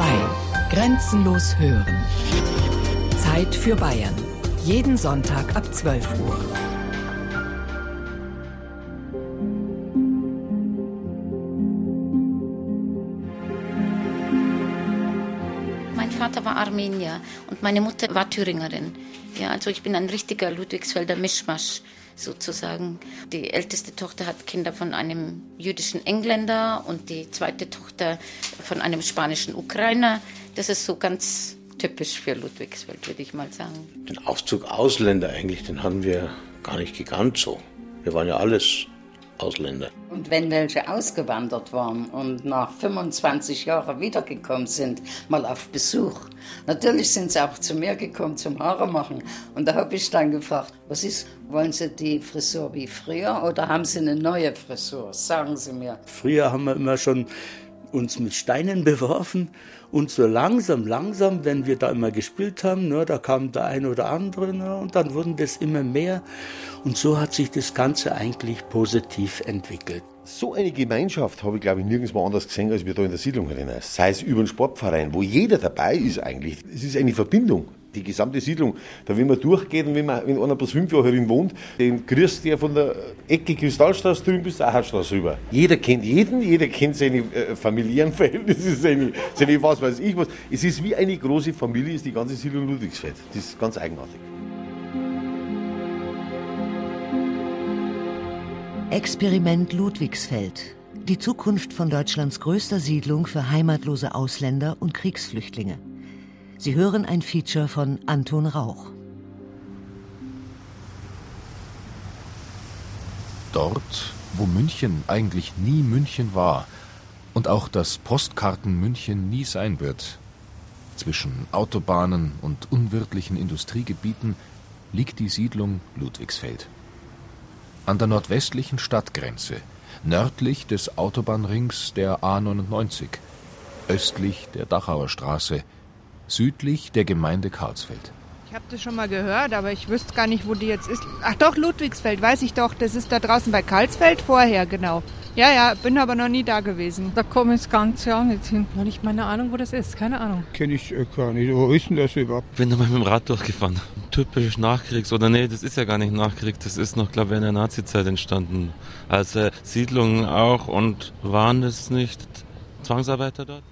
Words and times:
2. 0.00 0.06
Grenzenlos 0.70 1.58
hören. 1.58 2.02
Zeit 3.18 3.54
für 3.54 3.76
Bayern. 3.76 4.14
Jeden 4.64 4.96
Sonntag 4.96 5.54
ab 5.54 5.74
12 5.74 6.08
Uhr. 6.20 6.38
Mein 15.94 16.10
Vater 16.12 16.46
war 16.46 16.56
Armenier 16.56 17.20
und 17.50 17.62
meine 17.62 17.82
Mutter 17.82 18.14
war 18.14 18.30
Thüringerin. 18.30 18.94
Ja, 19.38 19.50
also 19.50 19.68
ich 19.68 19.82
bin 19.82 19.94
ein 19.94 20.08
richtiger 20.08 20.50
Ludwigsfelder 20.50 21.16
Mischmasch 21.16 21.82
sozusagen. 22.16 22.98
Die 23.32 23.52
älteste 23.52 23.94
Tochter 23.94 24.26
hat 24.26 24.46
Kinder 24.46 24.72
von 24.72 24.94
einem 24.94 25.42
jüdischen 25.58 26.04
Engländer 26.06 26.84
und 26.86 27.10
die 27.10 27.30
zweite 27.30 27.70
Tochter 27.70 28.18
von 28.62 28.80
einem 28.80 29.02
spanischen 29.02 29.54
Ukrainer. 29.54 30.20
Das 30.54 30.68
ist 30.68 30.84
so 30.84 30.96
ganz 30.96 31.56
typisch 31.78 32.20
für 32.20 32.34
Ludwigsfeld, 32.34 33.06
würde 33.06 33.22
ich 33.22 33.34
mal 33.34 33.50
sagen. 33.52 33.88
Den 34.08 34.18
Aufzug 34.26 34.64
Ausländer 34.64 35.30
eigentlich, 35.30 35.64
den 35.64 35.82
haben 35.82 36.02
wir 36.02 36.30
gar 36.62 36.78
nicht 36.78 36.96
gekannt 36.96 37.38
so. 37.38 37.60
Wir 38.02 38.14
waren 38.14 38.28
ja 38.28 38.36
alles 38.36 38.86
Ausländer. 39.42 39.90
Und 40.10 40.30
wenn 40.30 40.50
welche 40.50 40.88
ausgewandert 40.88 41.72
waren 41.72 42.06
und 42.06 42.44
nach 42.44 42.70
25 42.72 43.66
Jahren 43.66 44.00
wiedergekommen 44.00 44.66
sind, 44.66 45.02
mal 45.28 45.44
auf 45.44 45.68
Besuch, 45.68 46.20
natürlich 46.66 47.10
sind 47.10 47.32
sie 47.32 47.42
auch 47.42 47.58
zu 47.58 47.74
mir 47.74 47.96
gekommen 47.96 48.36
zum 48.36 48.58
Haare 48.58 48.86
machen. 48.86 49.22
Und 49.54 49.66
da 49.66 49.74
habe 49.74 49.94
ich 49.94 50.10
dann 50.10 50.30
gefragt, 50.30 50.72
was 50.88 51.04
ist, 51.04 51.28
wollen 51.48 51.72
Sie 51.72 51.88
die 51.88 52.20
Frisur 52.20 52.72
wie 52.74 52.86
früher 52.86 53.42
oder 53.44 53.68
haben 53.68 53.84
Sie 53.84 53.98
eine 53.98 54.16
neue 54.16 54.54
Frisur? 54.54 55.12
Sagen 55.12 55.56
Sie 55.56 55.72
mir. 55.72 55.98
Früher 56.06 56.52
haben 56.52 56.64
wir 56.64 56.76
immer 56.76 56.96
schon 56.96 57.26
uns 57.92 58.18
mit 58.18 58.34
Steinen 58.34 58.84
beworfen 58.84 59.50
und 59.92 60.10
so 60.10 60.26
langsam, 60.26 60.86
langsam, 60.86 61.44
wenn 61.44 61.66
wir 61.66 61.76
da 61.76 61.90
immer 61.90 62.10
gespielt 62.10 62.64
haben, 62.64 62.88
ne, 62.88 63.04
da 63.04 63.18
kam 63.18 63.52
der 63.52 63.64
eine 63.64 63.88
oder 63.90 64.10
andere 64.10 64.52
ne, 64.54 64.76
und 64.76 64.94
dann 64.94 65.14
wurden 65.14 65.36
das 65.36 65.56
immer 65.56 65.82
mehr 65.82 66.22
und 66.84 66.96
so 66.96 67.18
hat 67.18 67.34
sich 67.34 67.50
das 67.50 67.74
Ganze 67.74 68.14
eigentlich 68.14 68.68
positiv 68.68 69.42
entwickelt. 69.46 70.02
So 70.24 70.54
eine 70.54 70.70
Gemeinschaft 70.70 71.42
habe 71.42 71.56
ich, 71.56 71.62
glaube 71.62 71.80
ich, 71.80 71.86
nirgendwo 71.86 72.24
anders 72.24 72.46
gesehen, 72.46 72.70
als 72.70 72.84
wir 72.84 72.94
da 72.94 73.02
in 73.02 73.08
der 73.08 73.18
Siedlung 73.18 73.48
drinnen. 73.48 73.76
Sei 73.80 74.10
es 74.10 74.22
über 74.22 74.42
den 74.42 74.46
Sportverein, 74.46 75.12
wo 75.12 75.22
jeder 75.22 75.58
dabei 75.58 75.96
ist 75.96 76.18
eigentlich. 76.18 76.58
Es 76.72 76.84
ist 76.84 76.96
eine 76.96 77.12
Verbindung 77.12 77.68
die 77.94 78.02
gesamte 78.02 78.40
Siedlung. 78.40 78.76
Da, 79.04 79.16
wenn 79.16 79.26
man 79.26 79.40
durchgeht 79.40 79.86
und 79.86 79.94
wenn, 79.94 80.06
man, 80.06 80.26
wenn 80.26 80.42
einer 80.42 80.56
bloß 80.56 80.72
fünf 80.72 80.92
Jahre 80.92 81.04
herin 81.04 81.28
wohnt, 81.28 81.54
den 81.78 82.04
grüßt 82.06 82.44
der 82.44 82.58
von 82.58 82.74
der 82.74 82.94
Ecke 83.28 83.54
Kristallstraße 83.54 84.24
drüben 84.24 84.42
bis 84.42 84.56
zur 84.56 84.68
Acherstraße 84.68 85.14
rüber. 85.14 85.38
Jeder 85.50 85.76
kennt 85.76 86.04
jeden, 86.04 86.42
jeder 86.42 86.68
kennt 86.68 86.96
seine 86.96 87.18
äh, 87.18 87.56
familiären 87.56 88.12
Verhältnisse, 88.12 88.74
seine, 88.76 89.12
seine 89.34 89.62
was 89.62 89.80
weiß 89.80 90.00
ich 90.00 90.16
was. 90.16 90.28
Es 90.50 90.64
ist 90.64 90.82
wie 90.82 90.94
eine 90.94 91.16
große 91.16 91.52
Familie, 91.52 91.94
ist 91.94 92.04
die 92.04 92.12
ganze 92.12 92.34
Siedlung 92.34 92.68
Ludwigsfeld. 92.68 93.14
Das 93.32 93.44
ist 93.44 93.58
ganz 93.58 93.76
eigenartig. 93.78 94.16
Experiment 98.90 99.72
Ludwigsfeld. 99.72 100.76
Die 101.08 101.18
Zukunft 101.18 101.72
von 101.72 101.90
Deutschlands 101.90 102.40
größter 102.40 102.80
Siedlung 102.80 103.26
für 103.26 103.50
heimatlose 103.50 104.14
Ausländer 104.14 104.76
und 104.80 104.94
Kriegsflüchtlinge. 104.94 105.78
Sie 106.60 106.74
hören 106.74 107.06
ein 107.06 107.22
Feature 107.22 107.68
von 107.68 108.00
Anton 108.04 108.44
Rauch. 108.44 108.84
Dort, 113.54 114.12
wo 114.34 114.44
München 114.44 115.02
eigentlich 115.06 115.54
nie 115.56 115.82
München 115.82 116.34
war 116.34 116.68
und 117.32 117.48
auch 117.48 117.68
das 117.68 117.96
Postkarten 117.96 118.78
München 118.78 119.30
nie 119.30 119.44
sein 119.44 119.80
wird, 119.80 120.18
zwischen 120.96 121.46
Autobahnen 121.50 122.32
und 122.42 122.70
unwirtlichen 122.70 123.38
Industriegebieten 123.38 124.36
liegt 124.92 125.18
die 125.18 125.30
Siedlung 125.30 125.80
Ludwigsfeld. 125.96 126.68
An 127.86 127.96
der 127.96 128.06
nordwestlichen 128.06 128.78
Stadtgrenze, 128.78 129.62
nördlich 130.04 130.66
des 130.66 130.98
Autobahnrings 130.98 131.94
der 131.94 132.22
A 132.22 132.38
99, 132.38 133.08
östlich 133.88 134.46
der 134.52 134.66
Dachauer 134.66 135.08
Straße, 135.08 135.64
südlich 136.30 136.92
der 136.92 137.04
Gemeinde 137.04 137.50
Karlsfeld. 137.50 138.12
Ich 138.48 138.54
habe 138.54 138.64
das 138.68 138.82
schon 138.82 138.96
mal 138.96 139.08
gehört, 139.08 139.52
aber 139.52 139.70
ich 139.70 139.88
wüsste 139.88 140.12
gar 140.12 140.26
nicht, 140.26 140.46
wo 140.46 140.54
die 140.54 140.66
jetzt 140.66 140.88
ist. 140.88 141.02
Ach 141.22 141.34
doch, 141.34 141.56
Ludwigsfeld, 141.56 142.20
weiß 142.20 142.42
ich 142.42 142.52
doch. 142.52 142.74
Das 142.74 142.96
ist 142.96 143.12
da 143.12 143.20
draußen 143.20 143.52
bei 143.52 143.62
Karlsfeld 143.62 144.20
vorher, 144.20 144.66
genau. 144.66 145.04
Ja, 145.36 145.52
ja, 145.52 145.74
bin 145.80 145.96
aber 145.98 146.16
noch 146.16 146.28
nie 146.28 146.42
da 146.42 146.58
gewesen. 146.58 147.12
Da 147.14 147.22
komme 147.22 147.54
ich 147.54 147.60
das 147.60 147.70
ganze 147.70 148.10
Jahr 148.10 148.24
nicht 148.24 148.46
hin. 148.46 148.66
Noch 148.74 148.82
nicht 148.82 149.04
meine 149.04 149.24
Ahnung, 149.24 149.52
wo 149.52 149.56
das 149.56 149.72
ist. 149.72 149.96
Keine 149.96 150.20
Ahnung. 150.20 150.42
Kenne 150.52 150.74
ich 150.74 150.92
äh, 150.92 151.06
gar 151.16 151.32
nicht. 151.32 151.54
Wo 151.54 151.72
ist 151.72 151.88
denn 151.88 151.96
das 151.96 152.16
überhaupt? 152.16 152.56
Bin 152.56 152.70
da 152.70 152.76
mal 152.76 152.88
mit 152.88 152.96
dem 152.96 153.02
Rad 153.02 153.28
durchgefahren. 153.28 153.80
Typisch 154.10 154.58
Nachkriegs. 154.58 155.12
Oder 155.12 155.28
nee, 155.28 155.46
das 155.46 155.62
ist 155.62 155.76
ja 155.76 155.84
gar 155.84 155.98
nicht 155.98 156.12
Nachkrieg. 156.12 156.58
Das 156.58 156.76
ist 156.76 156.96
noch, 156.96 157.12
glaube 157.12 157.30
ich, 157.30 157.36
in 157.36 157.42
der 157.42 157.52
Nazizeit 157.52 158.08
entstanden. 158.08 158.72
Also 159.08 159.50
Siedlungen 159.62 160.24
auch. 160.24 160.66
Und 160.66 161.12
waren 161.22 161.62
es 161.62 161.90
nicht 161.90 162.20
Zwangsarbeiter 162.82 163.44
dort? 163.44 163.62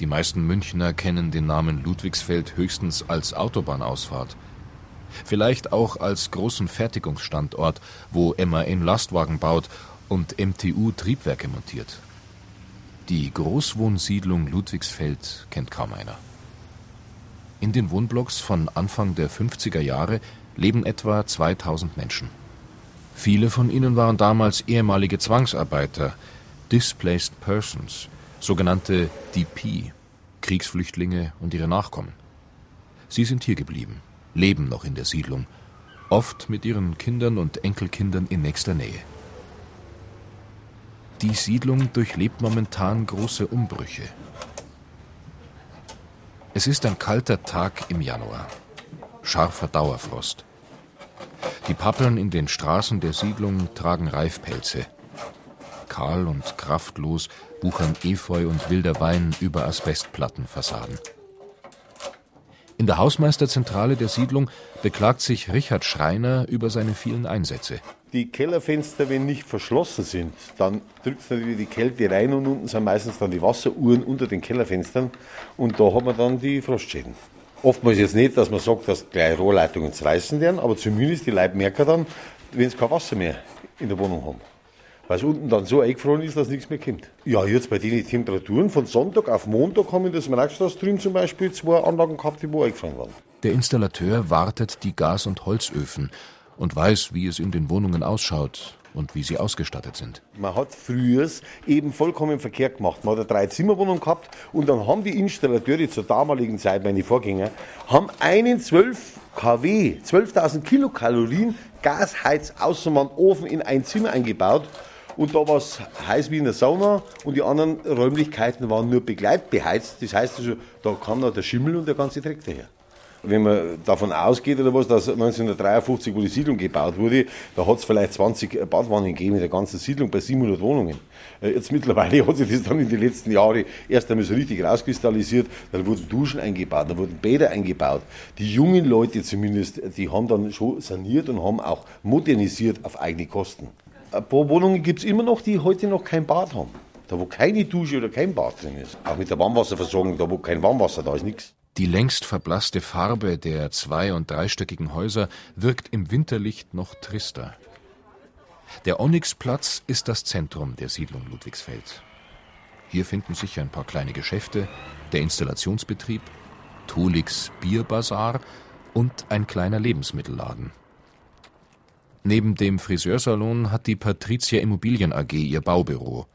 Die 0.00 0.06
meisten 0.06 0.46
Münchner 0.46 0.92
kennen 0.92 1.30
den 1.30 1.46
Namen 1.46 1.82
Ludwigsfeld 1.82 2.56
höchstens 2.56 3.08
als 3.08 3.32
Autobahnausfahrt. 3.32 4.36
Vielleicht 5.24 5.72
auch 5.72 5.96
als 5.96 6.30
großen 6.30 6.68
Fertigungsstandort, 6.68 7.80
wo 8.10 8.34
MAN 8.44 8.82
Lastwagen 8.82 9.38
baut 9.38 9.70
und 10.08 10.38
MTU 10.38 10.92
Triebwerke 10.92 11.48
montiert. 11.48 11.98
Die 13.08 13.32
Großwohnsiedlung 13.32 14.48
Ludwigsfeld 14.48 15.46
kennt 15.50 15.70
kaum 15.70 15.94
einer. 15.94 16.18
In 17.60 17.72
den 17.72 17.90
Wohnblocks 17.90 18.38
von 18.38 18.68
Anfang 18.74 19.14
der 19.14 19.30
50er 19.30 19.80
Jahre 19.80 20.20
leben 20.56 20.84
etwa 20.84 21.24
2000 21.24 21.96
Menschen. 21.96 22.28
Viele 23.14 23.48
von 23.48 23.70
ihnen 23.70 23.96
waren 23.96 24.18
damals 24.18 24.62
ehemalige 24.66 25.18
Zwangsarbeiter, 25.18 26.14
Displaced 26.70 27.40
Persons, 27.40 28.08
sogenannte 28.40 29.10
DP, 29.34 29.92
Kriegsflüchtlinge 30.40 31.32
und 31.40 31.54
ihre 31.54 31.68
Nachkommen. 31.68 32.12
Sie 33.08 33.24
sind 33.24 33.44
hier 33.44 33.54
geblieben, 33.54 34.00
leben 34.34 34.68
noch 34.68 34.84
in 34.84 34.94
der 34.94 35.04
Siedlung, 35.04 35.46
oft 36.10 36.48
mit 36.48 36.64
ihren 36.64 36.98
Kindern 36.98 37.38
und 37.38 37.64
Enkelkindern 37.64 38.26
in 38.28 38.42
nächster 38.42 38.74
Nähe. 38.74 39.00
Die 41.22 41.34
Siedlung 41.34 41.92
durchlebt 41.92 42.42
momentan 42.42 43.06
große 43.06 43.46
Umbrüche. 43.46 44.02
Es 46.52 46.66
ist 46.66 46.84
ein 46.84 46.98
kalter 46.98 47.42
Tag 47.42 47.90
im 47.90 48.00
Januar. 48.00 48.46
Scharfer 49.22 49.68
Dauerfrost. 49.68 50.44
Die 51.68 51.74
Pappeln 51.74 52.16
in 52.16 52.30
den 52.30 52.48
Straßen 52.48 53.00
der 53.00 53.12
Siedlung 53.12 53.74
tragen 53.74 54.08
Reifpelze. 54.08 54.86
Kahl 55.88 56.26
und 56.26 56.56
kraftlos 56.56 57.28
wuchern 57.62 57.94
Efeu 58.04 58.48
und 58.48 58.70
wilder 58.70 59.00
Wein 59.00 59.34
über 59.40 59.66
Asbestplattenfassaden. 59.66 60.98
In 62.78 62.86
der 62.86 62.98
Hausmeisterzentrale 62.98 63.96
der 63.96 64.08
Siedlung 64.08 64.50
beklagt 64.82 65.22
sich 65.22 65.50
Richard 65.50 65.84
Schreiner 65.84 66.46
über 66.48 66.68
seine 66.68 66.92
vielen 66.92 67.24
Einsätze. 67.24 67.80
Die 68.12 68.30
Kellerfenster, 68.30 69.08
wenn 69.08 69.24
nicht 69.24 69.44
verschlossen 69.44 70.04
sind, 70.04 70.32
dann 70.58 70.82
drückt 71.02 71.30
natürlich 71.30 71.56
die 71.56 71.66
Kälte 71.66 72.10
rein 72.10 72.34
und 72.34 72.46
unten 72.46 72.68
sind 72.68 72.84
meistens 72.84 73.18
dann 73.18 73.30
die 73.30 73.40
Wasseruhren 73.40 74.02
unter 74.04 74.26
den 74.26 74.42
Kellerfenstern 74.42 75.10
und 75.56 75.80
da 75.80 75.92
hat 75.92 76.04
man 76.04 76.16
dann 76.16 76.38
die 76.38 76.60
Frostschäden. 76.60 77.14
Oftmals 77.62 77.98
jetzt 77.98 78.14
nicht, 78.14 78.36
dass 78.36 78.50
man 78.50 78.60
sagt, 78.60 78.86
dass 78.88 79.08
gleich 79.08 79.38
Rohrleitungen 79.38 79.92
zerreißen 79.92 80.38
werden, 80.40 80.60
aber 80.60 80.76
zumindest 80.76 81.26
die 81.26 81.30
Leute 81.30 81.56
merken 81.56 81.86
dann, 81.86 82.06
wenn 82.52 82.68
sie 82.68 82.76
kein 82.76 82.90
Wasser 82.90 83.16
mehr 83.16 83.36
in 83.80 83.88
der 83.88 83.98
Wohnung 83.98 84.24
haben 84.24 84.55
weil 85.08 85.18
es 85.18 85.24
unten 85.24 85.48
dann 85.48 85.64
so 85.64 85.80
eingefroren 85.80 86.22
ist, 86.22 86.36
dass 86.36 86.48
nichts 86.48 86.68
mehr 86.70 86.78
kommt. 86.78 87.10
Ja, 87.24 87.44
jetzt 87.44 87.70
bei 87.70 87.78
den 87.78 88.06
Temperaturen 88.06 88.70
von 88.70 88.86
Sonntag 88.86 89.28
auf 89.28 89.46
Montag 89.46 89.92
haben 89.92 90.02
wir 90.02 90.08
in 90.08 90.12
der 90.12 90.22
Smaragdstraße 90.22 90.78
drüben 90.78 90.98
zum 90.98 91.12
Beispiel 91.12 91.52
zwei 91.52 91.82
Anlagen 91.82 92.16
gehabt, 92.16 92.42
die 92.42 92.52
wo 92.52 92.64
eingefroren 92.64 92.98
waren. 92.98 93.10
Der 93.42 93.52
Installateur 93.52 94.30
wartet 94.30 94.82
die 94.82 94.96
Gas- 94.96 95.26
und 95.26 95.46
Holzöfen 95.46 96.10
und 96.56 96.74
weiß, 96.74 97.12
wie 97.12 97.26
es 97.26 97.38
in 97.38 97.50
den 97.50 97.70
Wohnungen 97.70 98.02
ausschaut 98.02 98.74
und 98.94 99.14
wie 99.14 99.22
sie 99.22 99.38
ausgestattet 99.38 99.94
sind. 99.94 100.22
Man 100.38 100.54
hat 100.54 100.74
früher 100.74 101.28
eben 101.66 101.92
vollkommen 101.92 102.40
verkehrt 102.40 102.78
gemacht. 102.78 103.04
Man 103.04 103.12
hat 103.12 103.18
eine 103.18 103.26
Drei-Zimmer-Wohnung 103.26 104.00
gehabt 104.00 104.30
und 104.52 104.68
dann 104.68 104.86
haben 104.86 105.04
die 105.04 105.18
Installateure 105.18 105.88
zur 105.90 106.04
damaligen 106.04 106.58
Zeit, 106.58 106.82
meine 106.82 107.04
Vorgänger, 107.04 107.50
haben 107.88 108.08
einen 108.20 108.58
12 108.58 109.20
kW, 109.36 109.98
12.000 110.02 110.62
Kilokalorien 110.62 111.54
Gasheizaußenwandofen 111.82 113.46
in 113.46 113.60
ein 113.62 113.84
Zimmer 113.84 114.10
eingebaut 114.10 114.64
und 115.16 115.34
da 115.34 115.46
war 115.46 115.56
es 115.56 115.80
heiß 116.06 116.30
wie 116.30 116.38
in 116.38 116.44
der 116.44 116.52
Sauna 116.52 117.02
und 117.24 117.36
die 117.36 117.42
anderen 117.42 117.80
Räumlichkeiten 117.80 118.68
waren 118.68 118.90
nur 118.90 119.00
begleitbeheizt. 119.00 119.96
Das 120.00 120.14
heißt 120.14 120.38
also, 120.38 120.54
da 120.82 120.94
kam 120.94 121.20
noch 121.20 121.32
der 121.32 121.42
Schimmel 121.42 121.76
und 121.76 121.86
der 121.86 121.94
ganze 121.94 122.20
Dreck 122.20 122.44
daher. 122.44 122.68
Wenn 123.22 123.42
man 123.42 123.78
davon 123.84 124.12
ausgeht 124.12 124.60
oder 124.60 124.72
was, 124.72 124.86
dass 124.86 125.08
1953, 125.08 126.14
wo 126.14 126.20
die 126.20 126.28
Siedlung 126.28 126.56
gebaut 126.56 126.96
wurde, 126.96 127.26
da 127.56 127.66
hat 127.66 127.78
es 127.78 127.84
vielleicht 127.84 128.12
20 128.12 128.70
Badwannen 128.70 129.14
gegeben 129.14 129.34
in 129.34 129.40
der 129.40 129.48
ganzen 129.48 129.78
Siedlung 129.78 130.10
bei 130.10 130.20
700 130.20 130.60
Wohnungen. 130.60 130.98
Äh, 131.40 131.50
jetzt 131.50 131.72
mittlerweile 131.72 132.24
hat 132.26 132.36
sich 132.36 132.48
das 132.48 132.62
dann 132.62 132.78
in 132.78 132.88
den 132.88 133.00
letzten 133.00 133.32
Jahren 133.32 133.64
erst 133.88 134.10
einmal 134.10 134.24
so 134.24 134.34
richtig 134.34 134.62
rauskristallisiert. 134.62 135.48
Dann 135.72 135.84
wurden 135.86 136.08
Duschen 136.08 136.38
eingebaut, 136.38 136.86
da 136.88 136.96
wurden 136.96 137.16
Bäder 137.16 137.50
eingebaut. 137.50 138.02
Die 138.38 138.52
jungen 138.52 138.84
Leute 138.84 139.22
zumindest, 139.22 139.80
die 139.96 140.08
haben 140.08 140.28
dann 140.28 140.52
schon 140.52 140.80
saniert 140.80 141.28
und 141.28 141.42
haben 141.42 141.58
auch 141.58 141.84
modernisiert 142.04 142.84
auf 142.84 143.00
eigene 143.00 143.26
Kosten. 143.26 143.68
Ein 144.16 144.24
paar 144.24 144.48
Wohnungen 144.48 144.82
gibt 144.82 145.00
es 145.00 145.04
immer 145.04 145.22
noch, 145.22 145.42
die 145.42 145.58
heute 145.58 145.86
noch 145.88 146.02
kein 146.02 146.24
Bad 146.24 146.54
haben. 146.54 146.70
Da 147.08 147.18
wo 147.18 147.26
keine 147.26 147.66
Dusche 147.66 147.98
oder 147.98 148.08
kein 148.08 148.34
Bad 148.34 148.62
drin 148.62 148.78
ist. 148.78 148.96
Auch 149.04 149.16
mit 149.16 149.28
der 149.28 149.38
Warmwasserversorgung, 149.38 150.16
da 150.16 150.28
wo 150.28 150.38
kein 150.38 150.62
Warmwasser 150.62 151.02
da 151.02 151.14
ist, 151.14 151.22
nichts. 151.22 151.52
Die 151.76 151.84
längst 151.84 152.24
verblasste 152.24 152.80
Farbe 152.80 153.36
der 153.36 153.70
zwei- 153.70 154.14
und 154.14 154.30
dreistöckigen 154.30 154.94
Häuser 154.94 155.28
wirkt 155.54 155.88
im 155.90 156.10
Winterlicht 156.10 156.72
noch 156.72 156.94
trister. 156.94 157.54
Der 158.86 159.00
Onyxplatz 159.00 159.82
ist 159.86 160.08
das 160.08 160.24
Zentrum 160.24 160.76
der 160.76 160.88
Siedlung 160.88 161.26
Ludwigsfeld. 161.30 162.02
Hier 162.88 163.04
finden 163.04 163.34
sich 163.34 163.60
ein 163.60 163.68
paar 163.68 163.84
kleine 163.84 164.14
Geschäfte, 164.14 164.66
der 165.12 165.20
Installationsbetrieb, 165.20 166.22
Tolix 166.86 167.52
Bierbazar 167.60 168.40
und 168.94 169.26
ein 169.28 169.46
kleiner 169.46 169.78
Lebensmittelladen. 169.78 170.72
Neben 172.28 172.56
dem 172.56 172.80
Friseursalon 172.80 173.70
hat 173.70 173.86
die 173.86 173.94
Patricia 173.94 174.60
Immobilien 174.60 175.12
AG 175.12 175.32
ihr 175.32 175.60
Baubüro. 175.60 176.26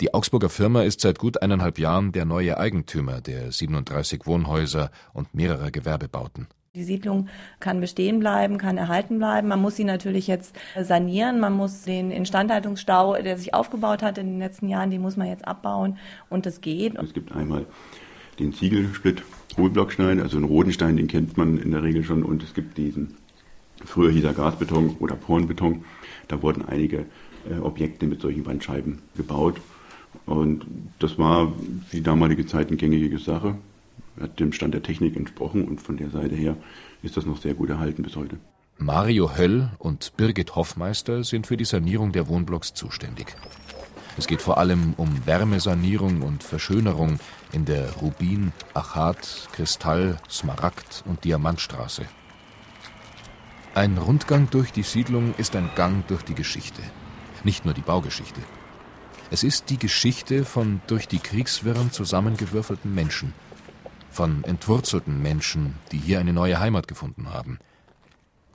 Die 0.00 0.14
Augsburger 0.14 0.48
Firma 0.48 0.82
ist 0.82 1.02
seit 1.02 1.18
gut 1.18 1.42
eineinhalb 1.42 1.78
Jahren 1.78 2.10
der 2.12 2.24
neue 2.24 2.56
Eigentümer 2.56 3.20
der 3.20 3.52
37 3.52 4.24
Wohnhäuser 4.24 4.90
und 5.12 5.34
mehrerer 5.34 5.70
Gewerbebauten. 5.70 6.46
Die 6.74 6.84
Siedlung 6.84 7.28
kann 7.60 7.82
bestehen 7.82 8.18
bleiben, 8.18 8.56
kann 8.56 8.78
erhalten 8.78 9.18
bleiben. 9.18 9.48
Man 9.48 9.60
muss 9.60 9.76
sie 9.76 9.84
natürlich 9.84 10.26
jetzt 10.26 10.56
sanieren. 10.80 11.38
Man 11.38 11.52
muss 11.52 11.82
den 11.82 12.10
Instandhaltungsstau, 12.10 13.20
der 13.20 13.36
sich 13.36 13.52
aufgebaut 13.52 14.02
hat 14.02 14.16
in 14.16 14.26
den 14.28 14.38
letzten 14.38 14.68
Jahren, 14.68 14.90
den 14.90 15.02
muss 15.02 15.18
man 15.18 15.26
jetzt 15.26 15.46
abbauen 15.46 15.98
und 16.30 16.46
das 16.46 16.62
geht. 16.62 16.96
Es 16.96 17.12
gibt 17.12 17.32
einmal 17.32 17.66
den 18.38 18.54
Ziegelsplit, 18.54 19.22
Hohlblockstein, 19.58 20.18
also 20.22 20.38
einen 20.38 20.46
roten 20.46 20.72
Stein, 20.72 20.96
den 20.96 21.08
kennt 21.08 21.36
man 21.36 21.58
in 21.58 21.72
der 21.72 21.82
Regel 21.82 22.04
schon 22.04 22.22
und 22.22 22.42
es 22.42 22.54
gibt 22.54 22.78
diesen, 22.78 23.18
früher 23.84 24.10
hieß 24.10 24.24
er 24.24 24.34
Gasbeton 24.34 24.96
oder 25.00 25.14
Pornbeton. 25.14 25.84
Da 26.28 26.42
wurden 26.42 26.64
einige 26.66 27.06
äh, 27.48 27.58
Objekte 27.60 28.06
mit 28.06 28.20
solchen 28.20 28.46
Wandscheiben 28.46 29.00
gebaut 29.16 29.60
und 30.26 30.66
das 30.98 31.18
war 31.18 31.52
für 31.88 31.96
die 31.96 32.02
damalige 32.02 32.46
Zeit 32.46 32.68
eine 32.68 32.76
gängige 32.76 33.18
Sache, 33.18 33.56
hat 34.20 34.40
dem 34.40 34.52
Stand 34.52 34.74
der 34.74 34.82
Technik 34.82 35.16
entsprochen 35.16 35.64
und 35.64 35.80
von 35.80 35.96
der 35.96 36.10
Seite 36.10 36.34
her 36.34 36.56
ist 37.02 37.16
das 37.16 37.26
noch 37.26 37.40
sehr 37.40 37.54
gut 37.54 37.70
erhalten 37.70 38.02
bis 38.02 38.16
heute. 38.16 38.36
Mario 38.78 39.36
Höll 39.36 39.70
und 39.78 40.12
Birgit 40.16 40.54
Hoffmeister 40.54 41.24
sind 41.24 41.46
für 41.46 41.56
die 41.56 41.64
Sanierung 41.64 42.12
der 42.12 42.28
Wohnblocks 42.28 42.74
zuständig. 42.74 43.34
Es 44.16 44.26
geht 44.26 44.42
vor 44.42 44.58
allem 44.58 44.94
um 44.96 45.26
Wärmesanierung 45.26 46.22
und 46.22 46.42
Verschönerung 46.42 47.18
in 47.52 47.64
der 47.64 47.92
Rubin, 47.94 48.52
Achat, 48.74 49.48
Kristall, 49.52 50.18
Smaragd 50.28 51.04
und 51.06 51.24
Diamantstraße. 51.24 52.02
Ein 53.78 53.96
Rundgang 53.96 54.50
durch 54.50 54.72
die 54.72 54.82
Siedlung 54.82 55.34
ist 55.38 55.54
ein 55.54 55.70
Gang 55.76 56.04
durch 56.08 56.24
die 56.24 56.34
Geschichte, 56.34 56.82
nicht 57.44 57.64
nur 57.64 57.74
die 57.74 57.80
Baugeschichte. 57.80 58.40
Es 59.30 59.44
ist 59.44 59.70
die 59.70 59.78
Geschichte 59.78 60.44
von 60.44 60.80
durch 60.88 61.06
die 61.06 61.20
Kriegswirren 61.20 61.92
zusammengewürfelten 61.92 62.92
Menschen, 62.92 63.34
von 64.10 64.42
entwurzelten 64.42 65.22
Menschen, 65.22 65.76
die 65.92 65.98
hier 65.98 66.18
eine 66.18 66.32
neue 66.32 66.58
Heimat 66.58 66.88
gefunden 66.88 67.32
haben. 67.32 67.60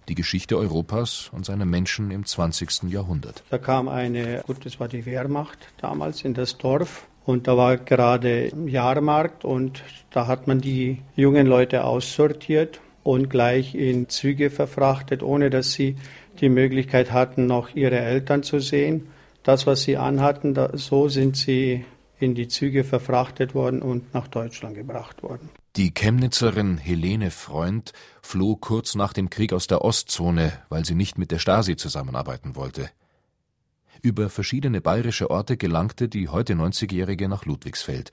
Die 0.09 0.15
Geschichte 0.15 0.57
Europas 0.57 1.29
und 1.31 1.45
seiner 1.45 1.63
Menschen 1.63 2.11
im 2.11 2.25
20. 2.25 2.91
Jahrhundert. 2.91 3.43
Da 3.49 3.59
kam 3.59 3.87
eine, 3.87 4.43
gut, 4.45 4.65
das 4.65 4.81
war 4.81 4.89
die 4.89 5.05
Wehrmacht 5.05 5.59
damals 5.77 6.25
in 6.25 6.33
das 6.33 6.57
Dorf 6.57 7.07
und 7.25 7.47
da 7.47 7.55
war 7.55 7.77
gerade 7.77 8.51
Jahrmarkt 8.65 9.45
und 9.45 9.83
da 10.11 10.27
hat 10.27 10.47
man 10.47 10.59
die 10.59 11.01
jungen 11.15 11.47
Leute 11.47 11.85
aussortiert 11.85 12.81
und 13.03 13.29
gleich 13.29 13.75
in 13.75 14.09
Züge 14.09 14.49
verfrachtet, 14.49 15.23
ohne 15.23 15.49
dass 15.49 15.73
sie 15.73 15.97
die 16.39 16.49
Möglichkeit 16.49 17.11
hatten, 17.11 17.45
noch 17.45 17.75
ihre 17.75 17.99
Eltern 17.99 18.43
zu 18.43 18.59
sehen 18.59 19.07
das, 19.43 19.67
was 19.67 19.83
sie 19.83 19.97
anhatten, 19.97 20.53
da, 20.53 20.75
so 20.77 21.09
sind 21.09 21.35
sie 21.37 21.85
in 22.17 22.33
die 22.33 22.47
Züge 22.47 22.83
verfrachtet 22.83 23.53
worden 23.53 23.81
und 23.81 24.13
nach 24.13 24.27
Deutschland 24.27 24.75
gebracht 24.75 25.21
worden. 25.21 25.49
Die 25.75 25.93
Chemnitzerin 25.93 26.77
Helene 26.77 27.31
Freund 27.31 27.91
floh 28.21 28.55
kurz 28.55 28.95
nach 28.95 29.11
dem 29.11 29.29
Krieg 29.29 29.53
aus 29.53 29.67
der 29.67 29.81
Ostzone, 29.81 30.53
weil 30.69 30.85
sie 30.85 30.95
nicht 30.95 31.17
mit 31.17 31.31
der 31.31 31.39
Stasi 31.39 31.75
zusammenarbeiten 31.75 32.55
wollte. 32.55 32.89
Über 34.01 34.29
verschiedene 34.29 34.81
bayerische 34.81 35.29
Orte 35.29 35.57
gelangte 35.57 36.07
die 36.07 36.29
heute 36.29 36.53
90-Jährige 36.53 37.27
nach 37.27 37.45
Ludwigsfeld, 37.45 38.11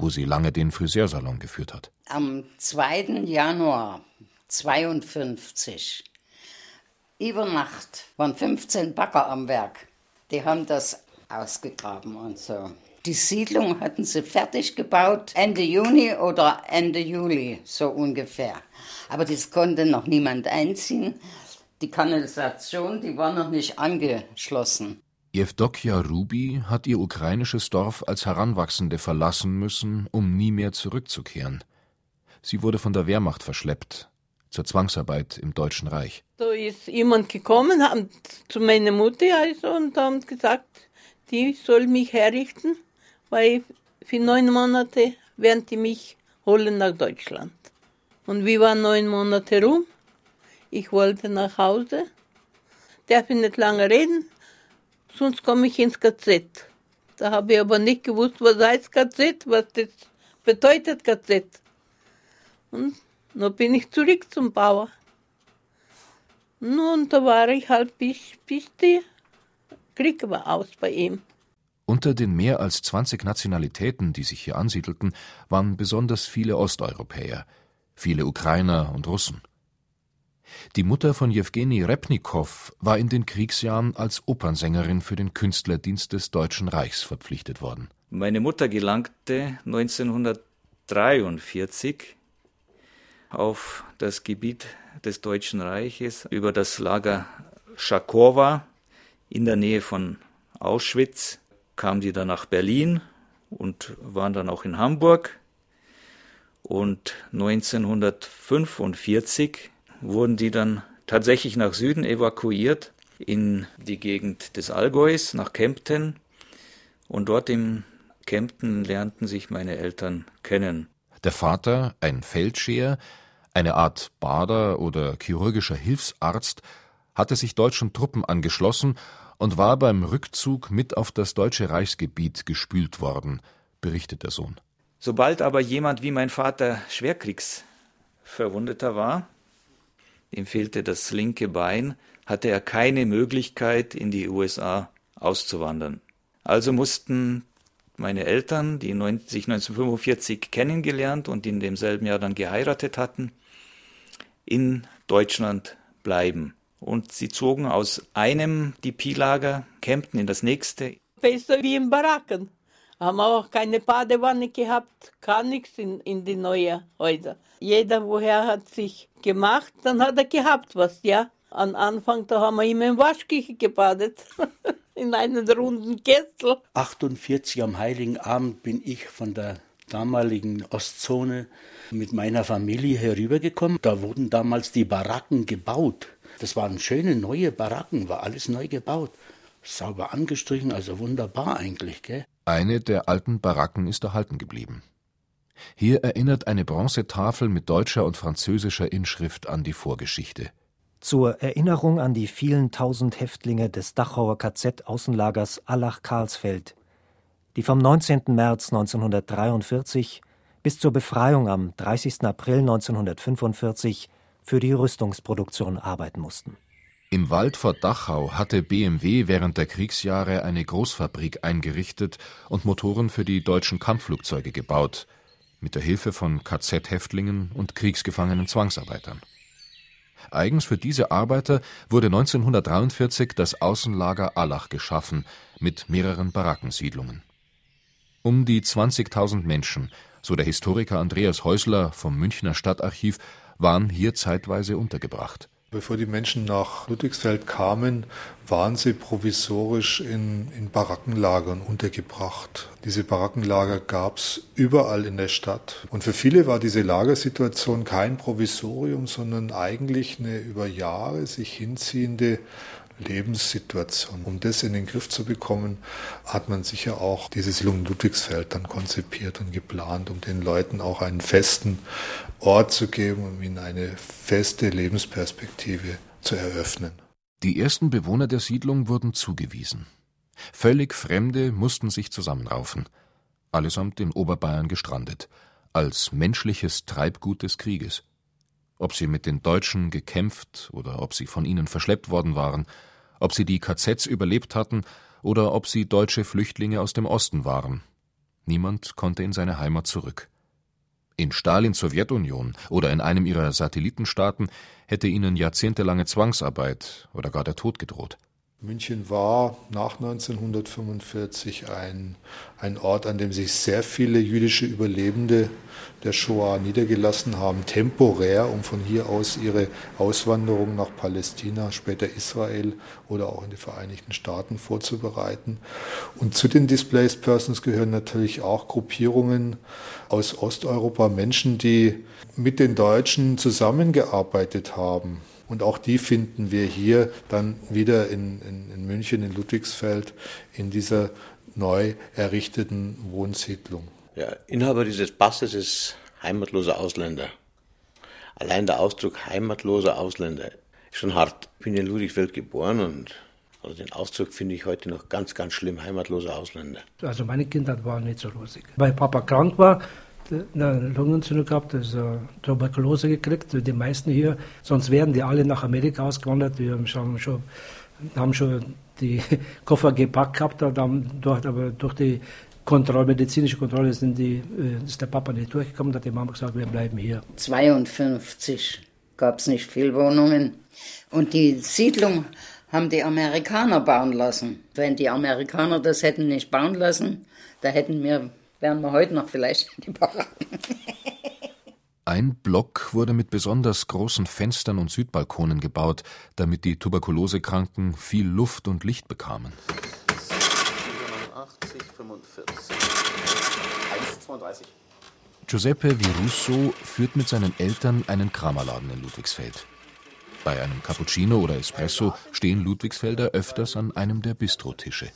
wo 0.00 0.10
sie 0.10 0.24
lange 0.24 0.52
den 0.52 0.70
Friseursalon 0.70 1.38
geführt 1.38 1.74
hat. 1.74 1.90
Am 2.06 2.44
2. 2.58 3.22
Januar 3.24 4.00
52, 4.48 6.04
über 7.18 7.44
Nacht, 7.46 8.06
waren 8.16 8.34
15 8.34 8.94
Bagger 8.94 9.28
am 9.28 9.48
Werk. 9.48 9.86
Die 10.30 10.44
haben 10.44 10.66
das 10.66 11.04
ausgegraben 11.28 12.16
und 12.16 12.38
so. 12.38 12.70
Die 13.06 13.14
Siedlung 13.14 13.80
hatten 13.80 14.04
sie 14.04 14.22
fertig 14.22 14.76
gebaut 14.76 15.32
Ende 15.34 15.62
Juni 15.62 16.14
oder 16.14 16.62
Ende 16.68 16.98
Juli, 16.98 17.60
so 17.64 17.88
ungefähr. 17.88 18.60
Aber 19.08 19.24
das 19.24 19.50
konnte 19.50 19.86
noch 19.86 20.06
niemand 20.06 20.46
einziehen. 20.46 21.14
Die 21.80 21.90
Kanalisation, 21.90 23.00
die 23.00 23.16
war 23.16 23.32
noch 23.32 23.48
nicht 23.48 23.78
angeschlossen. 23.78 25.00
Jewdokja 25.32 26.00
Rubi 26.00 26.60
hat 26.66 26.88
ihr 26.88 26.98
ukrainisches 26.98 27.70
Dorf 27.70 28.02
als 28.08 28.26
Heranwachsende 28.26 28.98
verlassen 28.98 29.52
müssen, 29.52 30.08
um 30.10 30.36
nie 30.36 30.50
mehr 30.50 30.72
zurückzukehren. 30.72 31.62
Sie 32.42 32.64
wurde 32.64 32.80
von 32.80 32.92
der 32.92 33.06
Wehrmacht 33.06 33.44
verschleppt, 33.44 34.08
zur 34.50 34.64
Zwangsarbeit 34.64 35.38
im 35.38 35.54
Deutschen 35.54 35.86
Reich. 35.86 36.24
Da 36.36 36.50
ist 36.50 36.88
jemand 36.88 37.28
gekommen 37.28 37.80
haben, 37.80 38.10
zu 38.48 38.58
meiner 38.58 38.90
Mutter 38.90 39.26
also, 39.40 39.68
und 39.76 39.96
haben 39.96 40.20
gesagt, 40.26 40.66
die 41.30 41.52
soll 41.52 41.86
mich 41.86 42.12
herrichten, 42.12 42.76
weil 43.28 43.62
für 44.04 44.18
neun 44.18 44.50
Monate 44.50 45.14
werden 45.36 45.64
die 45.64 45.76
mich 45.76 46.16
holen 46.44 46.78
nach 46.78 46.96
Deutschland. 46.96 47.52
Und 48.26 48.46
wie 48.46 48.58
waren 48.58 48.82
neun 48.82 49.06
Monate 49.06 49.62
rum? 49.62 49.86
Ich 50.70 50.90
wollte 50.90 51.28
nach 51.28 51.56
Hause, 51.56 52.06
darf 53.06 53.30
ich 53.30 53.36
nicht 53.36 53.56
lange 53.56 53.88
reden, 53.88 54.24
sonst 55.16 55.42
komme 55.42 55.66
ich 55.66 55.78
ins 55.78 55.98
KZ. 55.98 56.66
Da 57.16 57.30
habe 57.30 57.52
ich 57.52 57.60
aber 57.60 57.78
nicht 57.78 58.04
gewusst, 58.04 58.36
was 58.40 58.56
heißt 58.56 58.92
KZ, 58.92 59.46
was 59.46 59.66
das 59.74 59.88
bedeutet 60.44 61.04
KZ. 61.04 61.44
Und 62.70 62.94
dann 63.34 63.54
bin 63.54 63.74
ich 63.74 63.90
zurück 63.90 64.32
zum 64.32 64.52
Bauer. 64.52 64.88
Nun, 66.60 67.08
da 67.08 67.24
war 67.24 67.48
ich 67.48 67.68
halt 67.68 67.96
bis, 67.98 68.18
bis 68.46 68.64
der 68.80 69.00
Krieg 69.94 70.28
war 70.28 70.46
aus 70.46 70.68
bei 70.78 70.90
ihm. 70.90 71.22
Unter 71.86 72.14
den 72.14 72.34
mehr 72.34 72.60
als 72.60 72.82
20 72.82 73.24
Nationalitäten, 73.24 74.12
die 74.12 74.22
sich 74.22 74.40
hier 74.40 74.56
ansiedelten, 74.56 75.12
waren 75.48 75.76
besonders 75.76 76.26
viele 76.26 76.56
Osteuropäer, 76.56 77.46
viele 77.94 78.26
Ukrainer 78.26 78.92
und 78.94 79.06
Russen. 79.08 79.42
Die 80.76 80.82
Mutter 80.82 81.14
von 81.14 81.30
Jewgeni 81.30 81.82
Repnikow 81.82 82.76
war 82.80 82.98
in 82.98 83.08
den 83.08 83.24
Kriegsjahren 83.26 83.96
als 83.96 84.22
Opernsängerin 84.26 85.00
für 85.00 85.16
den 85.16 85.34
Künstlerdienst 85.34 86.12
des 86.12 86.30
Deutschen 86.30 86.68
Reichs 86.68 87.02
verpflichtet 87.02 87.60
worden. 87.60 87.88
Meine 88.10 88.38
Mutter 88.40 88.68
gelangte 88.68 89.58
1943 89.66 92.16
auf 93.30 93.84
das 93.98 94.22
Gebiet 94.24 94.66
des 95.04 95.20
Deutschen 95.20 95.60
Reiches 95.60 96.26
über 96.30 96.52
das 96.52 96.78
Lager 96.78 97.26
Schakowa 97.76 98.66
in 99.28 99.44
der 99.44 99.56
Nähe 99.56 99.80
von 99.80 100.18
Auschwitz, 100.58 101.38
kam 101.76 102.00
die 102.00 102.12
dann 102.12 102.26
nach 102.28 102.46
Berlin 102.46 103.00
und 103.48 103.96
waren 104.00 104.32
dann 104.32 104.48
auch 104.48 104.64
in 104.64 104.78
Hamburg. 104.78 105.38
Und 106.62 107.14
1945 107.32 109.70
wurden 110.00 110.36
die 110.36 110.50
dann 110.50 110.82
tatsächlich 111.06 111.56
nach 111.56 111.74
Süden 111.74 112.04
evakuiert, 112.04 112.92
in 113.18 113.66
die 113.76 114.00
Gegend 114.00 114.56
des 114.56 114.70
Allgäus, 114.70 115.34
nach 115.34 115.52
Kempten. 115.52 116.16
Und 117.08 117.28
dort 117.28 117.50
in 117.50 117.84
Kempten 118.26 118.84
lernten 118.84 119.26
sich 119.26 119.50
meine 119.50 119.76
Eltern 119.76 120.24
kennen. 120.42 120.88
Der 121.24 121.32
Vater, 121.32 121.94
ein 122.00 122.22
Feldscheer, 122.22 122.98
eine 123.52 123.74
Art 123.74 124.12
Bader 124.20 124.78
oder 124.78 125.16
chirurgischer 125.20 125.74
Hilfsarzt, 125.74 126.62
hatte 127.14 127.36
sich 127.36 127.54
deutschen 127.54 127.92
Truppen 127.92 128.24
angeschlossen 128.24 128.96
und 129.36 129.58
war 129.58 129.76
beim 129.78 130.04
Rückzug 130.04 130.70
mit 130.70 130.96
auf 130.96 131.12
das 131.12 131.34
deutsche 131.34 131.68
Reichsgebiet 131.68 132.46
gespült 132.46 133.00
worden, 133.00 133.40
berichtet 133.80 134.22
der 134.22 134.30
Sohn. 134.30 134.56
Sobald 134.98 135.42
aber 135.42 135.60
jemand 135.60 136.02
wie 136.02 136.10
mein 136.10 136.30
Vater 136.30 136.80
Schwerkriegs 136.88 137.64
Verwundeter 138.22 138.94
war, 138.94 139.26
ihm 140.30 140.46
fehlte 140.46 140.82
das 140.82 141.10
linke 141.10 141.48
Bein, 141.48 141.96
hatte 142.26 142.48
er 142.48 142.60
keine 142.60 143.06
Möglichkeit, 143.06 143.94
in 143.94 144.10
die 144.10 144.28
USA 144.28 144.90
auszuwandern. 145.16 146.00
Also 146.44 146.72
mussten 146.72 147.44
meine 147.96 148.24
Eltern, 148.24 148.78
die 148.78 148.88
sich 149.26 149.46
1945 149.46 150.50
kennengelernt 150.50 151.28
und 151.28 151.46
in 151.46 151.60
demselben 151.60 152.06
Jahr 152.06 152.18
dann 152.18 152.34
geheiratet 152.34 152.96
hatten, 152.96 153.32
in 154.44 154.86
Deutschland 155.06 155.76
bleiben. 156.02 156.54
Und 156.80 157.12
sie 157.12 157.28
zogen 157.28 157.66
aus 157.66 158.06
einem 158.14 158.72
DP-Lager, 158.84 159.66
campten 159.82 160.18
in 160.18 160.26
das 160.26 160.42
nächste. 160.42 160.96
Besser 161.20 161.62
wie 161.62 161.76
in 161.76 161.90
Baracken. 161.90 162.48
Haben 163.00 163.20
auch 163.20 163.50
keine 163.50 163.80
Badewanne 163.80 164.48
gehabt, 164.48 165.12
gar 165.20 165.42
nichts 165.42 165.78
in, 165.78 166.00
in 166.00 166.24
die 166.24 166.36
neuen 166.36 166.82
Häuser. 166.98 167.36
Jeder, 167.58 168.06
woher 168.06 168.46
hat 168.46 168.68
sich 168.68 169.08
gemacht, 169.22 169.72
dann 169.82 170.02
hat 170.02 170.18
er 170.18 170.26
gehabt 170.26 170.76
was, 170.76 171.00
ja. 171.02 171.30
Am 171.50 171.74
Anfang, 171.74 172.26
da 172.26 172.40
haben 172.40 172.56
wir 172.56 172.64
immer 172.64 172.86
im 172.86 172.98
Waschküche 172.98 173.54
gebadet. 173.54 174.24
in 175.00 175.14
einen 175.14 175.48
runden 175.48 176.02
Kessel. 176.04 176.58
48 176.74 177.62
am 177.62 177.78
Heiligen 177.78 178.18
Abend 178.18 178.62
bin 178.62 178.82
ich 178.84 179.06
von 179.06 179.32
der 179.32 179.56
damaligen 179.88 180.64
Ostzone 180.70 181.46
mit 181.90 182.12
meiner 182.12 182.44
Familie 182.44 182.98
herübergekommen. 182.98 183.78
Da 183.80 184.02
wurden 184.02 184.28
damals 184.30 184.72
die 184.72 184.84
Baracken 184.84 185.46
gebaut. 185.46 186.08
Das 186.38 186.54
waren 186.54 186.78
schöne 186.78 187.16
neue 187.16 187.50
Baracken, 187.50 188.08
war 188.08 188.22
alles 188.22 188.48
neu 188.48 188.68
gebaut. 188.68 189.10
Sauber 189.62 190.12
angestrichen, 190.12 190.72
also 190.72 190.98
wunderbar 190.98 191.58
eigentlich, 191.58 192.02
gell? 192.02 192.24
Eine 192.50 192.80
der 192.80 193.08
alten 193.08 193.38
Baracken 193.38 193.86
ist 193.86 194.02
erhalten 194.02 194.36
geblieben. 194.36 194.82
Hier 195.76 196.02
erinnert 196.02 196.48
eine 196.48 196.64
Bronzetafel 196.64 197.48
mit 197.48 197.70
deutscher 197.70 198.04
und 198.04 198.16
französischer 198.16 198.90
Inschrift 198.90 199.48
an 199.48 199.62
die 199.62 199.72
Vorgeschichte. 199.72 200.50
Zur 200.98 201.40
Erinnerung 201.40 202.00
an 202.00 202.12
die 202.12 202.26
vielen 202.26 202.72
tausend 202.72 203.20
Häftlinge 203.20 203.70
des 203.70 203.94
Dachauer 203.94 204.36
KZ-Außenlagers 204.36 205.62
Allach-Karlsfeld, 205.66 206.74
die 207.54 207.62
vom 207.62 207.78
19. 207.78 208.22
März 208.30 208.72
1943 208.72 210.20
bis 210.64 210.80
zur 210.80 210.92
Befreiung 210.92 211.48
am 211.48 211.72
30. 211.76 212.24
April 212.24 212.58
1945 212.58 214.08
für 214.42 214.58
die 214.58 214.72
Rüstungsproduktion 214.72 215.78
arbeiten 215.78 216.18
mussten. 216.20 216.56
Im 217.12 217.28
Wald 217.28 217.56
vor 217.56 217.74
Dachau 217.74 218.34
hatte 218.34 218.62
BMW 218.62 219.26
während 219.26 219.58
der 219.58 219.66
Kriegsjahre 219.66 220.44
eine 220.44 220.64
Großfabrik 220.64 221.42
eingerichtet 221.42 222.18
und 222.48 222.64
Motoren 222.64 223.10
für 223.10 223.24
die 223.24 223.42
deutschen 223.42 223.80
Kampfflugzeuge 223.80 224.52
gebaut, 224.52 225.08
mit 225.60 225.74
der 225.74 225.82
Hilfe 225.82 226.12
von 226.12 226.44
KZ-Häftlingen 226.44 227.50
und 227.52 227.74
kriegsgefangenen 227.74 228.46
Zwangsarbeitern. 228.46 229.20
Eigens 230.30 230.66
für 230.66 230.78
diese 230.78 231.10
Arbeiter 231.10 231.62
wurde 231.88 232.06
1943 232.06 233.32
das 233.34 233.60
Außenlager 233.60 234.36
Allach 234.36 234.68
geschaffen, 234.68 235.26
mit 235.58 235.88
mehreren 235.88 236.30
Barackensiedlungen. 236.30 237.24
Um 238.22 238.44
die 238.44 238.60
20.000 238.60 239.42
Menschen, 239.42 239.90
so 240.22 240.36
der 240.36 240.44
Historiker 240.44 241.00
Andreas 241.00 241.42
Häusler 241.42 241.90
vom 241.90 242.16
Münchner 242.16 242.54
Stadtarchiv, 242.54 243.18
waren 243.58 243.90
hier 243.90 244.14
zeitweise 244.14 244.78
untergebracht. 244.78 245.48
Bevor 245.72 245.96
die 245.96 246.06
Menschen 246.06 246.46
nach 246.46 246.88
Ludwigsfeld 246.88 247.46
kamen, 247.46 248.04
waren 248.48 248.74
sie 248.74 248.92
provisorisch 248.92 250.00
in, 250.00 250.48
in 250.58 250.68
Barackenlagern 250.68 251.60
untergebracht. 251.60 252.68
Diese 252.84 253.04
Barackenlager 253.04 253.78
gab 253.78 254.16
es 254.16 254.48
überall 254.56 255.04
in 255.04 255.16
der 255.16 255.28
Stadt. 255.28 255.86
Und 255.90 256.02
für 256.02 256.12
viele 256.12 256.48
war 256.48 256.58
diese 256.58 256.82
Lagersituation 256.82 257.84
kein 257.84 258.16
Provisorium, 258.16 259.06
sondern 259.06 259.52
eigentlich 259.52 260.18
eine 260.18 260.38
über 260.38 260.66
Jahre 260.66 261.28
sich 261.28 261.52
hinziehende 261.52 262.40
Lebenssituation. 263.00 264.22
Um 264.24 264.40
das 264.40 264.62
in 264.62 264.72
den 264.72 264.86
Griff 264.86 265.08
zu 265.08 265.24
bekommen, 265.24 265.78
hat 266.24 266.48
man 266.48 266.62
sicher 266.62 267.00
auch 267.00 267.28
dieses 267.28 267.58
Siedlung 267.58 267.84
Ludwigsfeld 267.84 268.54
dann 268.54 268.64
konzipiert 268.64 269.40
und 269.40 269.52
geplant, 269.52 270.10
um 270.10 270.20
den 270.20 270.42
Leuten 270.42 270.80
auch 270.80 271.02
einen 271.02 271.20
festen 271.20 271.78
Ort 272.38 272.72
zu 272.72 272.88
geben, 272.88 273.24
um 273.24 273.42
ihnen 273.42 273.58
eine 273.58 273.96
feste 273.96 274.68
Lebensperspektive 274.70 275.98
zu 276.20 276.36
eröffnen. 276.36 276.92
Die 277.42 277.58
ersten 277.58 277.90
Bewohner 277.90 278.26
der 278.26 278.40
Siedlung 278.40 278.88
wurden 278.88 279.14
zugewiesen. 279.14 279.86
Völlig 280.52 280.94
Fremde 280.94 281.52
mussten 281.52 281.90
sich 281.90 282.10
zusammenraufen, 282.10 282.88
allesamt 283.52 284.00
in 284.00 284.10
Oberbayern 284.10 284.68
gestrandet, 284.68 285.28
als 285.72 286.12
menschliches 286.12 286.84
Treibgut 286.84 287.42
des 287.42 287.58
Krieges. 287.58 288.04
Ob 288.78 288.94
sie 288.94 289.06
mit 289.06 289.26
den 289.26 289.42
Deutschen 289.42 289.90
gekämpft 289.90 290.70
oder 290.72 291.02
ob 291.02 291.14
sie 291.14 291.26
von 291.26 291.44
ihnen 291.44 291.66
verschleppt 291.66 292.08
worden 292.08 292.34
waren, 292.34 292.66
ob 293.20 293.32
sie 293.32 293.44
die 293.44 293.60
KZs 293.60 294.06
überlebt 294.06 294.56
hatten 294.56 294.82
oder 295.22 295.52
ob 295.52 295.68
sie 295.68 295.86
deutsche 295.86 296.24
Flüchtlinge 296.24 296.80
aus 296.80 296.92
dem 296.92 297.06
Osten 297.06 297.44
waren. 297.44 297.82
Niemand 298.46 298.96
konnte 298.96 299.22
in 299.22 299.32
seine 299.32 299.58
Heimat 299.58 299.86
zurück. 299.86 300.28
In 301.16 301.32
Stalins 301.32 301.78
Sowjetunion 301.78 302.56
oder 302.70 302.90
in 302.90 303.00
einem 303.00 303.26
ihrer 303.26 303.52
Satellitenstaaten 303.52 304.50
hätte 304.86 305.06
ihnen 305.06 305.36
jahrzehntelange 305.36 306.06
Zwangsarbeit 306.06 307.08
oder 307.12 307.30
gar 307.30 307.44
der 307.44 307.56
Tod 307.56 307.78
gedroht. 307.78 308.16
München 308.62 309.08
war 309.08 309.56
nach 309.70 310.00
1945 310.00 311.70
ein, 311.70 312.16
ein 312.58 312.76
Ort, 312.76 313.06
an 313.06 313.16
dem 313.16 313.32
sich 313.32 313.54
sehr 313.54 313.82
viele 313.82 314.18
jüdische 314.18 314.66
Überlebende 314.66 315.48
der 316.04 316.12
Shoah 316.12 316.58
niedergelassen 316.58 317.38
haben, 317.38 317.64
temporär, 317.64 318.50
um 318.50 318.62
von 318.62 318.80
hier 318.80 319.08
aus 319.08 319.38
ihre 319.42 319.68
Auswanderung 319.96 320.76
nach 320.76 320.94
Palästina, 320.94 321.72
später 321.72 322.06
Israel 322.14 322.74
oder 323.08 323.30
auch 323.30 323.44
in 323.44 323.48
die 323.48 323.56
Vereinigten 323.56 324.12
Staaten 324.12 324.58
vorzubereiten. 324.58 325.56
Und 326.16 326.34
zu 326.34 326.46
den 326.46 326.66
Displaced 326.66 327.22
Persons 327.22 327.62
gehören 327.62 327.88
natürlich 327.88 328.42
auch 328.42 328.68
Gruppierungen 328.68 329.56
aus 330.10 330.36
Osteuropa, 330.36 331.08
Menschen, 331.08 331.56
die 331.56 332.04
mit 332.36 332.60
den 332.60 332.74
Deutschen 332.74 333.38
zusammengearbeitet 333.38 334.76
haben 334.76 335.22
und 335.50 335.64
auch 335.64 335.78
die 335.78 335.98
finden 335.98 336.52
wir 336.52 336.64
hier 336.64 337.10
dann 337.28 337.56
wieder 337.68 338.08
in, 338.08 338.40
in, 338.42 338.70
in 338.72 338.86
München, 338.86 339.24
in 339.24 339.34
Ludwigsfeld, 339.34 340.14
in 340.54 340.70
dieser 340.70 341.10
neu 341.56 341.94
errichteten 342.14 342.96
Wohnsiedlung. 343.10 343.88
Ja, 344.14 344.36
Inhaber 344.46 344.84
dieses 344.84 345.10
Passes 345.10 345.54
ist 345.54 345.96
heimatloser 346.22 346.78
Ausländer. 346.78 347.28
Allein 348.36 348.64
der 348.66 348.78
Ausdruck 348.78 349.26
heimatloser 349.26 349.98
Ausländer 349.98 350.52
ist 350.92 350.98
schon 350.98 351.14
hart. 351.14 351.48
Ich 351.58 351.64
bin 351.64 351.76
in 351.76 351.86
Ludwigsfeld 351.86 352.32
geboren 352.32 352.78
und 352.78 353.16
also 353.64 353.76
den 353.76 353.90
Ausdruck 353.92 354.32
finde 354.32 354.54
ich 354.54 354.66
heute 354.66 354.88
noch 354.88 355.08
ganz, 355.08 355.34
ganz 355.34 355.52
schlimm, 355.52 355.82
heimatloser 355.82 356.36
Ausländer. 356.36 356.80
Also 357.02 357.24
meine 357.24 357.44
Kindheit 357.44 357.84
war 357.84 357.98
nicht 357.98 358.20
so 358.20 358.28
lustig. 358.30 358.64
Weil 358.76 358.92
Papa 358.92 359.20
krank 359.22 359.58
war, 359.58 359.82
eine 360.32 360.88
Lungenentzündung 360.94 361.46
gehabt, 361.46 361.74
also 361.74 362.20
Tuberkulose 362.42 363.08
gekriegt, 363.08 363.48
die 363.52 363.72
meisten 363.72 364.10
hier. 364.10 364.36
Sonst 364.62 364.90
wären 364.90 365.12
die 365.12 365.22
alle 365.22 365.44
nach 365.44 365.64
Amerika 365.64 366.06
ausgewandert. 366.06 366.58
Wir 366.58 366.72
haben 366.72 366.86
schon, 366.86 367.42
haben 368.16 368.34
schon 368.34 368.74
die 369.00 369.20
Koffer 369.64 369.92
gepackt 369.92 370.36
gehabt, 370.36 370.62
dort, 370.62 371.46
aber 371.46 371.70
durch 371.70 371.94
die 371.94 372.20
Kontrolle, 372.64 373.06
medizinische 373.06 373.56
Kontrolle 373.56 373.92
sind 373.92 374.18
die, 374.18 374.36
äh, 374.36 374.84
ist 374.84 375.00
der 375.00 375.06
Papa 375.06 375.32
nicht 375.32 375.52
durchgekommen, 375.52 375.94
hat 375.94 376.04
die 376.04 376.10
Mama 376.10 376.32
gesagt, 376.32 376.54
wir 376.54 376.66
bleiben 376.66 376.98
hier. 376.98 377.22
52 377.36 378.80
gab 379.16 379.38
es 379.38 379.46
nicht 379.46 379.66
viel 379.66 379.94
Wohnungen. 379.94 380.54
Und 381.10 381.32
die 381.32 381.54
Siedlung 381.54 382.26
haben 382.70 382.88
die 382.88 383.02
Amerikaner 383.02 383.80
bauen 383.80 384.12
lassen. 384.12 384.60
Wenn 384.74 384.94
die 384.94 385.08
Amerikaner 385.08 385.80
das 385.80 386.02
hätten 386.02 386.28
nicht 386.28 386.50
bauen 386.50 386.74
lassen, 386.74 387.26
da 387.60 387.68
hätten 387.70 388.02
wir 388.02 388.30
wären 388.60 388.80
wir 388.82 388.92
heute 388.92 389.14
noch 389.14 389.28
vielleicht 389.28 389.70
in 389.76 389.84
die 389.84 389.90
Baracken. 389.90 390.46
Ein 392.04 392.34
Block 392.34 392.92
wurde 392.92 393.12
mit 393.12 393.30
besonders 393.30 393.86
großen 393.86 394.26
Fenstern 394.26 394.78
und 394.78 394.90
Südbalkonen 394.90 395.60
gebaut, 395.60 396.02
damit 396.34 396.64
die 396.64 396.76
Tuberkulosekranken 396.76 397.94
viel 397.94 398.26
Luft 398.26 398.68
und 398.68 398.84
Licht 398.84 399.06
bekamen. 399.06 399.52
87, 400.18 401.82
45, 401.96 402.76
1,32. 404.28 404.62
Giuseppe 405.46 406.00
Virusso 406.00 406.72
führt 406.82 407.16
mit 407.16 407.28
seinen 407.28 407.54
Eltern 407.58 408.04
einen 408.06 408.32
Kramerladen 408.32 408.90
in 408.90 409.02
Ludwigsfeld. 409.02 409.66
Bei 410.42 410.60
einem 410.62 410.82
Cappuccino 410.82 411.38
oder 411.38 411.56
Espresso 411.56 412.14
stehen 412.32 412.64
Ludwigsfelder 412.64 413.30
öfters 413.30 413.76
an 413.76 413.94
einem 413.94 414.22
der 414.22 414.34
Bistrotische. 414.34 415.10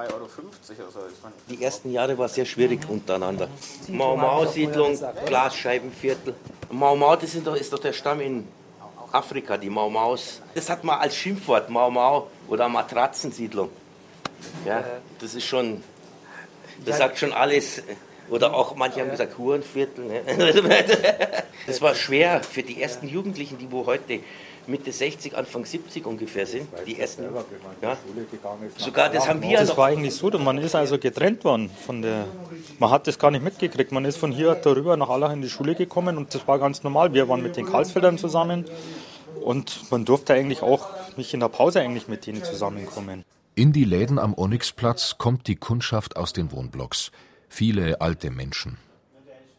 2,50 0.00 0.12
Euro 0.12 0.24
oder 0.24 0.90
so. 0.90 1.28
Die 1.48 1.62
ersten 1.62 1.90
Jahre 1.90 2.16
war 2.16 2.28
sehr 2.28 2.44
schwierig 2.44 2.88
untereinander. 2.88 3.48
Mau-Mau-Siedlung, 3.88 4.98
Glasscheibenviertel. 5.26 6.34
Mau-Mau, 6.70 7.16
das 7.16 7.34
ist 7.34 7.46
doch, 7.46 7.56
ist 7.56 7.72
doch 7.72 7.78
der 7.78 7.92
Stamm 7.92 8.20
in 8.20 8.48
Afrika, 9.12 9.56
die 9.56 9.70
Mau-Maus. 9.70 10.40
Das 10.54 10.70
hat 10.70 10.84
man 10.84 11.00
als 11.00 11.16
Schimpfwort, 11.16 11.68
Mau-Mau 11.68 12.28
oder 12.48 12.68
Matratzensiedlung. 12.68 13.70
Ja, 14.64 14.84
das 15.18 15.34
ist 15.34 15.44
schon, 15.44 15.82
das 16.84 16.98
sagt 16.98 17.18
schon 17.18 17.32
alles, 17.32 17.82
Oder 18.30 18.54
auch 18.54 18.76
manche 18.76 19.00
haben 19.00 19.10
gesagt 19.10 19.36
Hurenviertel. 19.36 20.04
Ne? 20.06 20.22
Das 21.66 21.82
war 21.82 21.94
schwer 21.94 22.42
für 22.42 22.62
die 22.62 22.80
ersten 22.80 23.06
Jugendlichen, 23.06 23.58
die 23.58 23.70
wo 23.70 23.86
heute 23.86 24.20
Mitte 24.70 24.92
60, 24.92 25.36
Anfang 25.36 25.64
70 25.64 26.06
ungefähr 26.06 26.46
sind. 26.46 26.68
Die 26.86 26.98
ersten. 26.98 27.24
Ja. 27.82 27.96
Sogar 28.76 29.10
das 29.10 29.28
haben 29.28 29.42
wir 29.42 29.58
Das 29.58 29.68
noch. 29.70 29.76
war 29.76 29.86
eigentlich 29.88 30.14
so, 30.14 30.30
man 30.38 30.58
ist 30.58 30.74
also 30.74 30.98
getrennt 30.98 31.44
worden 31.44 31.70
von 31.86 32.02
der. 32.02 32.26
Man 32.78 32.90
hat 32.90 33.06
das 33.06 33.18
gar 33.18 33.30
nicht 33.30 33.42
mitgekriegt. 33.42 33.92
Man 33.92 34.04
ist 34.04 34.16
von 34.16 34.32
hier 34.32 34.54
darüber 34.54 34.96
nach 34.96 35.08
Allach 35.08 35.32
in 35.32 35.42
die 35.42 35.50
Schule 35.50 35.74
gekommen 35.74 36.16
und 36.16 36.34
das 36.34 36.46
war 36.46 36.58
ganz 36.58 36.82
normal. 36.82 37.12
Wir 37.12 37.28
waren 37.28 37.42
mit 37.42 37.56
den 37.56 37.66
Karlsfeldern 37.66 38.16
zusammen 38.18 38.64
und 39.42 39.90
man 39.90 40.04
durfte 40.04 40.34
eigentlich 40.34 40.62
auch 40.62 40.86
nicht 41.16 41.34
in 41.34 41.40
der 41.40 41.48
Pause 41.48 41.80
eigentlich 41.80 42.08
mit 42.08 42.26
denen 42.26 42.42
zusammenkommen. 42.44 43.24
In 43.56 43.72
die 43.72 43.84
Läden 43.84 44.18
am 44.18 44.34
Onyxplatz 44.34 45.16
kommt 45.18 45.46
die 45.48 45.56
Kundschaft 45.56 46.16
aus 46.16 46.32
den 46.32 46.52
Wohnblocks. 46.52 47.10
Viele 47.48 48.00
alte 48.00 48.30
Menschen. 48.30 48.78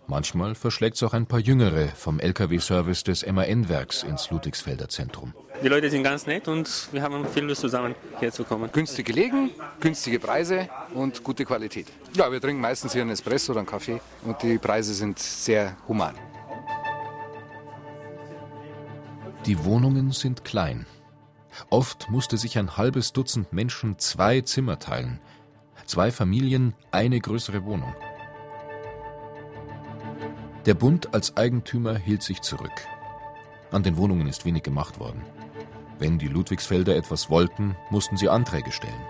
Manchmal 0.07 0.55
verschlägt 0.55 0.97
es 0.97 1.03
auch 1.03 1.13
ein 1.13 1.25
paar 1.25 1.39
Jüngere 1.39 1.87
vom 1.87 2.19
Lkw-Service 2.19 3.03
des 3.03 3.25
MAN-Werks 3.25 4.03
ins 4.03 4.29
Ludwigsfelder 4.29 4.89
Zentrum. 4.89 5.33
Die 5.63 5.67
Leute 5.67 5.89
sind 5.89 6.03
ganz 6.03 6.25
nett 6.25 6.47
und 6.47 6.89
wir 6.91 7.01
haben 7.01 7.25
viel 7.27 7.43
Lust 7.43 7.61
zusammen 7.61 7.95
herzukommen. 8.19 8.69
Günstig 8.71 9.05
gelegen, 9.05 9.51
günstige 9.79 10.19
Preise 10.19 10.67
und 10.93 11.23
gute 11.23 11.45
Qualität. 11.45 11.87
Ja, 12.15 12.31
wir 12.31 12.41
trinken 12.41 12.61
meistens 12.61 12.93
hier 12.93 13.03
einen 13.03 13.11
Espresso 13.11 13.51
oder 13.51 13.61
einen 13.61 13.69
Kaffee 13.69 14.01
und 14.23 14.41
die 14.41 14.57
Preise 14.57 14.93
sind 14.93 15.19
sehr 15.19 15.77
human. 15.87 16.15
Die 19.45 19.63
Wohnungen 19.63 20.11
sind 20.11 20.43
klein. 20.43 20.85
Oft 21.69 22.09
musste 22.09 22.37
sich 22.37 22.57
ein 22.57 22.77
halbes 22.77 23.13
Dutzend 23.13 23.53
Menschen 23.53 23.97
zwei 23.97 24.41
Zimmer 24.41 24.79
teilen. 24.79 25.19
Zwei 25.85 26.11
Familien, 26.11 26.73
eine 26.91 27.19
größere 27.19 27.65
Wohnung. 27.65 27.93
Der 30.67 30.75
Bund 30.75 31.15
als 31.15 31.37
Eigentümer 31.37 31.97
hielt 31.97 32.21
sich 32.21 32.41
zurück. 32.41 32.85
An 33.71 33.81
den 33.81 33.97
Wohnungen 33.97 34.27
ist 34.27 34.45
wenig 34.45 34.61
gemacht 34.61 34.99
worden. 34.99 35.23
Wenn 35.97 36.19
die 36.19 36.27
Ludwigsfelder 36.27 36.95
etwas 36.95 37.31
wollten, 37.31 37.75
mussten 37.89 38.15
sie 38.15 38.29
Anträge 38.29 38.71
stellen. 38.71 39.01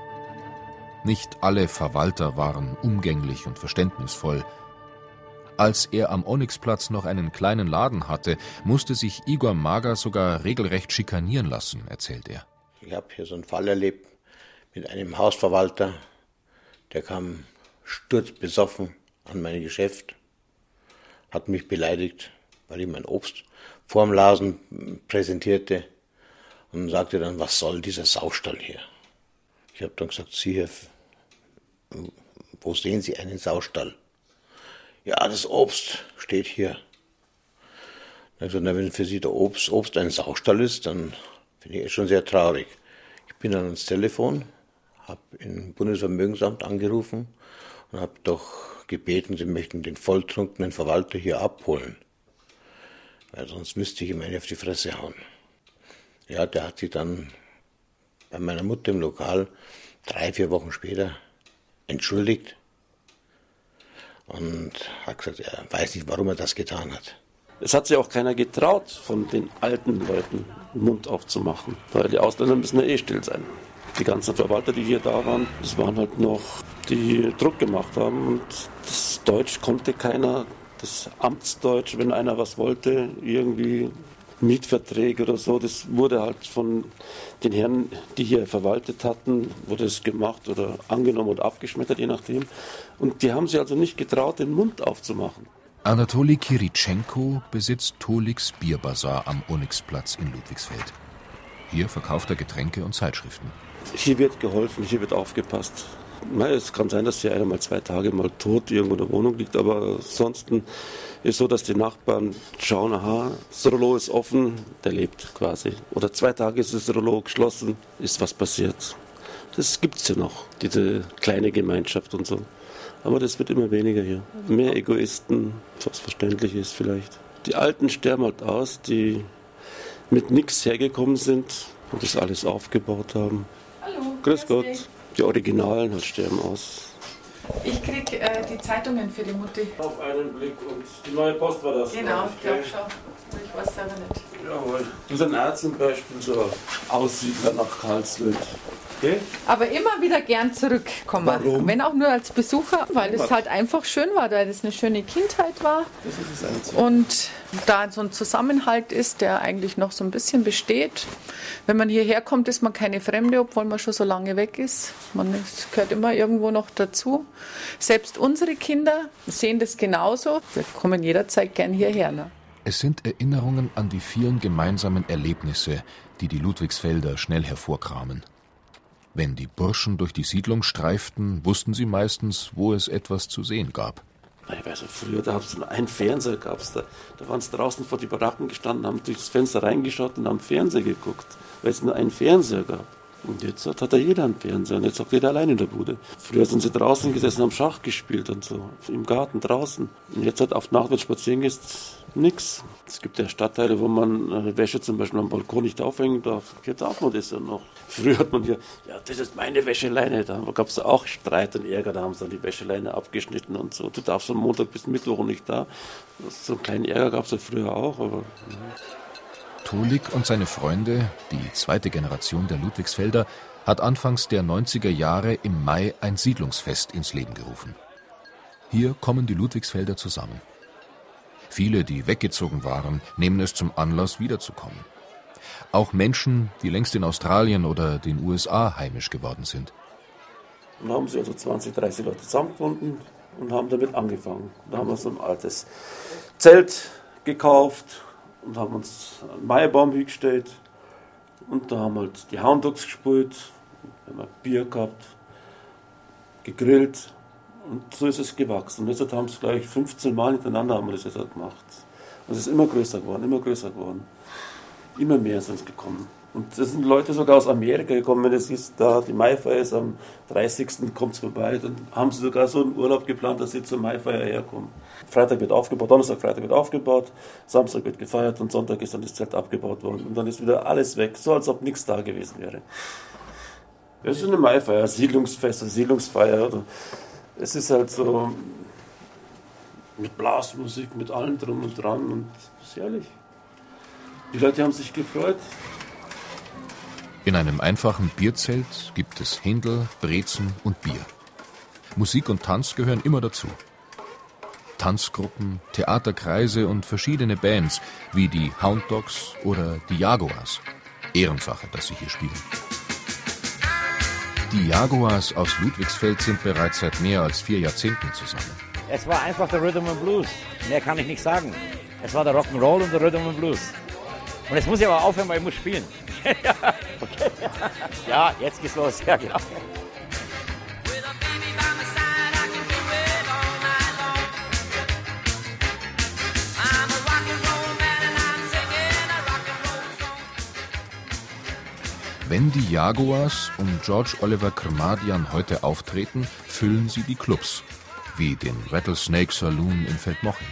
Nicht 1.03 1.37
alle 1.41 1.67
Verwalter 1.67 2.37
waren 2.37 2.77
umgänglich 2.81 3.47
und 3.47 3.59
verständnisvoll. 3.59 4.45
Als 5.57 5.87
er 5.87 6.09
am 6.09 6.25
Onyxplatz 6.25 6.89
noch 6.89 7.03
einen 7.03 7.33
kleinen 7.33 7.67
Laden 7.67 8.07
hatte, 8.07 8.37
musste 8.63 8.95
sich 8.95 9.21
Igor 9.25 9.53
Mager 9.53 9.97
sogar 9.97 10.45
regelrecht 10.45 10.93
schikanieren 10.93 11.47
lassen, 11.47 11.83
erzählt 11.89 12.29
er. 12.29 12.45
Ich 12.79 12.93
habe 12.93 13.07
hier 13.13 13.25
so 13.25 13.35
einen 13.35 13.43
Fall 13.43 13.67
erlebt 13.67 14.07
mit 14.73 14.89
einem 14.89 15.17
Hausverwalter, 15.17 15.93
der 16.93 17.01
kam 17.01 17.43
sturzbesoffen 17.83 18.95
an 19.25 19.41
mein 19.41 19.61
Geschäft, 19.61 20.15
hat 21.31 21.47
mich 21.47 21.67
beleidigt, 21.67 22.31
weil 22.67 22.81
ich 22.81 22.87
mein 22.87 23.05
Obst 23.05 23.43
vorm 23.87 24.13
Laden 24.13 25.01
präsentierte 25.07 25.85
und 26.71 26.89
sagte 26.89 27.19
dann, 27.19 27.39
was 27.39 27.57
soll 27.57 27.81
dieser 27.81 28.05
Saustall 28.05 28.57
hier? 28.59 28.79
Ich 29.73 29.81
habe 29.81 29.93
dann 29.95 30.09
gesagt, 30.09 30.33
Sie, 30.33 30.57
Herr, 30.59 30.69
wo 32.61 32.73
sehen 32.73 33.01
Sie 33.01 33.17
einen 33.17 33.37
Saustall? 33.37 33.95
Ja, 35.03 35.15
das 35.27 35.49
Obst 35.49 36.03
steht 36.17 36.47
hier. 36.47 36.77
Dann 38.37 38.49
gesagt, 38.49 38.63
na, 38.63 38.75
wenn 38.75 38.91
für 38.91 39.05
Sie 39.05 39.19
der 39.19 39.31
Obst, 39.31 39.69
Obst 39.69 39.97
ein 39.97 40.11
Saustall 40.11 40.61
ist, 40.61 40.85
dann 40.85 41.13
finde 41.59 41.79
ich 41.79 41.85
es 41.85 41.91
schon 41.91 42.07
sehr 42.07 42.23
traurig. 42.23 42.67
Ich 43.27 43.35
bin 43.35 43.51
dann 43.51 43.65
ans 43.65 43.85
Telefon, 43.85 44.45
habe 44.99 45.21
im 45.39 45.73
Bundesvermögensamt 45.73 46.63
angerufen 46.63 47.27
und 47.91 47.99
habe 47.99 48.13
doch 48.23 48.80
gebeten, 48.91 49.37
sie 49.37 49.45
möchten 49.45 49.81
den 49.81 49.95
volltrunkenen 49.95 50.71
Verwalter 50.71 51.17
hier 51.17 51.41
abholen. 51.41 51.95
Weil 53.31 53.47
sonst 53.47 53.75
müsste 53.77 54.03
ich 54.03 54.11
ihm 54.11 54.21
eine 54.21 54.37
auf 54.37 54.45
die 54.45 54.55
Fresse 54.55 55.01
hauen. 55.01 55.15
Ja, 56.27 56.45
der 56.45 56.67
hat 56.67 56.77
sich 56.77 56.91
dann 56.91 57.31
bei 58.29 58.37
meiner 58.37 58.63
Mutter 58.63 58.91
im 58.91 58.99
Lokal 58.99 59.47
drei, 60.05 60.31
vier 60.33 60.49
Wochen 60.51 60.71
später 60.71 61.15
entschuldigt 61.87 62.55
und 64.27 64.71
hat 65.05 65.17
gesagt, 65.17 65.39
er 65.39 65.65
weiß 65.69 65.95
nicht, 65.95 66.07
warum 66.07 66.27
er 66.27 66.35
das 66.35 66.55
getan 66.55 66.93
hat. 66.93 67.15
Es 67.59 67.73
hat 67.73 67.87
sich 67.87 67.97
auch 67.97 68.09
keiner 68.09 68.33
getraut, 68.33 68.89
von 68.89 69.27
den 69.29 69.49
alten 69.61 70.05
Leuten 70.07 70.45
Mund 70.73 71.07
aufzumachen, 71.07 71.77
weil 71.93 72.09
die 72.09 72.17
Ausländer 72.17 72.55
müssen 72.55 72.79
ja 72.79 72.85
eh 72.85 72.97
still 72.97 73.23
sein. 73.23 73.43
Die 73.99 74.03
ganzen 74.03 74.35
Verwalter, 74.35 74.71
die 74.71 74.83
hier 74.83 74.99
da 74.99 75.25
waren, 75.25 75.47
das 75.61 75.77
waren 75.77 75.97
halt 75.97 76.17
noch, 76.17 76.63
die 76.91 77.33
Druck 77.37 77.57
gemacht 77.57 77.95
haben 77.95 78.27
und 78.27 78.41
das 78.85 79.21
Deutsch 79.23 79.61
konnte 79.61 79.93
keiner, 79.93 80.45
das 80.79 81.09
Amtsdeutsch, 81.19 81.97
wenn 81.97 82.11
einer 82.11 82.37
was 82.37 82.57
wollte, 82.57 83.09
irgendwie 83.23 83.89
Mietverträge 84.41 85.23
oder 85.23 85.37
so, 85.37 85.59
das 85.59 85.85
wurde 85.91 86.21
halt 86.21 86.45
von 86.45 86.85
den 87.43 87.51
Herren, 87.51 87.89
die 88.17 88.23
hier 88.23 88.45
verwaltet 88.47 89.03
hatten, 89.05 89.51
wurde 89.67 89.85
es 89.85 90.03
gemacht 90.03 90.49
oder 90.49 90.79
angenommen 90.87 91.29
oder 91.29 91.45
abgeschmettert, 91.45 91.99
je 91.99 92.07
nachdem. 92.07 92.43
Und 92.99 93.21
die 93.21 93.31
haben 93.31 93.47
sich 93.47 93.59
also 93.59 93.75
nicht 93.75 93.97
getraut, 93.97 94.39
den 94.39 94.51
Mund 94.51 94.85
aufzumachen. 94.85 95.47
Anatoli 95.83 96.37
Kiritschenko 96.37 97.41
besitzt 97.51 97.95
Toliks 97.99 98.51
Bierbazar 98.59 99.27
am 99.27 99.43
Onyxplatz 99.47 100.15
in 100.15 100.31
Ludwigsfeld. 100.31 100.93
Hier 101.71 101.87
verkauft 101.87 102.29
er 102.29 102.35
Getränke 102.35 102.83
und 102.83 102.93
Zeitschriften. 102.93 103.47
Hier 103.95 104.17
wird 104.19 104.39
geholfen, 104.39 104.83
hier 104.83 104.99
wird 104.99 105.13
aufgepasst. 105.13 105.85
Es 106.39 106.71
kann 106.71 106.89
sein, 106.89 107.05
dass 107.05 107.21
hier 107.21 107.33
einer 107.33 107.45
mal 107.45 107.59
zwei 107.59 107.79
Tage 107.79 108.11
mal 108.11 108.29
tot 108.37 108.71
irgendwo 108.71 108.95
in 108.95 108.99
der 108.99 109.11
Wohnung 109.11 109.37
liegt, 109.37 109.55
aber 109.55 109.97
ansonsten 109.97 110.63
ist 111.23 111.37
so, 111.37 111.47
dass 111.47 111.63
die 111.63 111.75
Nachbarn 111.75 112.35
schauen, 112.57 112.93
aha, 112.93 113.31
das 113.49 113.71
Rollo 113.71 113.95
ist 113.95 114.09
offen, 114.09 114.53
der 114.83 114.93
lebt 114.93 115.33
quasi. 115.33 115.73
Oder 115.91 116.13
zwei 116.13 116.33
Tage 116.33 116.61
ist 116.61 116.73
das 116.73 116.93
Rollo 116.95 117.21
geschlossen, 117.21 117.75
ist 117.99 118.21
was 118.21 118.33
passiert. 118.33 118.95
Das 119.55 119.81
gibt 119.81 119.97
es 119.97 120.07
ja 120.07 120.15
noch, 120.15 120.45
diese 120.61 121.01
kleine 121.19 121.51
Gemeinschaft 121.51 122.13
und 122.13 122.25
so. 122.25 122.39
Aber 123.03 123.19
das 123.19 123.37
wird 123.39 123.49
immer 123.49 123.69
weniger 123.71 124.01
hier. 124.01 124.21
Mehr 124.47 124.75
Egoisten, 124.75 125.53
was 125.83 125.99
verständlich 125.99 126.55
ist 126.55 126.71
vielleicht. 126.71 127.19
Die 127.45 127.55
Alten 127.55 127.89
sterben 127.89 128.23
halt 128.23 128.43
aus, 128.43 128.81
die 128.81 129.23
mit 130.11 130.29
nichts 130.29 130.65
hergekommen 130.65 131.15
sind 131.15 131.65
und 131.91 132.03
das 132.03 132.15
alles 132.15 132.45
aufgebaut 132.45 133.15
haben. 133.15 133.45
Hallo. 133.81 134.17
Grüß 134.23 134.45
Gott. 134.47 134.87
Die 135.17 135.23
Originalen 135.23 135.91
halt 135.91 136.05
sterben 136.05 136.39
aus. 136.41 136.87
Ich 137.63 137.81
krieg 137.83 138.13
äh, 138.13 138.45
die 138.49 138.57
Zeitungen 138.57 139.09
für 139.09 139.23
die 139.23 139.33
Mutti. 139.33 139.67
Auf 139.77 139.99
einen 139.99 140.33
Blick 140.33 140.55
und 140.69 140.85
die 141.05 141.11
neue 141.11 141.33
Post 141.33 141.63
war 141.63 141.73
das. 141.73 141.91
Genau, 141.91 142.29
ich 142.33 142.41
glaube 142.41 142.63
schon. 142.63 142.79
Ich 143.43 143.57
weiß 143.57 143.75
selber 143.75 143.93
nicht. 143.93 144.21
Jawohl. 144.45 144.85
Unser 145.09 145.39
Arzt 145.39 145.61
zum 145.61 145.77
Beispiel 145.77 146.21
so 146.21 146.49
Aussiedler 146.89 147.53
nach 147.53 147.79
Karlsruhe. 147.79 148.33
Okay? 149.01 149.17
Aber 149.47 149.67
immer 149.67 149.99
wieder 149.99 150.21
gern 150.21 150.53
zurückkommen. 150.53 151.25
Warum? 151.25 151.67
Wenn 151.67 151.81
auch 151.81 151.93
nur 151.93 152.07
als 152.07 152.31
Besucher, 152.31 152.87
weil 152.93 153.13
es 153.13 153.31
halt 153.31 153.47
einfach 153.47 153.83
schön 153.83 154.09
war, 154.13 154.29
weil 154.29 154.47
es 154.47 154.63
eine 154.63 154.71
schöne 154.71 155.01
Kindheit 155.01 155.63
war. 155.63 155.85
Das 156.03 156.13
ist 156.13 156.43
das 156.43 156.49
Einzige. 156.49 156.77
Und 156.77 157.29
da 157.65 157.91
so 157.91 158.01
ein 158.01 158.11
Zusammenhalt 158.11 158.91
ist, 158.91 159.21
der 159.21 159.41
eigentlich 159.41 159.77
noch 159.77 159.91
so 159.91 160.03
ein 160.03 160.11
bisschen 160.11 160.43
besteht. 160.43 161.07
Wenn 161.65 161.77
man 161.77 161.89
hierher 161.89 162.21
kommt, 162.21 162.47
ist 162.47 162.61
man 162.61 162.73
keine 162.73 163.01
Fremde, 163.01 163.39
obwohl 163.39 163.65
man 163.65 163.79
schon 163.79 163.93
so 163.93 164.03
lange 164.03 164.35
weg 164.35 164.59
ist. 164.59 164.93
Man 165.13 165.33
ist, 165.33 165.71
gehört 165.71 165.91
immer 165.91 166.13
irgendwo 166.13 166.51
noch 166.51 166.69
dazu. 166.69 167.25
Selbst 167.79 168.17
unsere 168.19 168.55
Kinder 168.55 169.09
sehen 169.25 169.59
das 169.59 169.77
genauso. 169.77 170.41
Wir 170.53 170.63
kommen 170.79 171.01
jederzeit 171.01 171.55
gern 171.55 171.73
hierher. 171.73 172.11
Ne? 172.11 172.29
Es 172.63 172.79
sind 172.79 173.03
Erinnerungen 173.05 173.71
an 173.73 173.89
die 173.89 173.99
vielen 173.99 174.39
gemeinsamen 174.39 175.09
Erlebnisse, 175.09 175.83
die 176.19 176.27
die 176.27 176.37
Ludwigsfelder 176.37 177.17
schnell 177.17 177.43
hervorkramen. 177.43 178.23
Wenn 179.13 179.35
die 179.35 179.47
Burschen 179.47 179.97
durch 179.97 180.13
die 180.13 180.23
Siedlung 180.23 180.63
streiften, 180.63 181.43
wussten 181.45 181.73
sie 181.73 181.85
meistens, 181.85 182.51
wo 182.55 182.73
es 182.73 182.87
etwas 182.87 183.27
zu 183.27 183.43
sehen 183.43 183.73
gab. 183.73 184.03
Ich 184.47 184.65
weiß 184.65 184.81
nicht, 184.81 184.91
früher, 184.91 185.21
da 185.21 185.39
nur 185.57 185.69
einen 185.69 185.87
Fernseher 185.87 186.37
gab's 186.37 186.73
da. 186.73 186.83
Da 187.17 187.27
waren 187.27 187.41
sie 187.41 187.51
draußen 187.51 187.85
vor 187.85 187.97
die 187.97 188.07
Baracken 188.07 188.47
gestanden, 188.47 188.85
haben 188.85 189.01
durchs 189.03 189.29
Fenster 189.29 189.63
reingeschaut 189.63 190.17
und 190.17 190.27
haben 190.27 190.39
Fernseher 190.39 190.81
geguckt, 190.81 191.27
weil 191.61 191.71
es 191.71 191.81
nur 191.81 191.95
einen 191.95 192.11
Fernseher 192.11 192.63
gab. 192.63 192.85
Und 193.23 193.43
jetzt 193.43 193.65
hat, 193.67 193.93
ja 193.93 193.99
jeder 193.99 194.23
einen 194.23 194.35
Fernseher 194.35 194.77
und 194.77 194.83
jetzt 194.83 194.99
hockt 194.99 195.11
jeder 195.11 195.29
allein 195.29 195.49
in 195.49 195.57
der 195.57 195.67
Bude. 195.67 195.97
Früher 196.17 196.45
sind 196.45 196.61
sie 196.61 196.71
draußen 196.71 197.13
gesessen, 197.13 197.43
haben 197.43 197.51
Schach 197.51 197.81
gespielt 197.81 198.29
und 198.29 198.43
so, 198.43 198.69
im 198.87 199.05
Garten 199.05 199.39
draußen. 199.39 199.89
Und 200.15 200.23
jetzt 200.23 200.41
hat 200.41 200.53
auf 200.53 200.71
Nacht, 200.71 200.89
wenn 200.89 200.97
du 200.97 201.03
spazieren 201.03 201.41
gehst, 201.41 202.01
nix. 202.15 202.63
Es 202.87 202.99
gibt 202.99 203.19
ja 203.19 203.29
Stadtteile, 203.29 203.79
wo 203.79 203.87
man 203.87 204.31
äh, 204.31 204.57
Wäsche 204.57 204.81
zum 204.81 204.97
Beispiel 204.97 205.19
am 205.19 205.29
Balkon 205.29 205.63
nicht 205.63 205.79
aufhängen 205.81 206.21
darf. 206.23 206.55
Hier 206.63 206.73
darf 206.73 206.99
man 207.01 207.13
das 207.13 207.31
ja 207.31 207.39
noch. 207.39 207.61
Früher 207.87 208.17
hat 208.17 208.31
man 208.31 208.43
ja, 208.43 208.55
ja, 208.87 208.99
das 209.05 209.19
ist 209.19 209.35
meine 209.35 209.65
Wäscheleine. 209.65 210.25
Da 210.25 210.41
gab 210.53 210.67
es 210.67 210.79
auch 210.79 211.05
Streit 211.05 211.55
und 211.55 211.65
Ärger, 211.65 211.93
da 211.93 212.01
haben 212.01 212.13
sie 212.13 212.21
dann 212.21 212.31
die 212.31 212.41
Wäscheleine 212.41 212.93
abgeschnitten 212.93 213.55
und 213.55 213.73
so. 213.73 213.89
Du 213.89 214.01
darfst 214.01 214.27
von 214.27 214.37
Montag 214.37 214.71
bis 214.71 214.87
Mittwoch 214.87 215.23
nicht 215.23 215.47
da. 215.47 215.67
So 216.29 216.53
einen 216.53 216.63
kleinen 216.63 216.85
Ärger 216.85 217.11
gab 217.11 217.25
es 217.25 217.31
ja 217.31 217.37
früher 217.37 217.75
auch, 217.75 217.99
aber. 217.99 218.23
Ja. 218.49 219.00
Tolik 219.71 220.13
und 220.13 220.25
seine 220.25 220.47
Freunde, 220.47 221.09
die 221.31 221.53
zweite 221.53 221.89
Generation 221.89 222.45
der 222.45 222.57
Ludwigsfelder, 222.57 223.25
hat 223.65 223.79
anfangs 223.79 224.27
der 224.27 224.43
90er 224.43 224.89
Jahre 224.89 225.35
im 225.35 225.63
Mai 225.63 225.93
ein 226.01 226.17
Siedlungsfest 226.17 226.91
ins 226.91 227.13
Leben 227.13 227.33
gerufen. 227.33 227.73
Hier 228.69 228.95
kommen 228.99 229.27
die 229.27 229.33
Ludwigsfelder 229.33 229.95
zusammen. 229.95 230.41
Viele, 231.49 231.85
die 231.85 232.05
weggezogen 232.05 232.65
waren, 232.65 233.01
nehmen 233.15 233.39
es 233.39 233.53
zum 233.53 233.71
Anlass, 233.77 234.19
wiederzukommen. 234.19 234.77
Auch 235.71 235.93
Menschen, 235.93 236.51
die 236.63 236.69
längst 236.69 236.93
in 236.95 237.05
Australien 237.05 237.63
oder 237.63 237.97
den 237.97 238.21
USA 238.27 238.75
heimisch 238.75 239.09
geworden 239.09 239.45
sind. 239.45 239.71
Dann 240.81 240.91
haben 240.91 241.07
sie 241.07 241.19
also 241.19 241.33
20, 241.33 241.73
30 241.73 242.05
Leute 242.07 242.17
zusammengefunden 242.17 242.97
und 243.39 243.53
haben 243.53 243.69
damit 243.69 243.95
angefangen. 243.95 244.51
Da 244.69 244.79
haben 244.79 244.89
wir 244.89 244.97
so 244.97 245.11
ein 245.11 245.21
altes 245.21 245.65
Zelt 246.37 246.89
gekauft 247.23 248.03
und 248.43 248.57
haben 248.57 248.75
uns 248.75 249.19
einen 249.31 249.45
Maibaum 249.45 249.91
hingestellt. 249.91 250.51
Und 251.49 251.71
da 251.71 251.79
haben 251.79 251.97
halt 251.97 252.31
die 252.31 252.39
Hound 252.39 252.63
Dogs 252.63 252.83
gespielt, 252.83 253.51
haben 254.07 254.19
wir 254.19 254.27
Bier 254.43 254.65
gehabt, 254.65 255.05
gegrillt 256.43 257.11
und 257.69 257.93
so 257.93 258.07
ist 258.07 258.19
es 258.19 258.35
gewachsen. 258.35 258.81
Und 258.81 258.87
jetzt 258.89 259.13
haben 259.13 259.25
es 259.25 259.39
gleich 259.39 259.67
15 259.67 260.13
Mal 260.15 260.33
hintereinander 260.33 260.75
haben 260.75 260.87
wir 260.87 260.97
das 260.97 261.13
gemacht. 261.13 261.65
Und 262.27 262.33
es 262.33 262.39
ist 262.39 262.47
immer 262.47 262.67
größer 262.67 262.99
geworden, 262.99 263.23
immer 263.23 263.39
größer 263.39 263.69
geworden. 263.69 264.05
Immer 264.97 265.17
mehr 265.17 265.41
sind 265.41 265.55
es 265.55 265.65
gekommen. 265.65 266.07
Und 266.33 266.57
es 266.57 266.71
sind 266.71 266.85
Leute 266.85 267.11
sogar 267.11 267.37
aus 267.37 267.47
Amerika 267.47 267.93
gekommen, 267.93 268.23
wenn 268.23 268.33
es 268.33 268.49
ist, 268.49 268.75
da 268.77 269.01
die 269.01 269.11
Maifeier 269.11 269.57
ist, 269.57 269.73
am 269.73 269.97
30. 270.29 270.93
kommt 270.93 271.13
es 271.13 271.19
vorbei, 271.19 271.57
dann 271.57 271.75
haben 271.91 272.11
sie 272.11 272.21
sogar 272.21 272.47
so 272.47 272.61
einen 272.61 272.77
Urlaub 272.77 273.05
geplant, 273.05 273.41
dass 273.41 273.51
sie 273.51 273.63
zur 273.63 273.79
Maifeier 273.79 274.25
herkommen. 274.25 274.69
Freitag 275.07 275.41
wird 275.41 275.51
aufgebaut, 275.51 275.91
Donnerstag, 275.91 276.21
Freitag 276.21 276.43
wird 276.43 276.53
aufgebaut, 276.53 277.11
Samstag 277.47 277.83
wird 277.83 277.99
gefeiert 277.99 278.39
und 278.39 278.49
Sonntag 278.49 278.81
ist 278.81 278.93
dann 278.93 279.01
das 279.01 279.13
Zelt 279.13 279.35
abgebaut 279.35 279.83
worden. 279.83 280.05
Und 280.07 280.15
dann 280.15 280.25
ist 280.25 280.41
wieder 280.41 280.65
alles 280.65 280.95
weg, 280.95 281.17
so 281.17 281.33
als 281.33 281.49
ob 281.49 281.61
nichts 281.61 281.83
da 281.85 281.99
gewesen 281.99 282.39
wäre. 282.39 282.61
Es 284.03 284.17
ist 284.21 284.27
eine 284.27 284.37
Maifeier, 284.37 284.87
Siedlungsfest, 284.87 285.69
Siedlungsfeier. 285.69 286.47
Oder 286.47 286.63
es 287.37 287.55
ist 287.55 287.69
halt 287.69 287.91
so 287.91 288.31
mit 289.97 290.17
Blasmusik, 290.17 290.95
mit 290.95 291.11
allem 291.11 291.37
drum 291.37 291.63
und 291.63 291.75
dran 291.75 292.05
und 292.11 292.25
es 292.61 292.69
ist 292.69 292.77
herrlich. 292.77 293.05
Die 294.33 294.39
Leute 294.39 294.63
haben 294.63 294.71
sich 294.71 294.93
gefreut. 294.93 295.37
In 297.23 297.35
einem 297.35 297.61
einfachen 297.61 298.09
Bierzelt 298.09 298.65
gibt 298.95 299.21
es 299.21 299.43
Händel, 299.43 299.87
Brezen 300.01 300.53
und 300.63 300.81
Bier. 300.81 301.05
Musik 301.95 302.29
und 302.29 302.41
Tanz 302.41 302.73
gehören 302.73 303.01
immer 303.01 303.21
dazu. 303.21 303.47
Tanzgruppen, 304.79 305.61
Theaterkreise 305.73 306.67
und 306.67 306.83
verschiedene 306.83 307.37
Bands 307.37 307.79
wie 308.13 308.27
die 308.27 308.51
Hound 308.59 308.83
Dogs 308.89 309.35
oder 309.43 309.79
die 309.89 309.97
Jaguars. 309.97 310.61
Ehrensache, 311.13 311.67
dass 311.71 311.87
sie 311.87 311.93
hier 311.93 312.09
spielen. 312.09 312.31
Die 314.51 314.67
Jaguars 314.67 315.35
aus 315.35 315.59
Ludwigsfeld 315.59 316.19
sind 316.21 316.41
bereits 316.41 316.79
seit 316.79 316.99
mehr 317.01 317.21
als 317.21 317.41
vier 317.41 317.59
Jahrzehnten 317.59 318.11
zusammen. 318.13 318.51
Es 318.89 319.05
war 319.05 319.21
einfach 319.21 319.47
der 319.47 319.61
Rhythm 319.61 319.85
and 319.85 320.01
Blues. 320.01 320.27
Mehr 320.67 320.81
kann 320.81 320.97
ich 320.97 321.05
nicht 321.05 321.21
sagen. 321.21 321.53
Es 322.01 322.15
war 322.15 322.23
der 322.23 322.33
Rock'n'Roll 322.33 322.81
und 322.81 322.91
der 322.91 322.99
Rhythm 322.99 323.27
and 323.27 323.37
Blues. 323.37 323.59
Und 324.51 324.57
jetzt 324.57 324.67
muss 324.67 324.81
ich 324.81 324.85
aber 324.85 325.01
aufhören, 325.01 325.29
weil 325.29 325.37
ich 325.37 325.43
muss 325.45 325.53
spielen. 325.53 325.85
okay. 326.99 327.31
Ja, 328.07 328.35
jetzt 328.41 328.61
geht's 328.61 328.75
los. 328.75 329.01
Ja, 329.05 329.15
genau. 329.15 329.37
Wenn 342.27 342.51
die 342.51 342.69
Jaguars 342.69 343.51
um 343.57 343.79
George 343.85 344.17
Oliver 344.19 344.51
Kermadian 344.51 345.31
heute 345.31 345.63
auftreten, 345.63 346.27
füllen 346.45 346.89
sie 346.89 347.03
die 347.03 347.15
Clubs, 347.15 347.63
wie 348.17 348.35
den 348.35 348.57
Rattlesnake 348.69 349.31
Saloon 349.33 349.85
in 349.85 349.97
Feldmoching. 349.97 350.47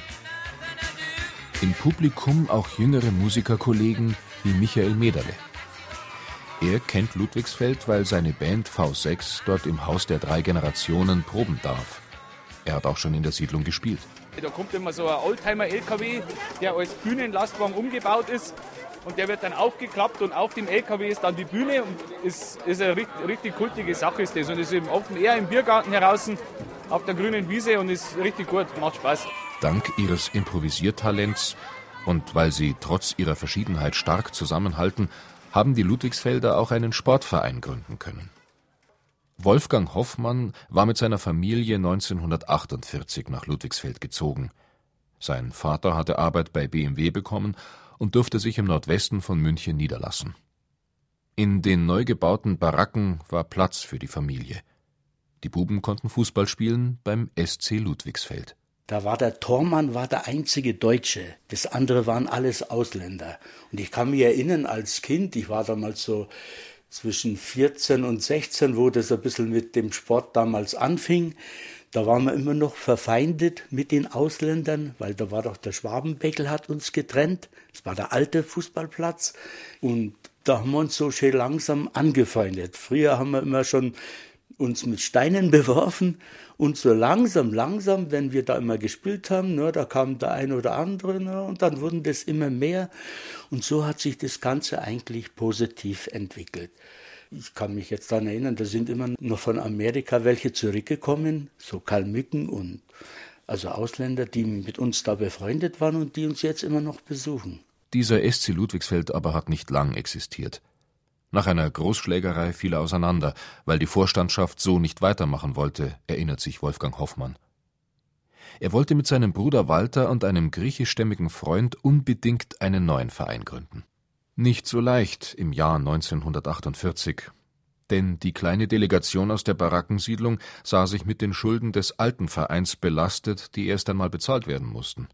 Im 1.61 1.73
Publikum 1.73 2.49
auch 2.49 2.69
jüngere 2.77 3.11
Musikerkollegen 3.11 4.15
wie 4.45 4.53
Michael 4.53 4.91
Mederle. 4.91 5.33
Er 6.61 6.79
kennt 6.79 7.15
Ludwigsfeld, 7.15 7.85
weil 7.89 8.05
seine 8.05 8.31
Band 8.31 8.69
V6 8.69 9.41
dort 9.45 9.65
im 9.65 9.85
Haus 9.85 10.05
der 10.05 10.19
drei 10.19 10.41
Generationen 10.41 11.23
proben 11.23 11.59
darf. 11.61 12.01
Er 12.63 12.75
hat 12.75 12.85
auch 12.85 12.95
schon 12.95 13.13
in 13.13 13.23
der 13.23 13.33
Siedlung 13.33 13.65
gespielt. 13.65 13.99
Da 14.41 14.49
kommt 14.49 14.73
immer 14.73 14.93
so 14.93 15.09
ein 15.09 15.17
Oldtimer-LKW, 15.17 16.21
der 16.61 16.75
als 16.75 16.93
Bühnenlastwagen 16.93 17.75
umgebaut 17.75 18.29
ist. 18.29 18.53
Und 19.03 19.17
der 19.17 19.27
wird 19.27 19.43
dann 19.43 19.51
aufgeklappt 19.51 20.21
und 20.21 20.31
auf 20.31 20.53
dem 20.53 20.67
LKW 20.67 21.09
ist 21.09 21.23
dann 21.25 21.35
die 21.35 21.45
Bühne 21.45 21.83
und 21.83 21.97
ist, 22.23 22.57
ist 22.65 22.81
eine 22.81 22.95
richtig, 22.95 23.27
richtig 23.27 23.55
kultige 23.57 23.95
Sache 23.95 24.21
ist 24.21 24.33
das. 24.33 24.49
Und 24.49 24.59
ist 24.59 24.71
im 24.71 24.87
Open 24.87 25.17
Air 25.17 25.35
im 25.35 25.47
Biergarten 25.47 25.91
heraus 25.91 26.29
auf 26.89 27.05
der 27.05 27.15
grünen 27.15 27.49
Wiese 27.49 27.79
und 27.79 27.89
ist 27.89 28.17
richtig 28.17 28.47
gut, 28.47 28.67
macht 28.79 28.95
Spaß. 28.95 29.25
Dank 29.61 29.91
ihres 29.97 30.29
Improvisiertalents 30.29 31.55
und 32.05 32.33
weil 32.35 32.51
sie 32.51 32.75
trotz 32.79 33.13
ihrer 33.17 33.35
Verschiedenheit 33.35 33.95
stark 33.95 34.33
zusammenhalten, 34.33 35.09
haben 35.51 35.75
die 35.75 35.83
Ludwigsfelder 35.83 36.57
auch 36.57 36.71
einen 36.71 36.93
Sportverein 36.93 37.61
gründen 37.61 37.99
können. 37.99 38.29
Wolfgang 39.37 39.93
Hoffmann 39.93 40.53
war 40.69 40.85
mit 40.85 40.97
seiner 40.97 41.17
Familie 41.17 41.75
1948 41.75 43.29
nach 43.29 43.45
Ludwigsfeld 43.45 44.01
gezogen. 44.01 44.51
Sein 45.19 45.51
Vater 45.51 45.95
hatte 45.95 46.19
Arbeit 46.19 46.53
bei 46.53 46.67
BMW 46.67 47.09
bekommen 47.09 47.55
und 47.97 48.15
durfte 48.15 48.39
sich 48.39 48.57
im 48.57 48.65
Nordwesten 48.65 49.21
von 49.21 49.39
München 49.39 49.77
niederlassen. 49.77 50.35
In 51.35 51.61
den 51.61 51.85
neu 51.85 52.03
gebauten 52.03 52.57
Baracken 52.57 53.19
war 53.29 53.45
Platz 53.45 53.79
für 53.79 53.97
die 53.97 54.07
Familie. 54.07 54.61
Die 55.43 55.49
Buben 55.49 55.81
konnten 55.81 56.09
Fußball 56.09 56.47
spielen 56.47 56.99
beim 57.03 57.29
SC 57.37 57.71
Ludwigsfeld. 57.79 58.55
Da 58.87 59.03
war 59.03 59.17
der 59.17 59.39
Tormann 59.39 59.93
war 59.93 60.07
der 60.07 60.27
einzige 60.27 60.73
Deutsche. 60.73 61.21
Das 61.49 61.67
andere 61.67 62.07
waren 62.07 62.27
alles 62.27 62.71
Ausländer. 62.71 63.39
Und 63.71 63.79
ich 63.79 63.91
kann 63.91 64.09
mich 64.09 64.21
erinnern, 64.21 64.65
als 64.65 65.03
Kind, 65.03 65.35
ich 65.35 65.47
war 65.47 65.63
damals 65.63 66.01
so 66.01 66.27
zwischen 66.89 67.37
14 67.37 68.03
und 68.03 68.23
16, 68.23 68.75
wo 68.75 68.89
das 68.89 69.11
ein 69.11 69.21
bisschen 69.21 69.51
mit 69.51 69.75
dem 69.75 69.91
Sport 69.91 70.35
damals 70.35 70.73
anfing. 70.73 71.35
Da 71.91 72.05
waren 72.05 72.23
wir 72.23 72.33
immer 72.33 72.53
noch 72.53 72.75
verfeindet 72.75 73.63
mit 73.69 73.91
den 73.91 74.07
Ausländern, 74.07 74.95
weil 74.97 75.13
da 75.13 75.31
war 75.31 75.43
doch 75.43 75.57
der 75.57 75.71
Schwabenbeckel 75.71 76.49
hat 76.49 76.69
uns 76.69 76.91
getrennt. 76.91 77.49
Das 77.73 77.85
war 77.85 77.95
der 77.95 78.11
alte 78.11 78.43
Fußballplatz. 78.43 79.33
Und 79.81 80.15
da 80.43 80.59
haben 80.59 80.71
wir 80.71 80.79
uns 80.79 80.95
so 80.95 81.11
schön 81.11 81.33
langsam 81.33 81.89
angefreundet. 81.93 82.75
Früher 82.75 83.19
haben 83.19 83.31
wir 83.31 83.41
immer 83.41 83.63
schon 83.63 83.93
uns 84.57 84.85
mit 84.85 84.99
Steinen 84.99 85.51
beworfen 85.51 86.17
und 86.57 86.77
so 86.77 86.93
langsam, 86.93 87.53
langsam, 87.53 88.11
wenn 88.11 88.33
wir 88.33 88.43
da 88.43 88.57
immer 88.57 88.77
gespielt 88.77 89.29
haben, 89.29 89.55
ne, 89.55 89.71
da 89.71 89.85
kam 89.85 90.19
der 90.19 90.31
eine 90.31 90.55
oder 90.55 90.75
andere 90.75 91.19
ne, 91.21 91.43
und 91.43 91.61
dann 91.61 91.81
wurden 91.81 92.03
das 92.03 92.23
immer 92.23 92.49
mehr 92.49 92.89
und 93.49 93.63
so 93.63 93.85
hat 93.85 93.99
sich 93.99 94.17
das 94.17 94.41
Ganze 94.41 94.81
eigentlich 94.81 95.35
positiv 95.35 96.07
entwickelt. 96.07 96.71
Ich 97.31 97.53
kann 97.53 97.75
mich 97.75 97.91
jetzt 97.91 98.11
daran 98.11 98.27
erinnern, 98.27 98.55
da 98.55 98.65
sind 98.65 98.89
immer 98.89 99.09
noch 99.19 99.39
von 99.39 99.59
Amerika 99.59 100.23
welche 100.23 100.51
zurückgekommen, 100.51 101.49
so 101.57 101.79
Kalmücken 101.79 102.49
und 102.49 102.81
also 103.45 103.69
Ausländer, 103.69 104.25
die 104.25 104.43
mit 104.43 104.77
uns 104.79 105.03
da 105.03 105.15
befreundet 105.15 105.81
waren 105.81 105.95
und 105.95 106.15
die 106.15 106.25
uns 106.25 106.41
jetzt 106.41 106.63
immer 106.63 106.81
noch 106.81 107.01
besuchen. 107.01 107.59
Dieser 107.93 108.19
SC 108.31 108.49
Ludwigsfeld 108.49 109.13
aber 109.13 109.33
hat 109.33 109.49
nicht 109.49 109.69
lang 109.71 109.95
existiert. 109.95 110.61
Nach 111.31 111.45
einer 111.45 111.69
Großschlägerei 111.69 112.53
fiel 112.53 112.73
er 112.73 112.79
auseinander, 112.79 113.33
weil 113.65 113.77
die 113.77 113.85
Vorstandschaft 113.85 114.59
so 114.59 114.79
nicht 114.79 115.01
weitermachen 115.01 115.55
wollte, 115.55 115.95
erinnert 116.07 116.39
sich 116.39 116.61
Wolfgang 116.61 116.97
Hoffmann. 116.97 117.37
Er 118.59 118.71
wollte 118.71 118.95
mit 118.95 119.05
seinem 119.05 119.31
Bruder 119.31 119.67
Walter 119.67 120.09
und 120.09 120.23
einem 120.23 120.49
griechischstämmigen 120.49 121.29
Freund 121.29 121.75
unbedingt 121.83 122.61
einen 122.61 122.85
neuen 122.85 123.11
Verein 123.11 123.45
gründen. 123.45 123.83
Nicht 124.35 124.67
so 124.67 124.79
leicht 124.79 125.35
im 125.35 125.53
Jahr 125.53 125.75
1948, 125.75 127.29
denn 127.89 128.19
die 128.19 128.33
kleine 128.33 128.67
Delegation 128.67 129.31
aus 129.31 129.43
der 129.43 129.53
Barackensiedlung 129.53 130.39
sah 130.63 130.87
sich 130.87 131.05
mit 131.05 131.21
den 131.21 131.33
Schulden 131.33 131.71
des 131.71 131.99
alten 131.99 132.27
Vereins 132.27 132.75
belastet, 132.75 133.55
die 133.55 133.67
erst 133.67 133.89
einmal 133.89 134.09
bezahlt 134.09 134.47
werden 134.47 134.67
mussten. 134.67 135.07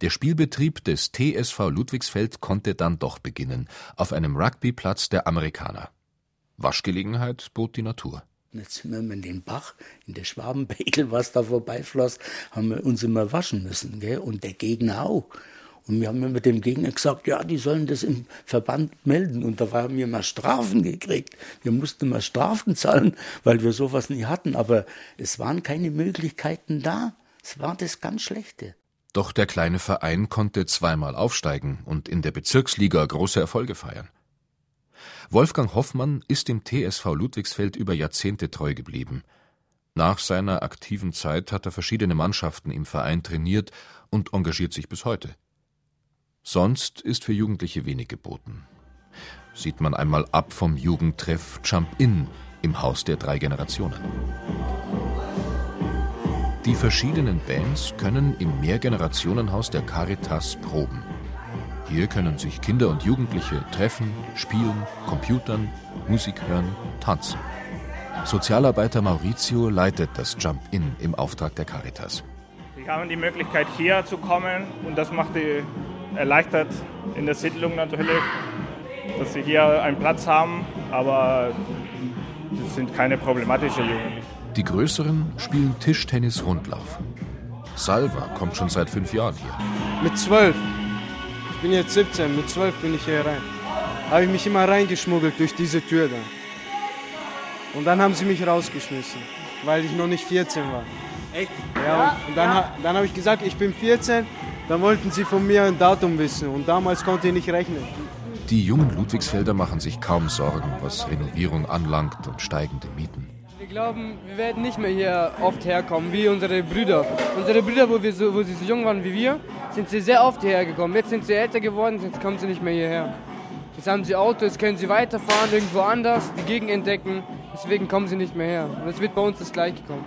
Der 0.00 0.10
Spielbetrieb 0.10 0.84
des 0.84 1.12
TSV 1.12 1.70
Ludwigsfeld 1.70 2.40
konnte 2.40 2.74
dann 2.74 2.98
doch 2.98 3.18
beginnen, 3.18 3.68
auf 3.96 4.12
einem 4.12 4.36
Rugbyplatz 4.36 5.08
der 5.08 5.26
Amerikaner. 5.26 5.90
Waschgelegenheit 6.56 7.48
bot 7.54 7.76
die 7.76 7.82
Natur. 7.82 8.22
Jetzt 8.52 8.74
sind 8.74 8.90
wir 8.90 8.98
in 8.98 9.22
den 9.22 9.42
Bach, 9.42 9.74
in 10.06 10.14
der 10.14 10.24
Schwabenbeckel, 10.24 11.10
was 11.10 11.32
da 11.32 11.42
vorbeifloss, 11.44 12.18
haben 12.50 12.70
wir 12.70 12.84
uns 12.84 13.02
immer 13.02 13.32
waschen 13.32 13.62
müssen. 13.62 14.00
Gell? 14.00 14.18
Und 14.18 14.42
der 14.42 14.54
Gegner 14.54 15.02
auch. 15.02 15.26
Und 15.86 16.00
wir 16.00 16.08
haben 16.08 16.22
immer 16.22 16.40
dem 16.40 16.60
Gegner 16.60 16.90
gesagt, 16.90 17.26
ja, 17.26 17.42
die 17.42 17.58
sollen 17.58 17.86
das 17.86 18.02
im 18.02 18.26
Verband 18.44 19.06
melden. 19.06 19.44
Und 19.44 19.60
da 19.60 19.70
haben 19.72 19.96
wir 19.96 20.06
mal 20.06 20.22
Strafen 20.22 20.82
gekriegt. 20.82 21.36
Wir 21.62 21.72
mussten 21.72 22.08
mal 22.08 22.20
Strafen 22.20 22.76
zahlen, 22.76 23.16
weil 23.44 23.62
wir 23.62 23.72
sowas 23.72 24.10
nie 24.10 24.24
hatten. 24.24 24.56
Aber 24.56 24.84
es 25.16 25.38
waren 25.38 25.62
keine 25.62 25.90
Möglichkeiten 25.90 26.82
da. 26.82 27.14
Es 27.42 27.58
war 27.58 27.76
das 27.76 28.00
ganz 28.00 28.22
Schlechte. 28.22 28.74
Doch 29.12 29.32
der 29.32 29.46
kleine 29.46 29.78
Verein 29.78 30.28
konnte 30.28 30.66
zweimal 30.66 31.16
aufsteigen 31.16 31.80
und 31.84 32.08
in 32.08 32.22
der 32.22 32.30
Bezirksliga 32.30 33.04
große 33.04 33.40
Erfolge 33.40 33.74
feiern. 33.74 34.08
Wolfgang 35.30 35.74
Hoffmann 35.74 36.24
ist 36.28 36.48
dem 36.48 36.64
TSV 36.64 37.06
Ludwigsfeld 37.14 37.76
über 37.76 37.94
Jahrzehnte 37.94 38.50
treu 38.50 38.74
geblieben. 38.74 39.22
Nach 39.94 40.18
seiner 40.18 40.62
aktiven 40.62 41.12
Zeit 41.12 41.52
hat 41.52 41.66
er 41.66 41.72
verschiedene 41.72 42.14
Mannschaften 42.14 42.70
im 42.70 42.86
Verein 42.86 43.22
trainiert 43.22 43.70
und 44.10 44.32
engagiert 44.32 44.72
sich 44.72 44.88
bis 44.88 45.04
heute. 45.04 45.34
Sonst 46.42 47.00
ist 47.00 47.24
für 47.24 47.32
Jugendliche 47.32 47.84
wenig 47.84 48.08
geboten. 48.08 48.66
Sieht 49.54 49.80
man 49.80 49.94
einmal 49.94 50.26
ab 50.32 50.52
vom 50.52 50.76
Jugendtreff 50.76 51.60
Jump 51.64 51.88
In 51.98 52.28
im 52.62 52.80
Haus 52.80 53.04
der 53.04 53.16
drei 53.16 53.38
Generationen. 53.38 54.79
Die 56.70 56.76
verschiedenen 56.76 57.40
Bands 57.48 57.92
können 57.98 58.36
im 58.38 58.60
Mehrgenerationenhaus 58.60 59.70
der 59.70 59.82
Caritas 59.82 60.54
proben. 60.54 61.02
Hier 61.88 62.06
können 62.06 62.38
sich 62.38 62.60
Kinder 62.60 62.90
und 62.90 63.02
Jugendliche 63.02 63.64
treffen, 63.72 64.12
spielen, 64.36 64.86
computern, 65.08 65.68
Musik 66.06 66.36
hören, 66.46 66.68
tanzen. 67.00 67.40
Sozialarbeiter 68.22 69.02
Maurizio 69.02 69.68
leitet 69.68 70.10
das 70.14 70.36
Jump-In 70.38 70.94
im 71.00 71.16
Auftrag 71.16 71.56
der 71.56 71.64
Caritas. 71.64 72.22
Sie 72.76 72.88
haben 72.88 73.08
die 73.08 73.16
Möglichkeit, 73.16 73.66
hier 73.76 74.06
zu 74.06 74.16
kommen 74.16 74.68
und 74.86 74.96
das 74.96 75.10
macht 75.10 75.34
die 75.34 75.64
erleichtert 76.16 76.68
in 77.16 77.26
der 77.26 77.34
Siedlung 77.34 77.74
natürlich, 77.74 78.22
dass 79.18 79.32
sie 79.32 79.42
hier 79.42 79.82
einen 79.82 79.98
Platz 79.98 80.24
haben, 80.28 80.64
aber 80.92 81.50
das 82.52 82.76
sind 82.76 82.94
keine 82.94 83.18
problematischen 83.18 83.88
Jungen. 83.88 84.39
Die 84.60 84.64
Größeren 84.64 85.24
spielen 85.38 85.74
Tischtennis-Rundlauf. 85.80 86.98
Salva 87.76 88.28
kommt 88.36 88.54
schon 88.54 88.68
seit 88.68 88.90
fünf 88.90 89.14
Jahren 89.14 89.34
hier. 89.36 89.54
Mit 90.02 90.18
zwölf. 90.18 90.54
Ich 91.54 91.62
bin 91.62 91.72
jetzt 91.72 91.94
17, 91.94 92.36
mit 92.36 92.50
zwölf 92.50 92.74
bin 92.82 92.94
ich 92.94 93.02
hier 93.06 93.24
rein. 93.24 93.40
Habe 94.10 94.24
ich 94.24 94.30
mich 94.30 94.46
immer 94.46 94.68
reingeschmuggelt 94.68 95.38
durch 95.38 95.54
diese 95.54 95.80
Tür 95.80 96.08
da. 96.08 97.78
Und 97.78 97.86
dann 97.86 98.02
haben 98.02 98.12
sie 98.12 98.26
mich 98.26 98.46
rausgeschmissen, 98.46 99.22
weil 99.64 99.82
ich 99.82 99.92
noch 99.92 100.06
nicht 100.06 100.24
14 100.24 100.62
war. 100.70 100.82
Echt? 101.32 101.50
Ja, 101.82 102.18
und 102.28 102.36
dann, 102.36 102.56
ja. 102.56 102.74
dann 102.82 102.96
habe 102.96 103.06
ich 103.06 103.14
gesagt, 103.14 103.40
ich 103.40 103.56
bin 103.56 103.72
14. 103.72 104.26
Dann 104.68 104.82
wollten 104.82 105.10
sie 105.10 105.24
von 105.24 105.46
mir 105.46 105.62
ein 105.62 105.78
Datum 105.78 106.18
wissen 106.18 106.50
und 106.50 106.68
damals 106.68 107.02
konnte 107.02 107.28
ich 107.28 107.32
nicht 107.32 107.48
rechnen. 107.48 107.82
Die 108.50 108.62
jungen 108.62 108.94
Ludwigsfelder 108.94 109.54
machen 109.54 109.80
sich 109.80 110.02
kaum 110.02 110.28
Sorgen, 110.28 110.70
was 110.82 111.08
Renovierung 111.08 111.64
anlangt 111.64 112.26
und 112.26 112.42
steigende 112.42 112.88
Mieten. 112.94 113.39
Wir 113.70 113.76
glauben, 113.76 114.18
wir 114.26 114.36
werden 114.36 114.64
nicht 114.64 114.78
mehr 114.78 114.90
hier 114.90 115.30
oft 115.40 115.64
herkommen, 115.64 116.12
wie 116.12 116.26
unsere 116.26 116.60
Brüder. 116.64 117.06
Unsere 117.36 117.62
Brüder, 117.62 117.88
wo, 117.88 118.02
wir 118.02 118.12
so, 118.12 118.34
wo 118.34 118.42
sie 118.42 118.54
so 118.54 118.64
jung 118.64 118.84
waren 118.84 119.04
wie 119.04 119.14
wir, 119.14 119.38
sind 119.70 119.88
sie 119.88 120.00
sehr 120.00 120.24
oft 120.24 120.40
hierher 120.40 120.66
gekommen. 120.66 120.92
Jetzt 120.96 121.10
sind 121.10 121.24
sie 121.24 121.34
älter 121.34 121.60
geworden, 121.60 122.00
jetzt 122.02 122.20
kommen 122.20 122.36
sie 122.36 122.48
nicht 122.48 122.60
mehr 122.60 122.72
hierher. 122.72 123.14
Jetzt 123.76 123.86
haben 123.86 124.02
sie 124.02 124.16
Auto, 124.16 124.44
jetzt 124.44 124.58
können 124.58 124.76
sie 124.76 124.88
weiterfahren, 124.88 125.52
irgendwo 125.52 125.82
anders, 125.82 126.32
die 126.36 126.42
Gegend 126.42 126.68
entdecken. 126.68 127.22
Deswegen 127.54 127.86
kommen 127.86 128.08
sie 128.08 128.16
nicht 128.16 128.34
mehr 128.34 128.48
her. 128.48 128.82
Und 128.82 128.88
es 128.88 129.00
wird 129.00 129.14
bei 129.14 129.22
uns 129.22 129.38
das 129.38 129.52
Gleiche 129.52 129.84
kommen. 129.84 130.04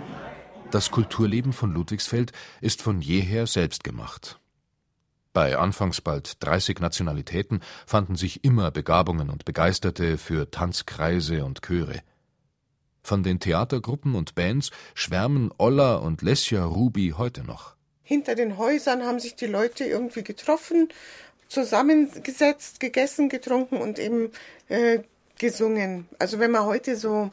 Das 0.70 0.90
Kulturleben 0.90 1.54
von 1.54 1.72
Ludwigsfeld 1.72 2.32
ist 2.60 2.82
von 2.82 3.00
jeher 3.00 3.46
selbst 3.46 3.82
gemacht. 3.82 4.38
Bei 5.32 5.56
anfangs 5.56 6.02
bald 6.02 6.44
30 6.44 6.80
Nationalitäten 6.80 7.60
fanden 7.86 8.16
sich 8.16 8.44
immer 8.44 8.70
Begabungen 8.70 9.30
und 9.30 9.46
Begeisterte 9.46 10.18
für 10.18 10.50
Tanzkreise 10.50 11.46
und 11.46 11.62
Chöre. 11.62 12.02
Von 13.04 13.22
den 13.22 13.38
Theatergruppen 13.38 14.14
und 14.14 14.34
Bands 14.34 14.70
schwärmen 14.94 15.52
Olla 15.58 15.96
und 15.96 16.22
Lesja 16.22 16.64
Ruby 16.64 17.14
heute 17.18 17.44
noch. 17.44 17.76
Hinter 18.02 18.34
den 18.34 18.56
Häusern 18.56 19.04
haben 19.04 19.20
sich 19.20 19.36
die 19.36 19.46
Leute 19.46 19.84
irgendwie 19.84 20.24
getroffen, 20.24 20.88
zusammengesetzt, 21.48 22.80
gegessen, 22.80 23.28
getrunken 23.28 23.76
und 23.76 23.98
eben 23.98 24.30
äh, 24.68 25.00
gesungen. 25.38 26.08
Also 26.18 26.38
wenn 26.38 26.50
man 26.50 26.64
heute 26.64 26.96
so 26.96 27.30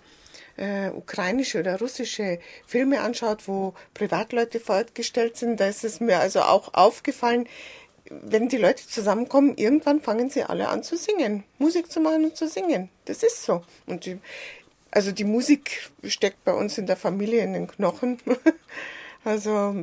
äh, 0.57 0.89
ukrainische 0.89 1.61
oder 1.61 1.79
russische 1.79 2.39
Filme 2.67 2.99
anschaut, 2.99 3.47
wo 3.47 3.73
Privatleute 3.93 4.59
fortgestellt 4.59 5.37
sind, 5.37 5.61
da 5.61 5.67
ist 5.67 5.85
es 5.85 6.01
mir 6.01 6.19
also 6.19 6.41
auch 6.41 6.73
aufgefallen, 6.73 7.47
wenn 8.09 8.49
die 8.49 8.57
Leute 8.57 8.85
zusammenkommen, 8.85 9.55
irgendwann 9.55 10.01
fangen 10.01 10.29
sie 10.29 10.43
alle 10.43 10.67
an 10.67 10.83
zu 10.83 10.97
singen, 10.97 11.45
Musik 11.59 11.89
zu 11.89 12.01
machen 12.01 12.25
und 12.25 12.35
zu 12.35 12.49
singen. 12.49 12.89
Das 13.05 13.23
ist 13.23 13.43
so. 13.43 13.63
Und 13.85 14.05
die, 14.05 14.19
also 14.91 15.11
die 15.11 15.23
Musik 15.23 15.91
steckt 16.03 16.43
bei 16.43 16.53
uns 16.53 16.77
in 16.77 16.85
der 16.85 16.97
Familie 16.97 17.43
in 17.43 17.53
den 17.53 17.67
Knochen. 17.67 18.19
Also 19.23 19.75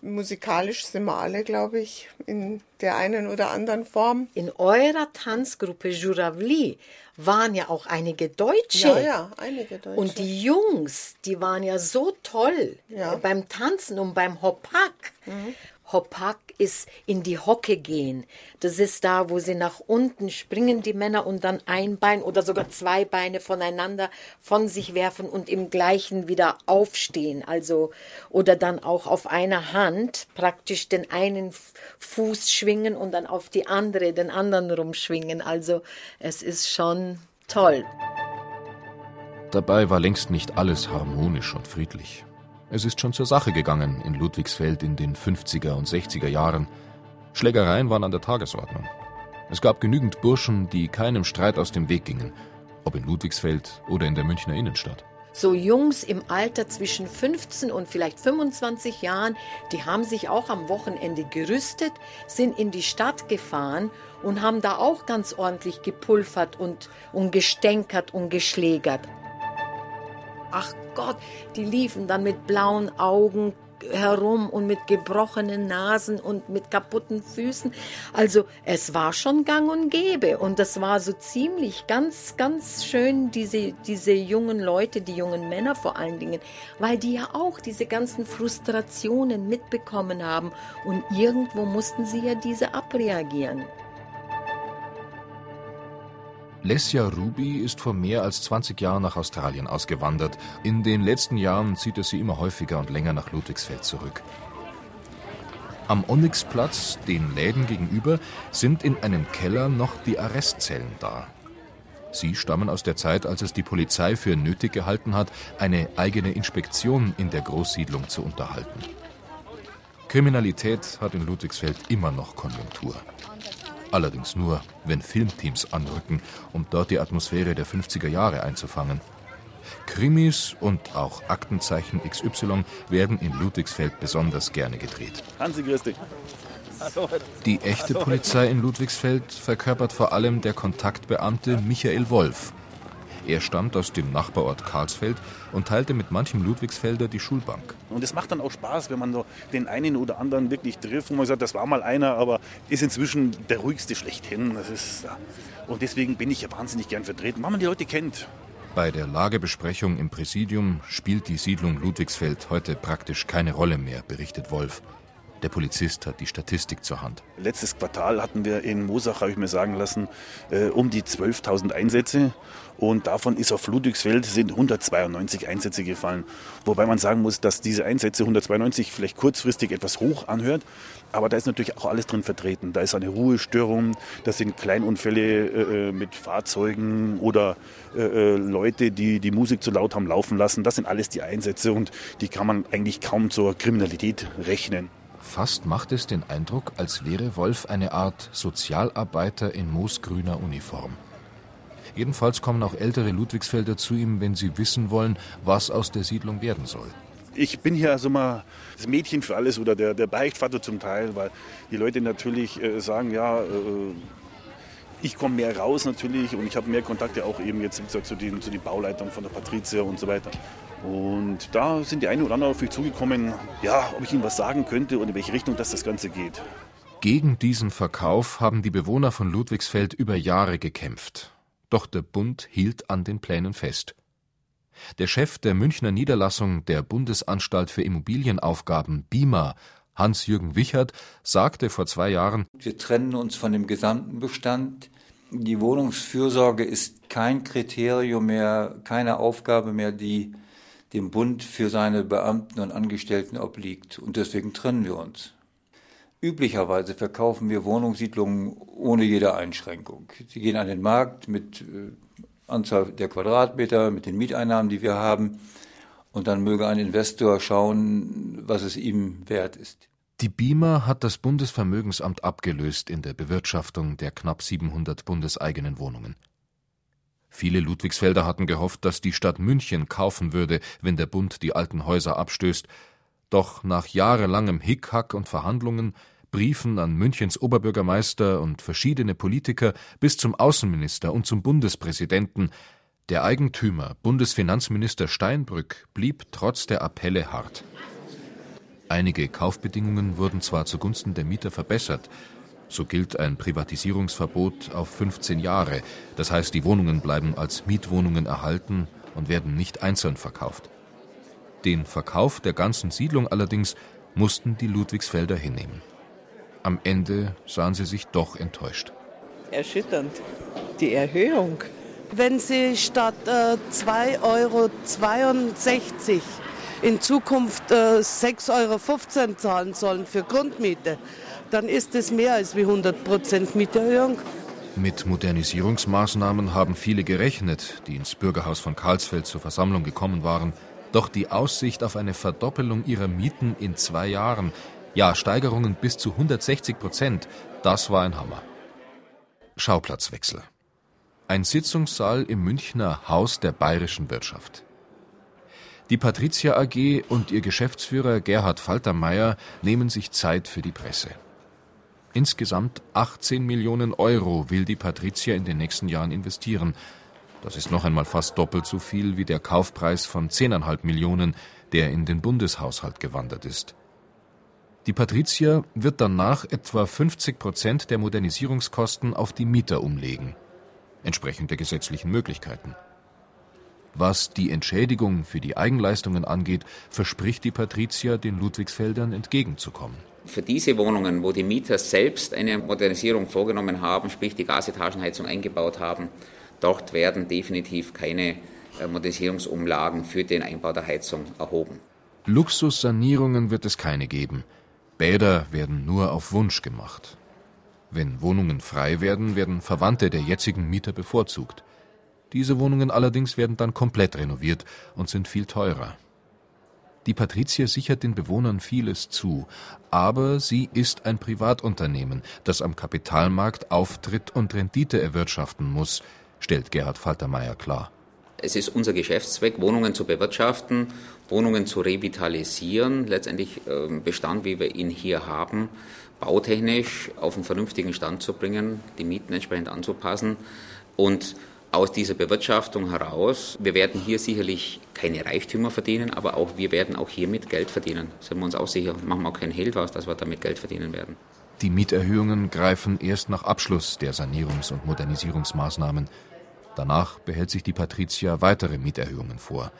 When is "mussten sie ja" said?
91.66-92.34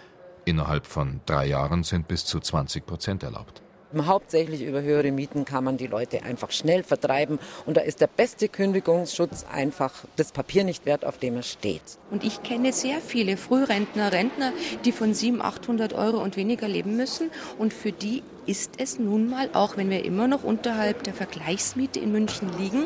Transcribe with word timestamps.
Innerhalb 0.45 0.87
von 0.87 1.21
drei 1.27 1.47
Jahren 1.47 1.83
sind 1.83 2.07
bis 2.07 2.25
zu 2.25 2.39
20 2.39 2.87
Prozent 2.87 3.23
erlaubt. 3.23 3.64
Hauptsächlich 4.07 4.63
über 4.63 4.83
höhere 4.83 5.13
Mieten 5.13 5.45
kann 5.45 5.65
man 5.65 5.77
die 5.77 5.87
Leute 5.87 6.23
einfach 6.23 6.51
schnell 6.51 6.83
vertreiben. 6.83 7.39
Und 7.67 7.77
da 7.77 7.81
ist 7.81 8.01
der 8.01 8.07
beste 8.07 8.49
Kündigungsschutz 8.49 9.47
einfach 9.53 9.93
das 10.17 10.33
Papier 10.33 10.65
nicht 10.65 10.87
wert, 10.87 11.05
auf 11.05 11.19
dem 11.19 11.37
es 11.37 11.51
steht. 11.51 11.83
Und 12.11 12.25
ich 12.25 12.43
kenne 12.43 12.73
sehr 12.73 13.01
viele 13.01 13.37
Frührentner, 13.37 14.13
Rentner, 14.13 14.53
die 14.85 14.93
von 14.93 15.15
700, 15.15 15.45
800 15.45 15.93
Euro 15.95 16.23
und 16.23 16.37
weniger 16.37 16.69
leben 16.69 16.97
müssen. 16.97 17.31
Und 17.59 17.73
für 17.73 17.93
die 17.93 18.23
ist 18.47 18.73
es 18.79 18.99
nun 18.99 19.31
mal, 19.31 19.51
auch 19.53 19.77
wenn 19.77 19.91
wir 19.91 20.05
immer 20.05 20.29
noch 20.29 20.45
unterhalb 20.45 21.03
der 21.05 21.15
Vergleichsmiete 21.15 22.01
in 22.01 22.13
München 22.13 22.51
liegen, 22.59 22.85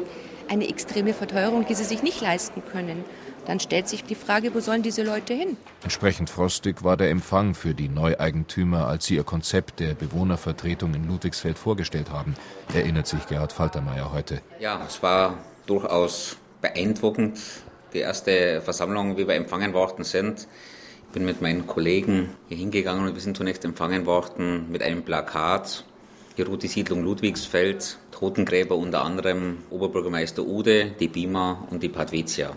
eine 0.48 0.68
extreme 0.68 1.12
Verteuerung, 1.12 1.66
die 1.66 1.74
sie 1.74 1.84
sich 1.84 2.02
nicht 2.02 2.20
leisten 2.20 2.62
können 2.64 3.04
dann 3.48 3.60
stellt 3.60 3.88
sich 3.88 4.04
die 4.04 4.14
Frage, 4.14 4.54
wo 4.54 4.60
sollen 4.60 4.82
diese 4.82 5.02
Leute 5.02 5.32
hin? 5.32 5.56
Entsprechend 5.82 6.28
frostig 6.28 6.84
war 6.84 6.98
der 6.98 7.08
Empfang 7.08 7.54
für 7.54 7.72
die 7.72 7.88
Neueigentümer, 7.88 8.86
als 8.86 9.06
sie 9.06 9.14
ihr 9.14 9.24
Konzept 9.24 9.80
der 9.80 9.94
Bewohnervertretung 9.94 10.92
in 10.92 11.08
Ludwigsfeld 11.08 11.56
vorgestellt 11.56 12.10
haben, 12.10 12.34
erinnert 12.74 13.06
sich 13.06 13.26
Gerhard 13.26 13.54
Faltermeier 13.54 14.12
heute. 14.12 14.42
Ja, 14.60 14.82
es 14.86 15.02
war 15.02 15.38
durchaus 15.64 16.36
beeindruckend, 16.60 17.38
die 17.94 18.00
erste 18.00 18.60
Versammlung, 18.60 19.16
wie 19.16 19.26
wir 19.26 19.34
empfangen 19.34 19.72
worden 19.72 20.04
sind. 20.04 20.46
Ich 21.06 21.14
bin 21.14 21.24
mit 21.24 21.40
meinen 21.40 21.66
Kollegen 21.66 22.34
hier 22.48 22.58
hingegangen 22.58 23.06
und 23.06 23.14
wir 23.14 23.22
sind 23.22 23.38
zunächst 23.38 23.64
empfangen 23.64 24.04
worden 24.04 24.70
mit 24.70 24.82
einem 24.82 25.04
Plakat. 25.04 25.86
Hier 26.36 26.46
ruht 26.46 26.62
die 26.62 26.68
Siedlung 26.68 27.02
Ludwigsfeld, 27.02 27.98
Totengräber 28.10 28.76
unter 28.76 29.02
anderem 29.02 29.56
Oberbürgermeister 29.70 30.42
Ude, 30.42 30.90
die 31.00 31.08
Bima 31.08 31.66
und 31.70 31.82
die 31.82 31.88
Patrizia. 31.88 32.54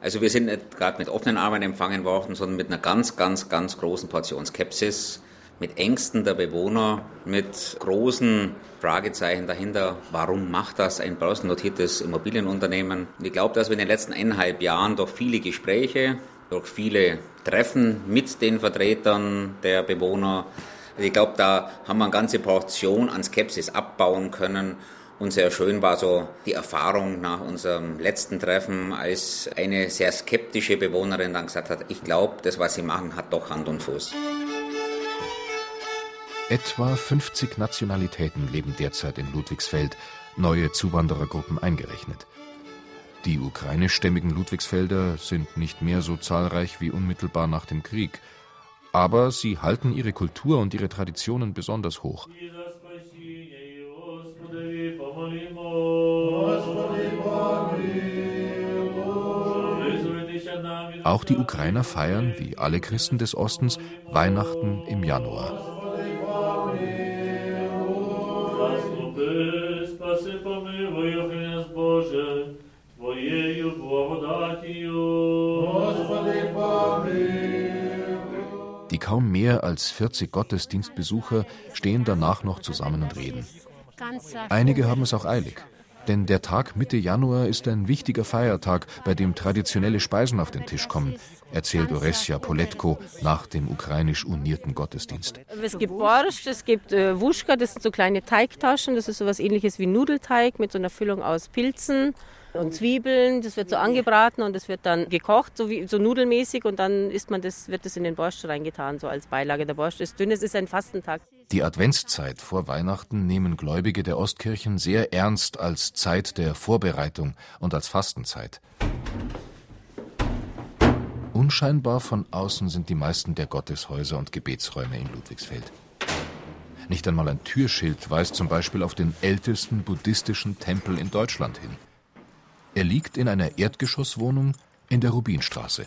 Also 0.00 0.20
wir 0.20 0.30
sind 0.30 0.46
nicht 0.46 0.76
gerade 0.76 0.98
mit 0.98 1.08
offenen 1.08 1.36
Armen 1.36 1.60
empfangen 1.62 2.04
worden, 2.04 2.36
sondern 2.36 2.56
mit 2.56 2.68
einer 2.68 2.78
ganz, 2.78 3.16
ganz, 3.16 3.48
ganz 3.48 3.78
großen 3.78 4.08
Portion 4.08 4.46
Skepsis, 4.46 5.20
mit 5.60 5.76
Ängsten 5.76 6.22
der 6.22 6.34
Bewohner, 6.34 7.02
mit 7.24 7.76
großen 7.80 8.54
Fragezeichen 8.80 9.48
dahinter, 9.48 9.96
warum 10.12 10.52
macht 10.52 10.78
das 10.78 11.00
ein 11.00 11.16
börsennotiertes 11.16 12.00
Immobilienunternehmen? 12.00 13.08
Ich 13.20 13.32
glaube, 13.32 13.54
dass 13.54 13.68
wir 13.68 13.72
in 13.72 13.80
den 13.80 13.88
letzten 13.88 14.12
eineinhalb 14.12 14.62
Jahren 14.62 14.94
durch 14.94 15.10
viele 15.10 15.40
Gespräche, 15.40 16.18
durch 16.48 16.66
viele 16.66 17.18
Treffen 17.42 18.02
mit 18.06 18.40
den 18.40 18.60
Vertretern 18.60 19.56
der 19.64 19.82
Bewohner, 19.82 20.46
ich 20.96 21.12
glaube, 21.12 21.34
da 21.36 21.72
haben 21.86 21.98
wir 21.98 22.04
eine 22.04 22.12
ganze 22.12 22.38
Portion 22.38 23.08
an 23.08 23.24
Skepsis 23.24 23.70
abbauen 23.70 24.30
können 24.30 24.76
und 25.18 25.32
sehr 25.32 25.50
schön 25.50 25.82
war 25.82 25.96
so 25.96 26.28
die 26.46 26.52
Erfahrung 26.52 27.20
nach 27.20 27.40
unserem 27.40 27.98
letzten 27.98 28.38
Treffen, 28.38 28.92
als 28.92 29.50
eine 29.56 29.90
sehr 29.90 30.12
skeptische 30.12 30.76
Bewohnerin 30.76 31.32
dann 31.32 31.46
gesagt 31.46 31.70
hat, 31.70 31.84
ich 31.88 32.02
glaube, 32.02 32.36
das, 32.42 32.58
was 32.58 32.74
Sie 32.74 32.82
machen, 32.82 33.16
hat 33.16 33.32
doch 33.32 33.50
Hand 33.50 33.68
und 33.68 33.82
Fuß. 33.82 34.14
Etwa 36.48 36.96
50 36.96 37.58
Nationalitäten 37.58 38.50
leben 38.50 38.74
derzeit 38.78 39.18
in 39.18 39.30
Ludwigsfeld, 39.32 39.96
neue 40.36 40.72
Zuwanderergruppen 40.72 41.58
eingerechnet. 41.58 42.26
Die 43.24 43.38
ukrainischstämmigen 43.38 44.30
Ludwigsfelder 44.30 45.18
sind 45.18 45.56
nicht 45.56 45.82
mehr 45.82 46.00
so 46.00 46.16
zahlreich 46.16 46.80
wie 46.80 46.90
unmittelbar 46.90 47.48
nach 47.48 47.66
dem 47.66 47.82
Krieg, 47.82 48.20
aber 48.92 49.30
sie 49.30 49.58
halten 49.58 49.92
ihre 49.92 50.12
Kultur 50.12 50.58
und 50.58 50.72
ihre 50.72 50.88
Traditionen 50.88 51.52
besonders 51.52 52.02
hoch. 52.02 52.28
Auch 61.08 61.24
die 61.24 61.38
Ukrainer 61.38 61.84
feiern, 61.84 62.34
wie 62.36 62.58
alle 62.58 62.80
Christen 62.80 63.16
des 63.16 63.34
Ostens, 63.34 63.78
Weihnachten 64.10 64.82
im 64.88 65.02
Januar. 65.02 65.54
Die 78.90 78.98
kaum 78.98 79.32
mehr 79.32 79.64
als 79.64 79.90
40 79.90 80.30
Gottesdienstbesucher 80.30 81.46
stehen 81.72 82.04
danach 82.04 82.44
noch 82.44 82.58
zusammen 82.58 83.02
und 83.02 83.16
reden. 83.16 83.46
Einige 84.50 84.86
haben 84.86 85.00
es 85.00 85.14
auch 85.14 85.24
eilig. 85.24 85.64
Denn 86.08 86.24
der 86.24 86.40
Tag 86.40 86.74
Mitte 86.74 86.96
Januar 86.96 87.46
ist 87.46 87.68
ein 87.68 87.86
wichtiger 87.86 88.24
Feiertag, 88.24 88.86
bei 89.04 89.14
dem 89.14 89.34
traditionelle 89.34 90.00
Speisen 90.00 90.40
auf 90.40 90.50
den 90.50 90.64
Tisch 90.64 90.88
kommen, 90.88 91.16
erzählt 91.52 91.92
Oresja 91.92 92.38
Poletko 92.38 92.98
nach 93.20 93.46
dem 93.46 93.68
ukrainisch 93.68 94.24
unierten 94.24 94.74
Gottesdienst. 94.74 95.38
Es 95.62 95.78
gibt 95.78 95.92
Borscht, 95.92 96.46
es 96.46 96.64
gibt 96.64 96.92
äh, 96.92 97.20
Wuschka, 97.20 97.56
das 97.56 97.74
sind 97.74 97.82
so 97.82 97.90
kleine 97.90 98.22
Teigtaschen, 98.22 98.94
das 98.94 99.06
ist 99.06 99.18
so 99.18 99.24
etwas 99.24 99.38
ähnliches 99.38 99.78
wie 99.78 99.86
Nudelteig 99.86 100.58
mit 100.58 100.72
so 100.72 100.78
einer 100.78 100.90
Füllung 100.90 101.22
aus 101.22 101.48
Pilzen 101.48 102.14
und 102.58 102.74
Zwiebeln. 102.74 103.40
Das 103.42 103.56
wird 103.56 103.70
so 103.70 103.76
angebraten 103.76 104.42
und 104.42 104.54
das 104.54 104.68
wird 104.68 104.80
dann 104.82 105.08
gekocht, 105.08 105.56
so, 105.56 105.70
wie, 105.70 105.86
so 105.86 105.98
nudelmäßig 105.98 106.64
und 106.64 106.78
dann 106.78 107.10
isst 107.10 107.30
man 107.30 107.40
das, 107.40 107.68
wird 107.68 107.84
das 107.84 107.96
in 107.96 108.04
den 108.04 108.14
Borscht 108.14 108.44
reingetan, 108.44 108.98
so 108.98 109.08
als 109.08 109.26
Beilage. 109.26 109.64
Der 109.64 109.74
Borscht 109.74 110.00
ist 110.00 110.18
dünn, 110.20 110.30
es 110.30 110.42
ist 110.42 110.54
ein 110.54 110.66
Fastentag. 110.66 111.22
Die 111.50 111.62
Adventszeit 111.62 112.42
vor 112.42 112.68
Weihnachten 112.68 113.26
nehmen 113.26 113.56
Gläubige 113.56 114.02
der 114.02 114.18
Ostkirchen 114.18 114.76
sehr 114.76 115.14
ernst 115.14 115.58
als 115.58 115.94
Zeit 115.94 116.36
der 116.36 116.54
Vorbereitung 116.54 117.34
und 117.58 117.72
als 117.72 117.88
Fastenzeit. 117.88 118.60
Unscheinbar 121.32 122.00
von 122.00 122.26
außen 122.32 122.68
sind 122.68 122.88
die 122.90 122.94
meisten 122.94 123.34
der 123.34 123.46
Gotteshäuser 123.46 124.18
und 124.18 124.32
Gebetsräume 124.32 124.98
in 124.98 125.10
Ludwigsfeld. 125.12 125.72
Nicht 126.88 127.06
einmal 127.06 127.28
ein 127.28 127.42
Türschild 127.44 128.10
weist 128.10 128.34
zum 128.34 128.48
Beispiel 128.48 128.82
auf 128.82 128.94
den 128.94 129.14
ältesten 129.20 129.82
buddhistischen 129.82 130.58
Tempel 130.58 130.98
in 130.98 131.10
Deutschland 131.10 131.58
hin. 131.58 131.87
Er 132.78 132.84
liegt 132.84 133.16
in 133.16 133.26
einer 133.26 133.58
Erdgeschosswohnung 133.58 134.54
in 134.88 135.00
der 135.00 135.10
Rubinstraße. 135.10 135.86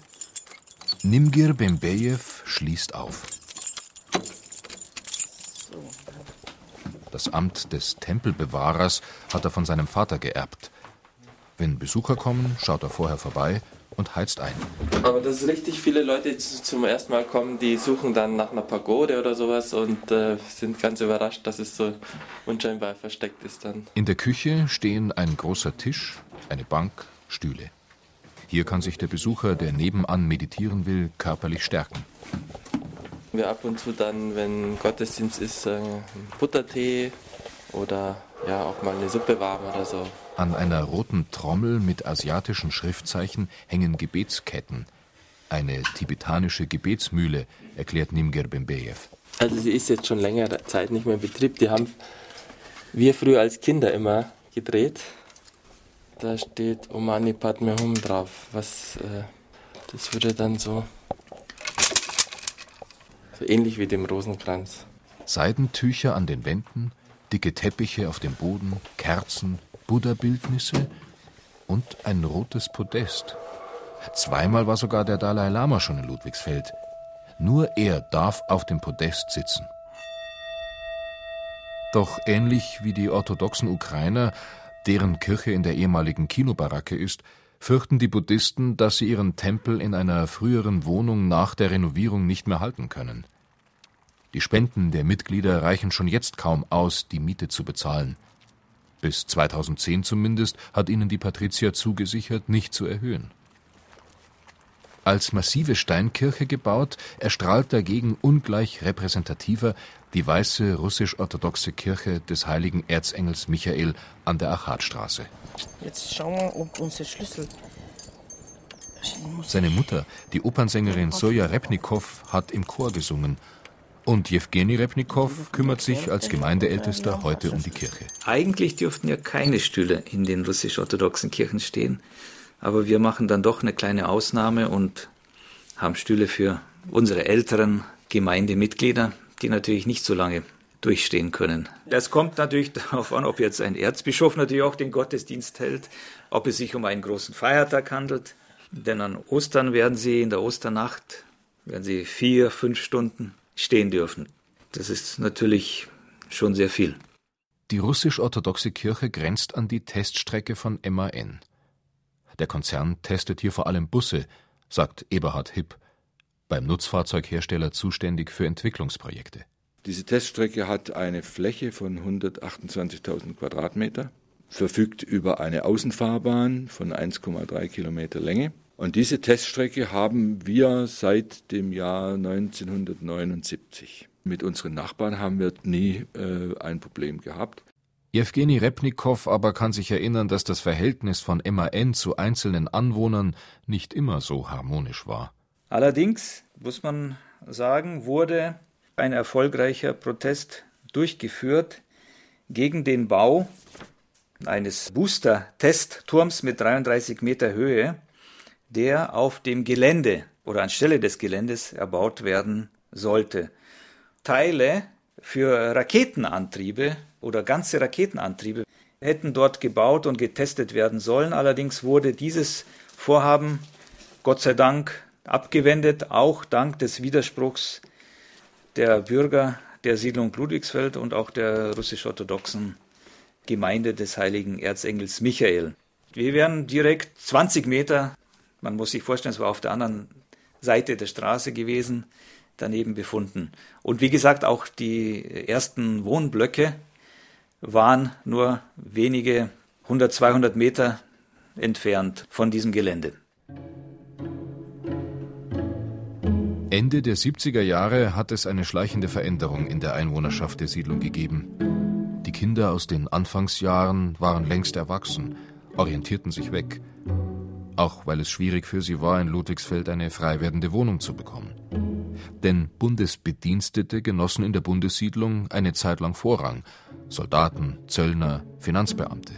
Nimgir 1.04 1.54
Bembejew 1.54 2.20
schließt 2.44 2.96
auf. 2.96 3.28
Das 7.10 7.30
Amt 7.30 7.72
des 7.72 7.96
Tempelbewahrers 7.96 9.02
hat 9.34 9.46
er 9.46 9.52
von 9.52 9.64
seinem 9.64 9.88
Vater 9.88 10.20
geerbt. 10.20 10.70
Wenn 11.62 11.78
Besucher 11.78 12.16
kommen, 12.16 12.58
schaut 12.60 12.82
er 12.82 12.90
vorher 12.90 13.18
vorbei 13.18 13.62
und 13.96 14.16
heizt 14.16 14.40
ein. 14.40 14.56
Aber 15.04 15.22
das 15.22 15.44
ist 15.44 15.48
richtig 15.48 15.80
viele 15.80 16.02
Leute, 16.02 16.32
die 16.32 16.40
zum 16.40 16.86
ersten 16.86 17.12
Mal 17.12 17.24
kommen, 17.24 17.60
die 17.60 17.78
suchen 17.78 18.16
dann 18.16 18.36
nach 18.36 18.52
einer 18.52 18.64
Pagode 18.64 19.20
oder 19.20 19.36
sowas 19.36 19.72
und 19.76 20.10
äh, 20.10 20.38
sind 20.50 20.82
ganz 20.82 21.02
überrascht, 21.02 21.46
dass 21.46 21.60
es 21.60 21.78
so 21.78 21.94
unscheinbar 22.48 22.96
versteckt 22.96 23.44
ist 23.44 23.64
dann. 23.64 23.86
In 23.94 24.06
der 24.06 24.16
Küche 24.16 24.68
stehen 24.70 25.12
ein 25.12 25.38
großer 25.38 25.78
Tisch, 25.78 26.18
eine 26.50 26.64
Bank, 26.64 27.06
Stühle. 27.28 27.70
Hier 28.48 28.64
kann 28.64 28.82
sich 28.82 28.98
der 28.98 29.06
Besucher, 29.06 29.54
der 29.54 29.72
nebenan 29.72 30.28
meditieren 30.28 30.88
will, 30.88 31.12
körperlich 31.20 31.64
stärken. 31.64 32.04
Wir 33.34 33.48
ab 33.48 33.60
und 33.62 33.80
zu 33.80 33.92
dann, 33.92 34.36
wenn 34.36 34.80
Gottesdienst 34.80 35.40
ist, 35.40 35.68
äh, 35.68 35.80
Buttertee 36.40 37.12
oder 37.72 38.16
ja 38.48 38.64
auch 38.64 38.82
mal 38.82 38.96
eine 38.96 39.10
Suppe 39.10 39.40
warm 39.40 39.62
oder 39.72 39.86
so. 39.86 40.08
An 40.38 40.56
einer 40.56 40.84
roten 40.84 41.28
Trommel 41.32 41.80
mit 41.80 42.06
asiatischen 42.06 42.72
Schriftzeichen 42.72 43.50
hängen 43.68 43.98
Gebetsketten. 43.98 44.86
Eine 45.50 45.84
tibetanische 45.96 46.68
Gebetsmühle, 46.68 47.46
erklärt 47.76 48.12
Nimger 48.14 48.44
Bembejew. 48.44 48.96
Also 49.40 49.60
sie 49.60 49.72
ist 49.72 49.90
jetzt 49.90 50.08
schon 50.08 50.20
längere 50.20 50.64
Zeit 50.66 50.92
nicht 50.92 51.06
mehr 51.06 51.16
in 51.16 51.22
Betrieb. 51.22 51.60
Die 51.60 51.70
haben 51.70 51.94
wir 52.94 53.14
früher 53.14 53.42
als 53.42 53.60
Kinder 53.60 53.94
immer 53.94 54.32
gedreht. 54.54 55.02
Da 56.20 56.38
steht 56.38 56.90
Omani 56.92 57.34
Padme 57.34 57.76
Hum 57.80 57.96
drauf. 57.96 58.48
Was, 58.52 58.98
äh, 58.98 59.24
das 59.92 60.14
würde 60.14 60.34
dann 60.34 60.58
so 60.58 60.84
so 63.42 63.48
ähnlich 63.48 63.78
wie 63.80 63.88
dem 63.88 64.06
Rosenkranz. 64.06 64.86
Seidentücher 65.26 66.16
an 66.16 66.28
den 66.28 66.46
Wänden, 66.46 66.92
dicke 67.34 67.54
Teppiche 67.54 68.08
auf 68.08 68.20
dem 68.20 68.34
Boden, 68.36 68.74
Kerzen, 68.98 69.60
Buddha-Bildnisse 69.92 70.90
und 71.68 71.84
ein 72.06 72.24
rotes 72.24 72.70
Podest. 72.72 73.36
Zweimal 74.14 74.66
war 74.66 74.78
sogar 74.78 75.04
der 75.04 75.18
Dalai 75.18 75.50
Lama 75.50 75.82
schon 75.82 75.98
in 75.98 76.06
Ludwigsfeld. 76.06 76.72
Nur 77.40 77.76
er 77.76 78.00
darf 78.00 78.42
auf 78.48 78.66
dem 78.66 78.80
Podest 78.80 79.32
sitzen. 79.32 79.68
Doch 81.92 82.20
ähnlich 82.26 82.80
wie 82.84 82.94
die 82.94 83.10
orthodoxen 83.10 83.68
Ukrainer, 83.68 84.32
deren 84.88 85.20
Kirche 85.20 85.52
in 85.52 85.62
der 85.62 85.76
ehemaligen 85.76 86.30
Kinobaracke 86.30 86.96
ist, 86.96 87.22
fürchten 87.60 88.00
die 88.00 88.08
Buddhisten, 88.08 88.78
dass 88.78 88.98
sie 88.98 89.10
ihren 89.10 89.36
Tempel 89.36 89.82
in 89.82 89.94
einer 89.94 90.26
früheren 90.28 90.86
Wohnung 90.86 91.28
nach 91.28 91.54
der 91.54 91.70
Renovierung 91.70 92.26
nicht 92.28 92.48
mehr 92.48 92.62
halten 92.62 92.88
können. 92.88 93.26
Die 94.34 94.40
Spenden 94.40 94.92
der 94.92 95.04
Mitglieder 95.04 95.62
reichen 95.62 95.92
schon 95.92 96.08
jetzt 96.08 96.38
kaum 96.38 96.66
aus, 96.70 97.10
die 97.10 97.20
Miete 97.20 97.50
zu 97.50 97.66
bezahlen. 97.66 98.16
Bis 99.02 99.26
2010 99.26 100.04
zumindest 100.04 100.58
hat 100.74 100.90
ihnen 100.90 101.10
die 101.10 101.18
Patrizier 101.18 101.74
zugesichert, 101.74 102.50
nicht 102.50 102.74
zu 102.74 102.86
erhöhen. 102.86 103.32
Als 105.04 105.34
massive 105.34 105.76
Steinkirche 105.76 106.46
gebaut, 106.46 106.98
erstrahlt 107.18 107.74
dagegen 107.74 108.16
ungleich 108.22 108.84
repräsentativer 108.84 109.74
die 110.14 110.28
weiße 110.28 110.76
russisch-orthodoxe 110.76 111.72
Kirche 111.72 112.20
des 112.20 112.46
heiligen 112.46 112.84
Erzengels 112.88 113.48
Michael 113.48 113.96
an 114.26 114.38
der 114.38 114.52
Achatstraße. 114.52 115.26
Jetzt 115.84 116.14
schauen 116.14 116.36
wir, 116.36 116.56
ob 116.56 116.80
unser 116.80 117.04
Schlüssel. 117.04 117.48
Seine 119.44 119.72
Mutter, 119.72 120.06
die 120.34 120.42
Opernsängerin 120.42 121.12
Soja 121.12 121.48
Repnikow, 121.48 122.24
hat 122.32 122.52
im 122.52 122.68
Chor 122.68 122.92
gesungen. 122.92 123.38
Und 124.04 124.32
Jewgeni 124.32 124.76
Repnikow 124.76 125.52
kümmert 125.52 125.82
sich 125.82 126.12
als 126.12 126.28
Gemeindeältester 126.28 127.22
heute 127.22 127.52
um 127.52 127.62
die 127.62 127.70
Kirche. 127.70 128.06
Eigentlich 128.26 128.76
dürften 128.76 129.08
ja 129.08 129.16
keine 129.16 129.60
Stühle 129.60 130.04
in 130.12 130.24
den 130.24 130.44
russisch-orthodoxen 130.44 131.30
Kirchen 131.30 131.60
stehen. 131.60 132.02
Aber 132.60 132.88
wir 132.88 133.00
machen 133.00 133.28
dann 133.28 133.44
doch 133.44 133.62
eine 133.62 133.74
kleine 133.74 134.10
Ausnahme 134.10 134.70
und 134.70 135.10
haben 135.78 135.96
Stühle 135.96 136.28
für 136.28 136.62
unsere 136.90 137.26
älteren 137.26 137.84
Gemeindemitglieder, 138.10 139.12
die 139.42 139.50
natürlich 139.50 139.86
nicht 139.86 140.04
so 140.04 140.16
lange 140.16 140.44
durchstehen 140.82 141.32
können. 141.32 141.70
Es 141.86 142.10
kommt 142.10 142.40
natürlich 142.40 142.74
darauf 142.74 143.14
an, 143.14 143.26
ob 143.26 143.40
jetzt 143.40 143.62
ein 143.62 143.76
Erzbischof 143.76 144.36
natürlich 144.36 144.64
auch 144.64 144.76
den 144.76 144.92
Gottesdienst 144.92 145.60
hält, 145.60 145.90
ob 146.32 146.48
es 146.48 146.58
sich 146.58 146.74
um 146.74 146.86
einen 146.86 147.04
großen 147.04 147.36
Feiertag 147.36 147.92
handelt. 147.92 148.34
Denn 148.72 149.02
an 149.02 149.18
Ostern 149.28 149.74
werden 149.74 149.98
sie 149.98 150.22
in 150.22 150.32
der 150.32 150.42
Osternacht, 150.42 151.24
werden 151.66 151.84
sie 151.84 152.06
vier, 152.06 152.50
fünf 152.50 152.80
Stunden 152.80 153.36
stehen 153.56 153.92
dürfen. 153.92 154.30
Das 154.72 154.90
ist 154.90 155.20
natürlich 155.20 155.88
schon 156.30 156.56
sehr 156.56 156.70
viel. 156.70 156.96
Die 157.72 157.78
russisch-orthodoxe 157.78 158.72
Kirche 158.72 159.10
grenzt 159.10 159.56
an 159.56 159.68
die 159.68 159.86
Teststrecke 159.86 160.56
von 160.56 160.80
MAN. 160.88 161.40
Der 162.40 162.48
Konzern 162.48 163.02
testet 163.02 163.42
hier 163.42 163.52
vor 163.52 163.68
allem 163.68 163.88
Busse, 163.88 164.26
sagt 164.70 165.06
Eberhard 165.10 165.50
Hipp, 165.50 165.78
beim 166.50 166.66
Nutzfahrzeughersteller 166.66 167.72
zuständig 167.72 168.32
für 168.32 168.46
Entwicklungsprojekte. 168.46 169.46
Diese 169.86 170.04
Teststrecke 170.04 170.68
hat 170.68 170.96
eine 170.96 171.24
Fläche 171.24 171.72
von 171.72 172.00
128.000 172.00 173.36
Quadratmeter, 173.36 174.12
verfügt 174.50 175.02
über 175.02 175.40
eine 175.40 175.66
Außenfahrbahn 175.66 176.68
von 176.68 176.94
1,3 176.94 177.68
Kilometer 177.68 178.20
Länge. 178.20 178.52
Und 178.82 178.96
diese 178.96 179.22
Teststrecke 179.22 179.92
haben 179.92 180.48
wir 180.48 180.88
seit 180.88 181.52
dem 181.52 181.72
Jahr 181.72 182.16
1979. 182.16 184.10
Mit 184.24 184.42
unseren 184.42 184.74
Nachbarn 184.74 185.20
haben 185.20 185.38
wir 185.38 185.54
nie 185.62 186.08
äh, 186.16 186.58
ein 186.60 186.80
Problem 186.80 187.22
gehabt. 187.22 187.62
Jewgeni 188.12 188.58
Repnikow 188.58 189.28
aber 189.28 189.54
kann 189.54 189.72
sich 189.72 189.92
erinnern, 189.92 190.28
dass 190.28 190.44
das 190.46 190.62
Verhältnis 190.62 191.20
von 191.20 191.44
MAN 191.48 191.94
zu 191.94 192.18
einzelnen 192.18 192.68
Anwohnern 192.68 193.36
nicht 193.68 193.94
immer 193.94 194.20
so 194.20 194.50
harmonisch 194.50 195.06
war. 195.06 195.32
Allerdings, 195.70 196.44
muss 196.60 196.82
man 196.82 197.18
sagen, 197.46 198.06
wurde 198.06 198.56
ein 198.96 199.14
erfolgreicher 199.14 199.94
Protest 199.94 200.64
durchgeführt 200.92 201.84
gegen 202.50 202.84
den 202.84 203.08
Bau 203.08 203.48
eines 204.48 204.92
Booster-Testturms 204.92 206.42
mit 206.42 206.60
33 206.60 207.22
Meter 207.22 207.54
Höhe, 207.54 208.02
der 208.72 209.16
auf 209.16 209.40
dem 209.40 209.64
Gelände 209.64 210.26
oder 210.44 210.64
anstelle 210.64 211.00
des 211.00 211.20
Geländes 211.20 211.74
erbaut 211.74 212.24
werden 212.24 212.70
sollte. 212.92 213.52
Teile 214.24 214.84
für 215.22 215.76
Raketenantriebe 215.76 216.98
oder 217.20 217.44
ganze 217.44 217.80
Raketenantriebe 217.80 218.64
hätten 219.02 219.34
dort 219.34 219.62
gebaut 219.62 220.08
und 220.08 220.18
getestet 220.18 220.74
werden 220.74 221.00
sollen. 221.00 221.34
Allerdings 221.34 221.84
wurde 221.84 222.14
dieses 222.14 222.66
Vorhaben 222.96 223.60
Gott 224.24 224.42
sei 224.42 224.54
Dank 224.54 225.04
abgewendet, 225.24 226.12
auch 226.12 226.46
dank 226.46 226.80
des 226.80 227.02
Widerspruchs 227.02 227.82
der 228.76 229.02
Bürger 229.02 229.60
der 229.84 229.98
Siedlung 229.98 230.32
Ludwigsfeld 230.34 230.98
und 230.98 231.14
auch 231.14 231.30
der 231.32 231.76
russisch-orthodoxen 231.76 232.78
Gemeinde 233.48 233.94
des 233.94 234.18
heiligen 234.18 234.60
Erzengels 234.60 235.22
Michael. 235.22 235.74
Wir 236.14 236.34
wären 236.34 236.68
direkt 236.68 237.18
20 237.18 237.66
Meter, 237.66 238.16
man 238.62 238.76
muss 238.76 238.92
sich 238.92 239.04
vorstellen, 239.04 239.34
es 239.34 239.40
war 239.40 239.50
auf 239.50 239.62
der 239.62 239.72
anderen 239.72 240.08
Seite 240.62 240.96
der 240.96 241.08
Straße 241.08 241.52
gewesen, 241.52 242.06
daneben 242.58 242.94
befunden. 242.94 243.52
Und 243.82 244.02
wie 244.02 244.10
gesagt, 244.10 244.46
auch 244.46 244.68
die 244.68 245.48
ersten 245.48 246.06
Wohnblöcke 246.06 246.76
waren 247.62 248.12
nur 248.24 248.62
wenige 248.76 249.50
100, 249.84 250.14
200 250.14 250.56
Meter 250.56 251.00
entfernt 251.56 252.26
von 252.30 252.52
diesem 252.52 252.72
Gelände. 252.72 253.14
Ende 256.70 257.02
der 257.02 257.18
70er 257.18 257.62
Jahre 257.62 258.16
hat 258.16 258.32
es 258.32 258.48
eine 258.48 258.64
schleichende 258.64 259.10
Veränderung 259.10 259.68
in 259.68 259.82
der 259.82 259.94
Einwohnerschaft 259.94 260.62
der 260.62 260.70
Siedlung 260.70 261.02
gegeben. 261.02 262.22
Die 262.26 262.32
Kinder 262.32 262.72
aus 262.72 262.88
den 262.88 263.10
Anfangsjahren 263.10 264.16
waren 264.20 264.46
längst 264.46 264.78
erwachsen, 264.78 265.36
orientierten 265.76 266.32
sich 266.32 266.54
weg, 266.54 266.80
auch 267.76 268.06
weil 268.06 268.20
es 268.20 268.30
schwierig 268.30 268.66
für 268.66 268.82
sie 268.82 269.02
war, 269.02 269.20
in 269.22 269.28
Ludwigsfeld 269.28 269.90
eine 269.90 270.10
frei 270.10 270.42
werdende 270.42 270.72
Wohnung 270.72 271.00
zu 271.00 271.14
bekommen. 271.14 271.52
Denn 272.44 272.70
Bundesbedienstete 272.78 274.02
genossen 274.02 274.44
in 274.44 274.54
der 274.54 274.62
Bundessiedlung 274.62 275.50
eine 275.50 275.74
Zeit 275.74 276.00
lang 276.00 276.14
Vorrang, 276.14 276.64
Soldaten, 277.10 277.78
Zöllner, 277.88 278.44
Finanzbeamte. 278.60 279.34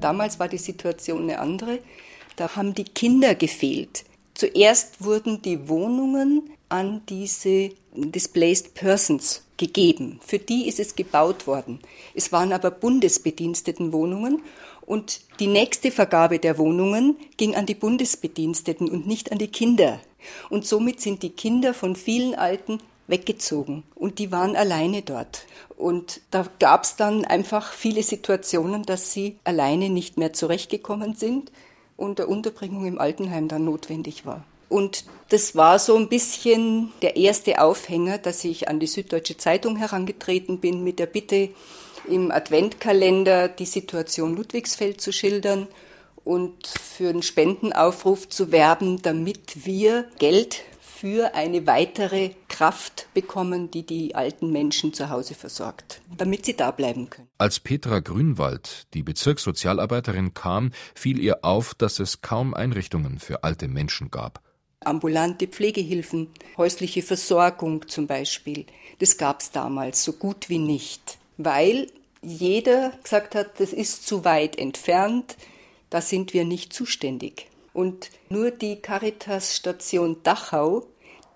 Damals 0.00 0.38
war 0.38 0.48
die 0.48 0.58
Situation 0.58 1.22
eine 1.22 1.38
andere. 1.38 1.80
Da 2.36 2.54
haben 2.54 2.74
die 2.74 2.84
Kinder 2.84 3.34
gefehlt. 3.34 4.04
Zuerst 4.34 5.02
wurden 5.02 5.40
die 5.40 5.68
Wohnungen 5.68 6.50
an 6.68 7.00
diese 7.08 7.70
Displaced 7.94 8.74
Persons 8.74 9.42
gegeben. 9.56 10.20
Für 10.24 10.38
die 10.38 10.68
ist 10.68 10.78
es 10.78 10.94
gebaut 10.94 11.46
worden. 11.46 11.80
Es 12.14 12.32
waren 12.32 12.52
aber 12.52 12.70
Bundesbedienstetenwohnungen 12.70 14.42
und 14.86 15.20
die 15.40 15.48
nächste 15.48 15.90
Vergabe 15.90 16.38
der 16.38 16.58
Wohnungen 16.58 17.16
ging 17.36 17.54
an 17.54 17.66
die 17.66 17.74
Bundesbediensteten 17.74 18.88
und 18.88 19.06
nicht 19.06 19.32
an 19.32 19.38
die 19.38 19.48
Kinder. 19.48 20.00
Und 20.48 20.64
somit 20.64 21.00
sind 21.00 21.22
die 21.22 21.30
Kinder 21.30 21.74
von 21.74 21.96
vielen 21.96 22.34
Alten 22.34 22.78
weggezogen 23.08 23.84
und 23.94 24.18
die 24.18 24.32
waren 24.32 24.56
alleine 24.56 25.02
dort. 25.02 25.46
Und 25.76 26.20
da 26.30 26.48
gab 26.58 26.84
es 26.84 26.96
dann 26.96 27.24
einfach 27.24 27.72
viele 27.72 28.02
Situationen, 28.02 28.84
dass 28.84 29.12
sie 29.12 29.36
alleine 29.44 29.90
nicht 29.90 30.16
mehr 30.16 30.32
zurechtgekommen 30.32 31.14
sind 31.14 31.52
und 31.96 32.18
der 32.18 32.28
Unterbringung 32.28 32.86
im 32.86 32.98
Altenheim 32.98 33.48
dann 33.48 33.64
notwendig 33.64 34.24
war. 34.24 34.44
Und 34.68 35.04
das 35.28 35.54
war 35.54 35.78
so 35.78 35.96
ein 35.96 36.08
bisschen 36.08 36.92
der 37.02 37.16
erste 37.16 37.60
Aufhänger, 37.60 38.18
dass 38.18 38.44
ich 38.44 38.68
an 38.68 38.80
die 38.80 38.88
Süddeutsche 38.88 39.36
Zeitung 39.36 39.76
herangetreten 39.76 40.58
bin 40.58 40.82
mit 40.82 40.98
der 40.98 41.06
Bitte, 41.06 41.50
im 42.08 42.30
Adventkalender 42.30 43.48
die 43.48 43.66
Situation 43.66 44.36
Ludwigsfeld 44.36 45.00
zu 45.00 45.12
schildern 45.12 45.66
und 46.24 46.66
für 46.66 47.08
einen 47.08 47.22
Spendenaufruf 47.22 48.28
zu 48.28 48.50
werben, 48.50 49.00
damit 49.02 49.66
wir 49.66 50.06
Geld 50.18 50.64
für 50.80 51.34
eine 51.34 51.66
weitere 51.66 52.30
Kraft 52.48 53.08
bekommen, 53.12 53.70
die 53.70 53.84
die 53.84 54.14
alten 54.14 54.50
Menschen 54.50 54.94
zu 54.94 55.10
Hause 55.10 55.34
versorgt, 55.34 56.00
damit 56.16 56.46
sie 56.46 56.56
da 56.56 56.70
bleiben 56.70 57.10
können. 57.10 57.28
Als 57.36 57.60
Petra 57.60 58.00
Grünwald, 58.00 58.86
die 58.94 59.02
Bezirkssozialarbeiterin, 59.02 60.32
kam, 60.32 60.72
fiel 60.94 61.18
ihr 61.20 61.44
auf, 61.44 61.74
dass 61.74 61.98
es 61.98 62.22
kaum 62.22 62.54
Einrichtungen 62.54 63.18
für 63.18 63.44
alte 63.44 63.68
Menschen 63.68 64.10
gab. 64.10 64.40
Ambulante 64.80 65.48
Pflegehilfen, 65.48 66.28
häusliche 66.56 67.02
Versorgung 67.02 67.86
zum 67.88 68.06
Beispiel, 68.06 68.64
das 68.98 69.18
gab 69.18 69.40
es 69.40 69.50
damals 69.50 70.02
so 70.02 70.14
gut 70.14 70.48
wie 70.48 70.58
nicht, 70.58 71.15
weil 71.36 71.88
jeder 72.22 72.92
gesagt 73.02 73.34
hat, 73.34 73.60
das 73.60 73.72
ist 73.72 74.06
zu 74.06 74.24
weit 74.24 74.58
entfernt, 74.58 75.36
da 75.90 76.00
sind 76.00 76.34
wir 76.34 76.44
nicht 76.44 76.72
zuständig. 76.72 77.48
Und 77.72 78.10
nur 78.28 78.50
die 78.50 78.76
Caritas-Station 78.76 80.22
Dachau, 80.22 80.86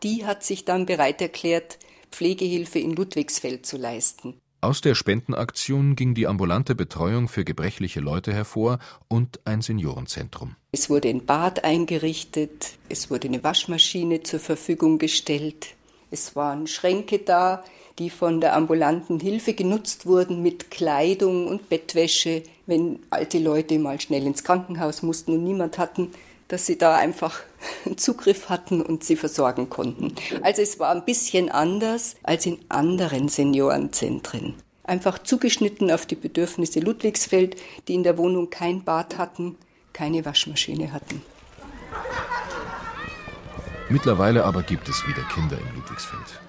die 0.02 0.24
hat 0.24 0.42
sich 0.42 0.64
dann 0.64 0.86
bereit 0.86 1.20
erklärt, 1.20 1.78
Pflegehilfe 2.10 2.78
in 2.78 2.94
Ludwigsfeld 2.94 3.66
zu 3.66 3.76
leisten. 3.76 4.34
Aus 4.62 4.82
der 4.82 4.94
Spendenaktion 4.94 5.96
ging 5.96 6.14
die 6.14 6.26
ambulante 6.26 6.74
Betreuung 6.74 7.28
für 7.28 7.44
gebrechliche 7.44 8.00
Leute 8.00 8.34
hervor 8.34 8.78
und 9.08 9.40
ein 9.46 9.62
Seniorenzentrum. 9.62 10.56
Es 10.72 10.90
wurde 10.90 11.08
ein 11.08 11.24
Bad 11.24 11.64
eingerichtet, 11.64 12.72
es 12.90 13.10
wurde 13.10 13.28
eine 13.28 13.42
Waschmaschine 13.42 14.22
zur 14.22 14.40
Verfügung 14.40 14.98
gestellt, 14.98 15.68
es 16.10 16.36
waren 16.36 16.66
Schränke 16.66 17.20
da, 17.20 17.64
die 17.98 18.10
von 18.10 18.40
der 18.40 18.54
ambulanten 18.54 19.20
Hilfe 19.20 19.54
genutzt 19.54 20.06
wurden 20.06 20.42
mit 20.42 20.70
Kleidung 20.70 21.46
und 21.46 21.68
Bettwäsche, 21.68 22.42
wenn 22.66 23.00
alte 23.10 23.38
Leute 23.38 23.78
mal 23.78 24.00
schnell 24.00 24.26
ins 24.26 24.44
Krankenhaus 24.44 25.02
mussten 25.02 25.32
und 25.32 25.44
niemand 25.44 25.78
hatten, 25.78 26.12
dass 26.48 26.66
sie 26.66 26.78
da 26.78 26.96
einfach 26.96 27.40
Zugriff 27.96 28.48
hatten 28.48 28.82
und 28.82 29.04
sie 29.04 29.16
versorgen 29.16 29.70
konnten. 29.70 30.14
Also 30.42 30.62
es 30.62 30.78
war 30.78 30.90
ein 30.90 31.04
bisschen 31.04 31.50
anders 31.50 32.16
als 32.22 32.46
in 32.46 32.58
anderen 32.68 33.28
Seniorenzentren. 33.28 34.54
Einfach 34.84 35.18
zugeschnitten 35.18 35.90
auf 35.90 36.06
die 36.06 36.16
Bedürfnisse 36.16 36.80
Ludwigsfeld, 36.80 37.56
die 37.86 37.94
in 37.94 38.02
der 38.02 38.18
Wohnung 38.18 38.50
kein 38.50 38.82
Bad 38.82 39.18
hatten, 39.18 39.56
keine 39.92 40.24
Waschmaschine 40.24 40.92
hatten. 40.92 41.22
Mittlerweile 43.88 44.44
aber 44.44 44.62
gibt 44.62 44.88
es 44.88 45.06
wieder 45.06 45.22
Kinder 45.34 45.58
in 45.58 45.76
Ludwigsfeld. 45.76 46.40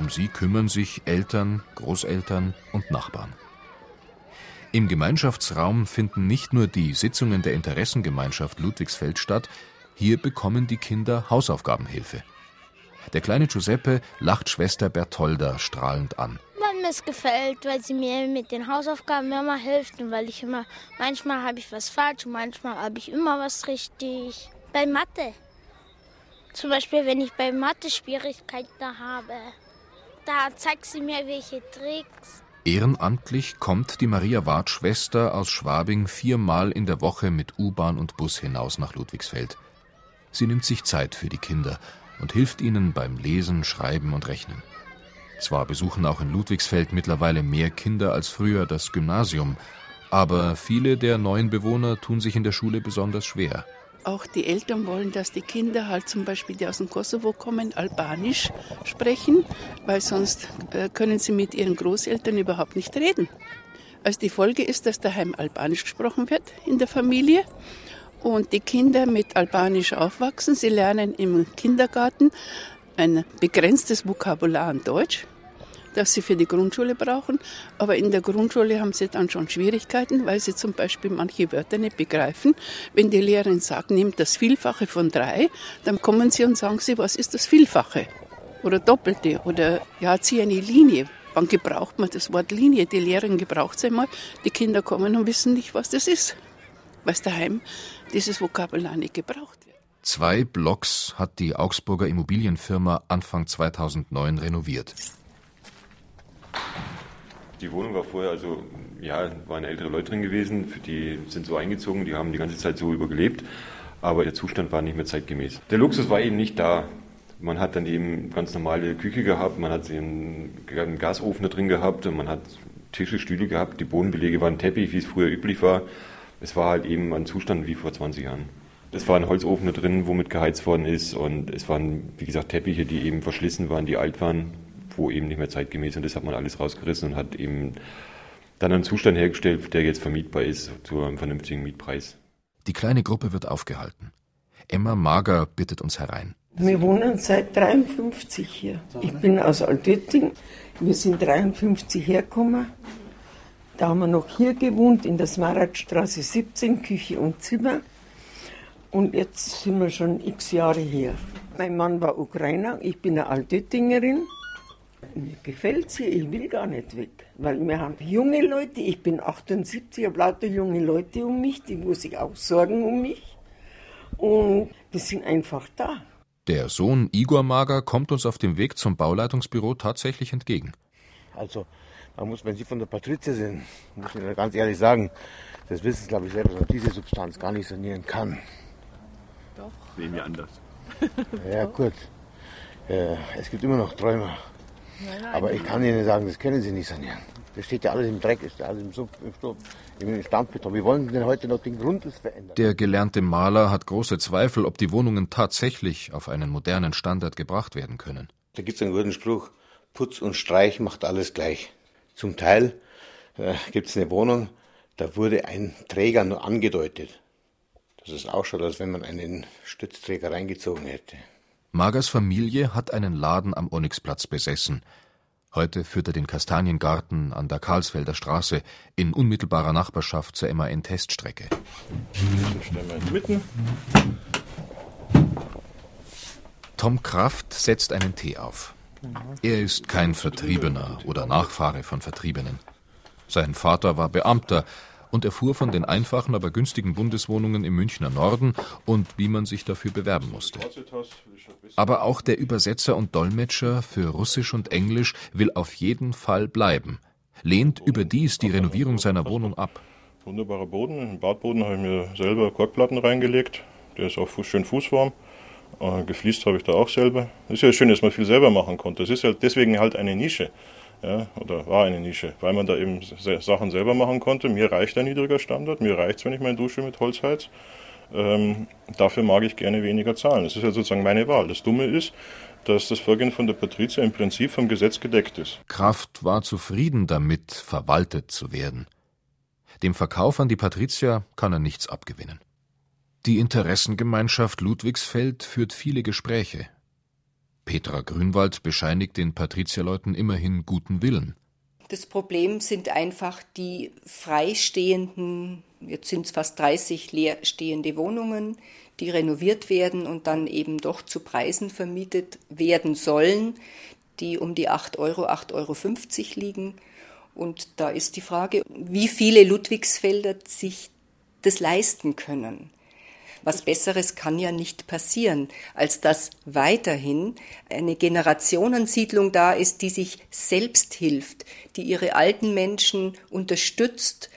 Um 0.00 0.08
sie 0.08 0.28
kümmern 0.28 0.68
sich 0.68 1.02
Eltern, 1.04 1.62
Großeltern 1.74 2.54
und 2.72 2.90
Nachbarn. 2.90 3.34
Im 4.72 4.88
Gemeinschaftsraum 4.88 5.86
finden 5.86 6.26
nicht 6.26 6.54
nur 6.54 6.68
die 6.68 6.94
Sitzungen 6.94 7.42
der 7.42 7.52
Interessengemeinschaft 7.52 8.60
Ludwigsfeld 8.60 9.18
statt, 9.18 9.50
hier 9.94 10.16
bekommen 10.16 10.66
die 10.66 10.78
Kinder 10.78 11.28
Hausaufgabenhilfe. 11.28 12.22
Der 13.12 13.20
kleine 13.20 13.46
Giuseppe 13.46 14.00
lacht 14.20 14.48
Schwester 14.48 14.88
Bertolda 14.88 15.58
strahlend 15.58 16.18
an. 16.18 16.38
Weil 16.58 16.80
mir 16.80 16.88
es 16.88 17.04
gefällt, 17.04 17.66
weil 17.66 17.82
sie 17.82 17.92
mir 17.92 18.26
mit 18.26 18.52
den 18.52 18.72
Hausaufgaben 18.72 19.30
immer 19.30 19.56
hilft 19.56 20.00
und 20.00 20.10
weil 20.10 20.30
ich 20.30 20.42
immer, 20.42 20.64
manchmal 20.98 21.42
habe 21.42 21.58
ich 21.58 21.70
was 21.72 21.90
falsch 21.90 22.24
und 22.24 22.32
manchmal 22.32 22.76
habe 22.76 22.96
ich 22.96 23.12
immer 23.12 23.38
was 23.38 23.68
richtig. 23.68 24.48
Bei 24.72 24.86
Mathe. 24.86 25.34
Zum 26.54 26.70
Beispiel, 26.70 27.04
wenn 27.04 27.20
ich 27.20 27.32
bei 27.34 27.52
Mathe 27.52 27.90
Schwierigkeiten 27.90 28.98
habe, 28.98 29.34
da 30.26 30.54
zeigt 30.56 30.86
sie 30.86 31.00
mir 31.00 31.26
welche 31.26 31.62
Tricks. 31.70 32.42
Ehrenamtlich 32.64 33.58
kommt 33.58 34.00
die 34.00 34.06
Maria 34.06 34.44
Ward 34.44 34.68
Schwester 34.68 35.34
aus 35.34 35.48
Schwabing 35.48 36.06
viermal 36.06 36.70
in 36.70 36.84
der 36.84 37.00
Woche 37.00 37.30
mit 37.30 37.58
U-Bahn 37.58 37.96
und 37.96 38.16
Bus 38.16 38.38
hinaus 38.38 38.78
nach 38.78 38.94
Ludwigsfeld. 38.94 39.56
Sie 40.30 40.46
nimmt 40.46 40.64
sich 40.64 40.84
Zeit 40.84 41.14
für 41.14 41.28
die 41.28 41.38
Kinder 41.38 41.80
und 42.20 42.32
hilft 42.32 42.60
ihnen 42.60 42.92
beim 42.92 43.16
Lesen, 43.16 43.64
Schreiben 43.64 44.12
und 44.12 44.28
Rechnen. 44.28 44.62
Zwar 45.40 45.64
besuchen 45.64 46.04
auch 46.04 46.20
in 46.20 46.32
Ludwigsfeld 46.32 46.92
mittlerweile 46.92 47.42
mehr 47.42 47.70
Kinder 47.70 48.12
als 48.12 48.28
früher 48.28 48.66
das 48.66 48.92
Gymnasium, 48.92 49.56
aber 50.10 50.54
viele 50.54 50.98
der 50.98 51.16
neuen 51.16 51.48
Bewohner 51.50 51.98
tun 51.98 52.20
sich 52.20 52.36
in 52.36 52.44
der 52.44 52.52
Schule 52.52 52.80
besonders 52.80 53.24
schwer. 53.24 53.64
Auch 54.04 54.26
die 54.26 54.46
Eltern 54.46 54.86
wollen, 54.86 55.12
dass 55.12 55.32
die 55.32 55.42
Kinder 55.42 55.88
halt 55.88 56.08
zum 56.08 56.24
Beispiel, 56.24 56.56
die 56.56 56.66
aus 56.66 56.78
dem 56.78 56.88
Kosovo 56.88 57.32
kommen, 57.32 57.74
Albanisch 57.74 58.50
sprechen, 58.84 59.44
weil 59.84 60.00
sonst 60.00 60.48
äh, 60.72 60.88
können 60.88 61.18
sie 61.18 61.32
mit 61.32 61.54
ihren 61.54 61.76
Großeltern 61.76 62.38
überhaupt 62.38 62.76
nicht 62.76 62.96
reden. 62.96 63.28
Also 64.02 64.18
die 64.18 64.30
Folge 64.30 64.62
ist, 64.62 64.86
dass 64.86 65.00
daheim 65.00 65.34
Albanisch 65.36 65.82
gesprochen 65.82 66.30
wird 66.30 66.42
in 66.64 66.78
der 66.78 66.88
Familie 66.88 67.44
und 68.22 68.52
die 68.52 68.60
Kinder 68.60 69.04
mit 69.04 69.36
Albanisch 69.36 69.92
aufwachsen. 69.92 70.54
Sie 70.54 70.70
lernen 70.70 71.14
im 71.14 71.46
Kindergarten 71.54 72.30
ein 72.96 73.24
begrenztes 73.40 74.06
Vokabular 74.06 74.68
an 74.68 74.82
Deutsch 74.82 75.26
das 75.94 76.12
sie 76.12 76.22
für 76.22 76.36
die 76.36 76.46
Grundschule 76.46 76.94
brauchen. 76.94 77.38
Aber 77.78 77.96
in 77.96 78.10
der 78.10 78.20
Grundschule 78.20 78.80
haben 78.80 78.92
sie 78.92 79.08
dann 79.08 79.30
schon 79.30 79.48
Schwierigkeiten, 79.48 80.26
weil 80.26 80.40
sie 80.40 80.54
zum 80.54 80.72
Beispiel 80.72 81.10
manche 81.10 81.50
Wörter 81.52 81.78
nicht 81.78 81.96
begreifen. 81.96 82.54
Wenn 82.94 83.10
die 83.10 83.20
Lehrerin 83.20 83.60
sagt, 83.60 83.90
nehmt 83.90 84.20
das 84.20 84.36
Vielfache 84.36 84.86
von 84.86 85.10
drei, 85.10 85.48
dann 85.84 86.00
kommen 86.00 86.30
sie 86.30 86.44
und 86.44 86.56
sagen 86.56 86.78
sie, 86.78 86.98
was 86.98 87.16
ist 87.16 87.34
das 87.34 87.46
Vielfache? 87.46 88.06
Oder 88.62 88.78
Doppelte? 88.78 89.40
Oder 89.44 89.80
ja, 90.00 90.20
zieh 90.20 90.42
eine 90.42 90.60
Linie. 90.60 91.06
Wann 91.34 91.46
gebraucht 91.46 91.98
man 91.98 92.10
das 92.10 92.32
Wort 92.32 92.50
Linie? 92.50 92.86
Die 92.86 93.00
Lehrerin 93.00 93.38
gebraucht 93.38 93.78
es 93.78 93.84
einmal. 93.84 94.08
Die 94.44 94.50
Kinder 94.50 94.82
kommen 94.82 95.16
und 95.16 95.26
wissen 95.26 95.54
nicht, 95.54 95.74
was 95.74 95.88
das 95.88 96.08
ist. 96.08 96.36
Weil 97.04 97.14
daheim 97.22 97.60
dieses 98.12 98.40
Vokabular 98.40 98.96
nicht 98.96 99.14
gebraucht 99.14 99.66
wird. 99.66 99.76
Zwei 100.02 100.44
Blocks 100.44 101.14
hat 101.18 101.38
die 101.38 101.54
Augsburger 101.54 102.06
Immobilienfirma 102.06 103.04
Anfang 103.08 103.46
2009 103.46 104.38
renoviert. 104.38 104.94
Die 107.60 107.70
Wohnung 107.72 107.92
war 107.92 108.04
vorher, 108.04 108.30
also 108.30 108.62
ja, 109.02 109.30
waren 109.46 109.64
ältere 109.64 109.88
Leute 109.88 110.10
drin 110.10 110.22
gewesen, 110.22 110.72
die 110.86 111.18
sind 111.28 111.44
so 111.44 111.56
eingezogen, 111.56 112.06
die 112.06 112.14
haben 112.14 112.32
die 112.32 112.38
ganze 112.38 112.56
Zeit 112.56 112.78
so 112.78 112.92
übergelebt, 112.92 113.44
aber 114.00 114.24
der 114.24 114.32
Zustand 114.32 114.72
war 114.72 114.80
nicht 114.80 114.96
mehr 114.96 115.04
zeitgemäß. 115.04 115.60
Der 115.70 115.78
Luxus 115.78 116.08
war 116.08 116.20
eben 116.20 116.36
nicht 116.36 116.58
da. 116.58 116.84
Man 117.38 117.58
hat 117.58 117.76
dann 117.76 117.86
eben 117.86 118.30
ganz 118.30 118.54
normale 118.54 118.94
Küche 118.94 119.22
gehabt, 119.22 119.58
man 119.58 119.70
hat 119.70 119.90
einen, 119.90 120.50
Gasofen 120.98 121.42
da 121.42 121.48
drin 121.48 121.68
gehabt, 121.68 122.10
man 122.10 122.28
hat 122.28 122.40
Tische, 122.92 123.18
Stühle 123.18 123.46
gehabt, 123.46 123.80
die 123.80 123.84
Bodenbelege 123.84 124.40
waren 124.40 124.58
Teppich, 124.58 124.92
wie 124.92 124.98
es 124.98 125.06
früher 125.06 125.28
üblich 125.28 125.62
war. 125.62 125.82
Es 126.40 126.56
war 126.56 126.70
halt 126.70 126.86
eben 126.86 127.12
ein 127.12 127.26
Zustand 127.26 127.66
wie 127.66 127.74
vor 127.74 127.92
20 127.92 128.24
Jahren. 128.24 128.48
Es 128.92 129.06
war 129.06 129.16
ein 129.16 129.28
Holzofen 129.28 129.66
da 129.66 129.72
drin, 129.72 130.06
womit 130.06 130.30
geheizt 130.30 130.66
worden 130.66 130.86
ist 130.86 131.14
und 131.14 131.54
es 131.54 131.68
waren, 131.68 132.12
wie 132.18 132.24
gesagt, 132.24 132.48
Teppiche, 132.48 132.84
die 132.84 133.02
eben 133.02 133.22
verschlissen 133.22 133.70
waren, 133.70 133.86
die 133.86 133.96
alt 133.96 134.20
waren, 134.20 134.52
wo 134.96 135.10
eben 135.10 135.28
nicht 135.28 135.38
mehr 135.38 135.48
zeitgemäß 135.48 135.96
und 135.96 136.04
das 136.04 136.16
hat 136.16 136.24
man 136.24 136.34
alles 136.34 136.60
rausgerissen 136.60 137.10
und 137.10 137.16
hat 137.16 137.34
eben 137.34 137.74
dann 138.58 138.72
einen 138.72 138.84
Zustand 138.84 139.16
hergestellt, 139.16 139.72
der 139.72 139.82
jetzt 139.82 140.02
vermietbar 140.02 140.42
ist 140.42 140.70
zu 140.84 141.02
einem 141.02 141.18
vernünftigen 141.18 141.62
Mietpreis. 141.62 142.18
Die 142.66 142.72
kleine 142.72 143.02
Gruppe 143.02 143.32
wird 143.32 143.48
aufgehalten. 143.48 144.12
Emma 144.68 144.94
Mager 144.94 145.46
bittet 145.46 145.80
uns 145.80 145.98
herein. 145.98 146.34
Wir 146.54 146.80
wohnen 146.80 147.16
seit 147.18 147.56
53 147.56 148.48
hier. 148.48 148.80
Ich 149.00 149.12
bin 149.14 149.38
aus 149.38 149.62
Altötting. 149.62 150.32
Wir 150.78 150.94
sind 150.94 151.22
53 151.22 152.06
hergekommen. 152.06 152.66
Da 153.78 153.88
haben 153.88 154.00
wir 154.00 154.06
noch 154.06 154.28
hier 154.36 154.54
gewohnt, 154.54 155.06
in 155.06 155.16
der 155.16 155.26
Smaradstraße 155.26 156.22
17, 156.22 156.82
Küche 156.82 157.18
und 157.18 157.40
Zimmer. 157.42 157.80
Und 158.90 159.14
jetzt 159.14 159.62
sind 159.62 159.80
wir 159.80 159.88
schon 159.88 160.20
x 160.20 160.52
Jahre 160.52 160.80
hier. 160.80 161.14
Mein 161.56 161.76
Mann 161.76 162.00
war 162.00 162.18
Ukrainer, 162.18 162.78
ich 162.82 163.00
bin 163.00 163.18
eine 163.18 163.28
Altöttingerin. 163.28 164.26
Mir 165.14 165.36
gefällt 165.42 165.90
sie, 165.90 166.04
ich 166.04 166.30
will 166.30 166.48
gar 166.48 166.66
nicht 166.66 166.96
weg. 166.96 167.26
Weil 167.36 167.58
wir 167.60 167.78
haben 167.78 167.96
junge 168.00 168.46
Leute, 168.46 168.80
ich 168.80 169.02
bin 169.02 169.20
78, 169.20 170.06
habe 170.06 170.18
lauter 170.18 170.46
junge 170.46 170.80
Leute 170.80 171.26
um 171.26 171.40
mich, 171.40 171.62
die 171.62 171.76
muss 171.76 172.04
ich 172.04 172.16
auch 172.16 172.36
sorgen 172.36 172.84
um 172.84 173.02
mich. 173.02 173.36
Und 174.16 174.70
die 174.92 174.98
sind 174.98 175.24
einfach 175.24 175.66
da. 175.76 176.02
Der 176.46 176.68
Sohn 176.68 177.08
Igor 177.12 177.42
Mager 177.42 177.82
kommt 177.82 178.12
uns 178.12 178.26
auf 178.26 178.38
dem 178.38 178.56
Weg 178.56 178.76
zum 178.76 178.96
Bauleitungsbüro 178.96 179.74
tatsächlich 179.74 180.32
entgegen. 180.32 180.72
Also, 181.34 181.66
man 182.16 182.28
muss, 182.28 182.44
wenn 182.44 182.56
Sie 182.56 182.64
von 182.64 182.78
der 182.78 182.86
Patrizia 182.86 183.32
sind, 183.32 183.62
muss 183.96 184.14
ich 184.14 184.20
Ihnen 184.20 184.34
ganz 184.34 184.54
ehrlich 184.54 184.76
sagen, 184.76 185.10
das 185.68 185.82
wissen 185.84 186.02
Sie, 186.02 186.08
glaube 186.08 186.26
ich, 186.26 186.32
selber, 186.32 186.50
dass 186.50 186.60
man 186.60 186.68
diese 186.68 186.90
Substanz 186.90 187.38
gar 187.38 187.52
nicht 187.52 187.68
sanieren 187.68 188.04
kann. 188.04 188.38
Doch. 189.56 189.70
Sehen 189.96 190.12
wir 190.12 190.24
anders. 190.24 190.50
ja, 191.50 191.64
gut. 191.66 191.94
Äh, 192.88 193.16
es 193.38 193.50
gibt 193.50 193.62
immer 193.62 193.76
noch 193.76 193.94
Träumer. 193.94 194.36
Aber 195.32 195.52
ich 195.52 195.64
kann 195.64 195.82
Ihnen 195.82 196.04
sagen, 196.04 196.26
das 196.26 196.38
können 196.38 196.62
Sie 196.62 196.72
nicht 196.72 196.88
sanieren. 196.88 197.18
Das 197.56 197.64
steht 197.64 197.84
ja 197.84 197.92
alles 197.92 198.08
im 198.08 198.20
Dreck, 198.20 198.42
ist 198.42 198.58
ja 198.58 198.66
alles 198.66 198.82
im 198.82 198.92
Sumpf, 198.92 199.12
im 199.24 199.34
Sturm, 199.34 199.56
im 200.00 200.22
Stammbeton. 200.22 200.72
Wie 200.72 200.84
wollen 200.84 201.06
Sie 201.06 201.12
denn 201.12 201.24
heute 201.24 201.48
noch 201.48 201.58
den 201.58 201.78
Grundriss 201.78 202.18
verändern? 202.18 202.54
Der 202.56 202.74
gelernte 202.74 203.22
Maler 203.22 203.70
hat 203.70 203.86
große 203.86 204.18
Zweifel, 204.18 204.64
ob 204.64 204.78
die 204.78 204.92
Wohnungen 204.92 205.30
tatsächlich 205.30 206.12
auf 206.12 206.28
einen 206.28 206.48
modernen 206.48 206.92
Standard 206.92 207.36
gebracht 207.36 207.74
werden 207.74 207.98
können. 207.98 208.28
Da 208.54 208.62
gibt 208.62 208.76
es 208.76 208.82
einen 208.82 208.92
guten 208.92 209.12
Spruch, 209.12 209.50
Putz 209.94 210.22
und 210.22 210.34
Streich 210.34 210.80
macht 210.80 211.04
alles 211.04 211.34
gleich. 211.34 211.72
Zum 212.14 212.36
Teil 212.36 212.74
äh, 213.36 213.54
gibt 213.72 213.88
es 213.88 213.96
eine 213.96 214.10
Wohnung, 214.10 214.48
da 214.96 215.16
wurde 215.16 215.46
ein 215.46 215.74
Träger 215.88 216.24
nur 216.24 216.44
angedeutet. 216.44 217.20
Das 217.98 218.10
ist 218.14 218.28
auch 218.28 218.44
schon, 218.44 218.62
als 218.62 218.78
wenn 218.78 218.90
man 218.90 219.02
einen 219.02 219.46
Stützträger 219.64 220.30
reingezogen 220.30 220.86
hätte. 220.86 221.16
Magers 221.72 222.08
Familie 222.08 222.74
hat 222.74 222.92
einen 222.92 223.14
Laden 223.14 223.56
am 223.56 223.68
Onyxplatz 223.70 224.26
besessen. 224.26 224.82
Heute 225.54 225.84
führt 225.84 226.08
er 226.08 226.12
den 226.12 226.26
Kastaniengarten 226.26 227.32
an 227.32 227.46
der 227.46 227.60
Karlsfelder 227.60 228.14
Straße 228.14 228.62
in 228.96 229.12
unmittelbarer 229.12 229.72
Nachbarschaft 229.72 230.34
zur 230.34 230.52
MAN-Teststrecke. 230.52 231.48
Tom 236.76 237.02
Kraft 237.04 237.54
setzt 237.54 237.92
einen 237.92 238.16
Tee 238.16 238.36
auf. 238.36 238.74
Er 239.42 239.60
ist 239.60 239.86
kein 239.86 240.14
Vertriebener 240.14 240.98
oder 241.04 241.26
Nachfahre 241.26 241.84
von 241.84 242.00
Vertriebenen. 242.00 242.58
Sein 243.28 243.54
Vater 243.54 243.96
war 243.96 244.08
Beamter, 244.08 244.64
und 245.10 245.24
erfuhr 245.24 245.54
von 245.54 245.70
den 245.70 245.84
einfachen, 245.84 246.34
aber 246.34 246.50
günstigen 246.50 246.94
Bundeswohnungen 246.94 247.64
im 247.64 247.74
Münchner 247.74 248.10
Norden 248.10 248.54
und 248.86 249.06
wie 249.16 249.28
man 249.28 249.46
sich 249.46 249.64
dafür 249.64 249.90
bewerben 249.90 250.30
musste. 250.30 250.60
Aber 251.76 252.02
auch 252.02 252.20
der 252.20 252.38
Übersetzer 252.38 252.96
und 252.96 253.14
Dolmetscher 253.14 253.82
für 253.82 254.08
Russisch 254.08 254.54
und 254.54 254.72
Englisch 254.72 255.14
will 255.32 255.50
auf 255.54 255.74
jeden 255.74 256.12
Fall 256.12 256.48
bleiben, 256.48 256.98
lehnt 257.42 257.80
überdies 257.84 258.38
die 258.38 258.50
Renovierung 258.50 258.98
seiner 258.98 259.26
Wohnung 259.26 259.54
ab. 259.54 259.80
Wunderbarer 260.24 260.66
Boden. 260.66 260.98
Im 260.98 261.18
Badboden 261.18 261.64
habe 261.64 261.74
ich 261.74 261.80
mir 261.80 262.08
selber 262.16 262.50
Korkplatten 262.50 262.98
reingelegt. 262.98 263.62
Der 263.96 264.06
ist 264.06 264.18
auch 264.18 264.28
schön 264.44 264.64
fußwarm. 264.64 265.12
Äh, 265.80 266.04
gefliest 266.04 266.44
habe 266.46 266.58
ich 266.58 266.62
da 266.62 266.72
auch 266.72 266.88
selber. 266.88 267.30
Es 267.48 267.54
ist 267.54 267.62
ja 267.62 267.72
schön, 267.72 267.88
dass 267.88 268.02
man 268.02 268.10
viel 268.10 268.26
selber 268.26 268.50
machen 268.50 268.76
konnte. 268.76 269.02
Es 269.02 269.10
ist 269.10 269.24
halt 269.24 269.42
deswegen 269.42 269.78
halt 269.78 269.96
eine 269.96 270.14
Nische 270.14 270.50
ja, 271.02 271.26
oder 271.36 271.66
war 271.66 271.86
eine 271.86 272.00
Nische, 272.00 272.34
weil 272.40 272.52
man 272.52 272.66
da 272.66 272.76
eben 272.76 273.00
Sachen 273.40 273.70
selber 273.70 273.94
machen 273.94 274.20
konnte. 274.20 274.48
Mir 274.48 274.70
reicht 274.70 274.98
ein 274.98 275.06
niedriger 275.06 275.38
Standard, 275.38 275.80
mir 275.80 275.96
reicht 275.96 276.18
es, 276.18 276.24
wenn 276.24 276.32
ich 276.32 276.40
meine 276.40 276.56
Dusche 276.56 276.82
mit 276.82 277.00
Holz 277.00 277.22
heiz. 277.22 277.48
Ähm, 278.12 278.66
dafür 278.96 279.22
mag 279.22 279.42
ich 279.44 279.56
gerne 279.56 279.82
weniger 279.82 280.14
zahlen. 280.16 280.44
Das 280.44 280.56
ist 280.56 280.62
ja 280.62 280.72
sozusagen 280.72 281.02
meine 281.02 281.28
Wahl. 281.28 281.48
Das 281.48 281.62
Dumme 281.62 281.84
ist, 281.84 282.12
dass 282.64 282.88
das 282.88 282.98
Vorgehen 282.98 283.32
von 283.32 283.46
der 283.46 283.54
Patrizia 283.54 284.04
im 284.04 284.12
Prinzip 284.12 284.50
vom 284.50 284.68
Gesetz 284.68 285.00
gedeckt 285.00 285.38
ist. 285.38 285.60
Kraft 285.68 286.24
war 286.24 286.42
zufrieden 286.42 287.06
damit, 287.06 287.52
verwaltet 287.52 288.30
zu 288.30 288.52
werden. 288.52 288.86
Dem 289.82 289.94
Verkauf 289.94 290.40
an 290.40 290.48
die 290.48 290.56
Patrizia 290.56 291.24
kann 291.36 291.52
er 291.52 291.58
nichts 291.58 291.88
abgewinnen. 291.88 292.40
Die 293.26 293.38
Interessengemeinschaft 293.38 294.60
Ludwigsfeld 294.60 295.42
führt 295.42 295.72
viele 295.72 296.02
Gespräche, 296.02 296.68
Petra 297.64 298.00
Grünwald 298.00 298.62
bescheinigt 298.62 299.16
den 299.16 299.34
Patrizierleuten 299.34 300.14
immerhin 300.14 300.64
guten 300.66 301.02
Willen. 301.02 301.34
Das 301.88 302.06
Problem 302.06 302.60
sind 302.60 302.88
einfach 302.88 303.42
die 303.56 303.90
freistehenden, 304.06 305.64
jetzt 305.80 306.08
sind 306.08 306.26
es 306.26 306.32
fast 306.32 306.58
30 306.58 307.10
leerstehende 307.10 307.96
Wohnungen, 307.96 308.56
die 309.00 309.10
renoviert 309.10 309.70
werden 309.70 310.06
und 310.06 310.26
dann 310.26 310.46
eben 310.46 310.78
doch 310.78 311.02
zu 311.02 311.20
Preisen 311.20 311.70
vermietet 311.70 312.38
werden 312.48 312.94
sollen, 312.94 313.54
die 314.20 314.38
um 314.38 314.54
die 314.54 314.68
8 314.68 314.98
Euro, 314.98 315.26
8,50 315.26 315.52
Euro 315.54 316.40
liegen. 316.40 316.74
Und 317.34 317.68
da 317.76 317.88
ist 317.88 318.16
die 318.16 318.20
Frage, 318.20 318.62
wie 318.68 319.08
viele 319.08 319.42
Ludwigsfelder 319.44 320.36
sich 320.46 320.90
das 321.42 321.58
leisten 321.58 322.16
können. 322.16 322.70
Was 323.42 323.62
Besseres 323.62 324.14
kann 324.14 324.38
ja 324.38 324.52
nicht 324.52 324.86
passieren, 324.86 325.48
als 325.74 326.00
dass 326.00 326.30
weiterhin 326.44 327.34
eine 327.68 327.96
Generationensiedlung 327.96 329.32
da 329.32 329.52
ist, 329.52 329.82
die 329.82 329.90
sich 329.90 330.18
selbst 330.30 330.94
hilft, 330.94 331.44
die 331.76 331.82
ihre 331.82 332.14
alten 332.14 332.54
Menschen 332.54 333.16
unterstützt, 333.30 334.30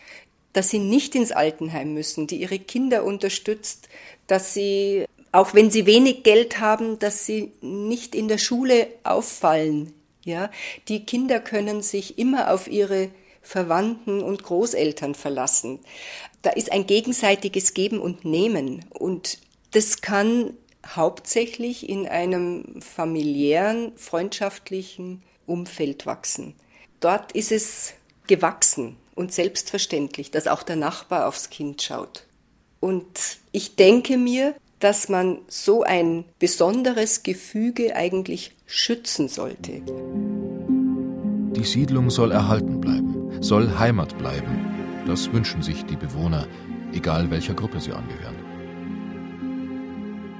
dass 0.54 0.70
sie 0.70 0.80
nicht 0.80 1.16
ins 1.16 1.32
Altenheim 1.32 1.94
müssen, 1.94 2.28
die 2.28 2.38
ihre 2.38 2.60
Kinder 2.60 3.04
unterstützt, 3.04 3.90
dass 4.28 4.54
sie, 4.54 5.06
auch 5.32 5.54
wenn 5.54 5.72
sie 5.72 5.86
wenig 5.86 6.24
Geld 6.24 6.60
haben, 6.60 7.00
dass 7.00 7.26
sie 7.26 7.52
nicht 7.62 8.16
in 8.16 8.28
der 8.28 8.38
Schule 8.38 8.88
auffallen. 9.04 9.94
Ja, 10.26 10.50
die 10.88 11.06
Kinder 11.06 11.42
können 11.42 11.82
sich 11.82 12.18
immer 12.18 12.54
auf 12.54 12.70
ihre 12.70 13.10
Verwandten 13.42 14.24
und 14.24 14.42
Großeltern 14.44 15.16
verlassen. 15.16 15.80
Da 16.44 16.50
ist 16.52 16.72
ein 16.72 16.86
gegenseitiges 16.86 17.74
Geben 17.74 18.00
und 18.00 18.26
Nehmen 18.26 18.86
und 18.92 19.40
das 19.72 20.02
kann 20.02 20.54
hauptsächlich 20.86 21.88
in 21.88 22.06
einem 22.06 22.82
familiären, 22.82 23.94
freundschaftlichen 23.96 25.24
Umfeld 25.46 26.06
wachsen. 26.06 26.54
Dort 27.00 27.32
ist 27.32 27.54
es 27.54 27.94
gewachsen 28.28 28.98
und 29.16 29.32
selbstverständlich, 29.32 30.32
dass 30.32 30.48
auch 30.48 30.64
der 30.64 30.76
Nachbar 30.76 31.28
aufs 31.28 31.50
Kind 31.50 31.82
schaut. 31.82 32.26
Und 32.82 33.38
ich 33.54 33.78
denke 33.78 34.18
mir, 34.18 34.54
dass 34.80 35.08
man 35.08 35.38
so 35.48 35.84
ein 35.84 36.26
besonderes 36.40 37.24
Gefüge 37.24 37.96
eigentlich 37.96 38.52
schützen 38.66 39.30
sollte. 39.30 39.82
Die 41.56 41.64
Siedlung 41.64 42.10
soll 42.10 42.34
erhalten 42.34 42.82
bleiben, 42.82 43.42
soll 43.42 43.80
Heimat 43.80 44.18
bleiben. 44.18 44.63
Das 45.06 45.32
wünschen 45.32 45.62
sich 45.62 45.86
die 45.86 45.98
Bewohner, 45.98 46.48
egal 46.94 47.30
welcher 47.30 47.54
Gruppe 47.54 47.80
sie 47.80 47.92
angehören. 47.92 48.36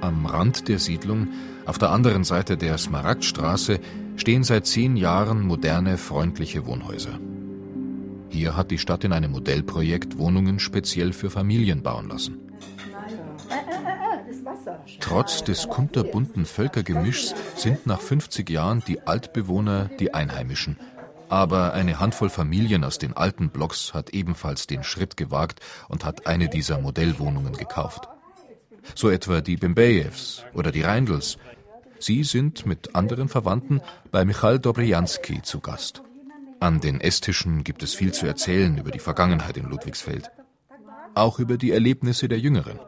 Am 0.00 0.26
Rand 0.26 0.68
der 0.68 0.78
Siedlung, 0.78 1.28
auf 1.66 1.78
der 1.78 1.90
anderen 1.90 2.24
Seite 2.24 2.56
der 2.56 2.76
Smaragdstraße, 2.76 3.80
stehen 4.16 4.44
seit 4.44 4.66
zehn 4.66 4.96
Jahren 4.96 5.42
moderne, 5.42 5.96
freundliche 5.96 6.66
Wohnhäuser. 6.66 7.18
Hier 8.28 8.56
hat 8.56 8.70
die 8.70 8.78
Stadt 8.78 9.04
in 9.04 9.12
einem 9.12 9.32
Modellprojekt 9.32 10.18
Wohnungen 10.18 10.58
speziell 10.58 11.12
für 11.12 11.30
Familien 11.30 11.82
bauen 11.82 12.08
lassen. 12.08 12.38
Trotz 15.00 15.44
des 15.44 15.68
kunterbunten 15.68 16.44
Völkergemischs 16.44 17.34
sind 17.56 17.86
nach 17.86 18.00
50 18.00 18.48
Jahren 18.50 18.82
die 18.86 19.06
Altbewohner 19.06 19.90
die 20.00 20.14
Einheimischen. 20.14 20.78
Aber 21.34 21.74
eine 21.74 21.98
Handvoll 21.98 22.30
Familien 22.30 22.84
aus 22.84 22.98
den 22.98 23.16
alten 23.16 23.48
Blocks 23.50 23.92
hat 23.92 24.10
ebenfalls 24.10 24.68
den 24.68 24.84
Schritt 24.84 25.16
gewagt 25.16 25.58
und 25.88 26.04
hat 26.04 26.28
eine 26.28 26.48
dieser 26.48 26.78
Modellwohnungen 26.78 27.54
gekauft. 27.54 28.08
So 28.94 29.10
etwa 29.10 29.40
die 29.40 29.56
Bembejews 29.56 30.44
oder 30.52 30.70
die 30.70 30.82
Reindls. 30.82 31.38
Sie 31.98 32.22
sind 32.22 32.66
mit 32.66 32.94
anderen 32.94 33.28
Verwandten 33.28 33.80
bei 34.12 34.24
Michal 34.24 34.60
Dobrijanski 34.60 35.42
zu 35.42 35.58
Gast. 35.58 36.04
An 36.60 36.80
den 36.80 37.00
Esstischen 37.00 37.64
gibt 37.64 37.82
es 37.82 37.94
viel 37.94 38.12
zu 38.12 38.26
erzählen 38.26 38.78
über 38.78 38.92
die 38.92 39.00
Vergangenheit 39.00 39.56
in 39.56 39.68
Ludwigsfeld. 39.68 40.30
Auch 41.16 41.40
über 41.40 41.56
die 41.56 41.72
Erlebnisse 41.72 42.28
der 42.28 42.38
Jüngeren. 42.38 42.78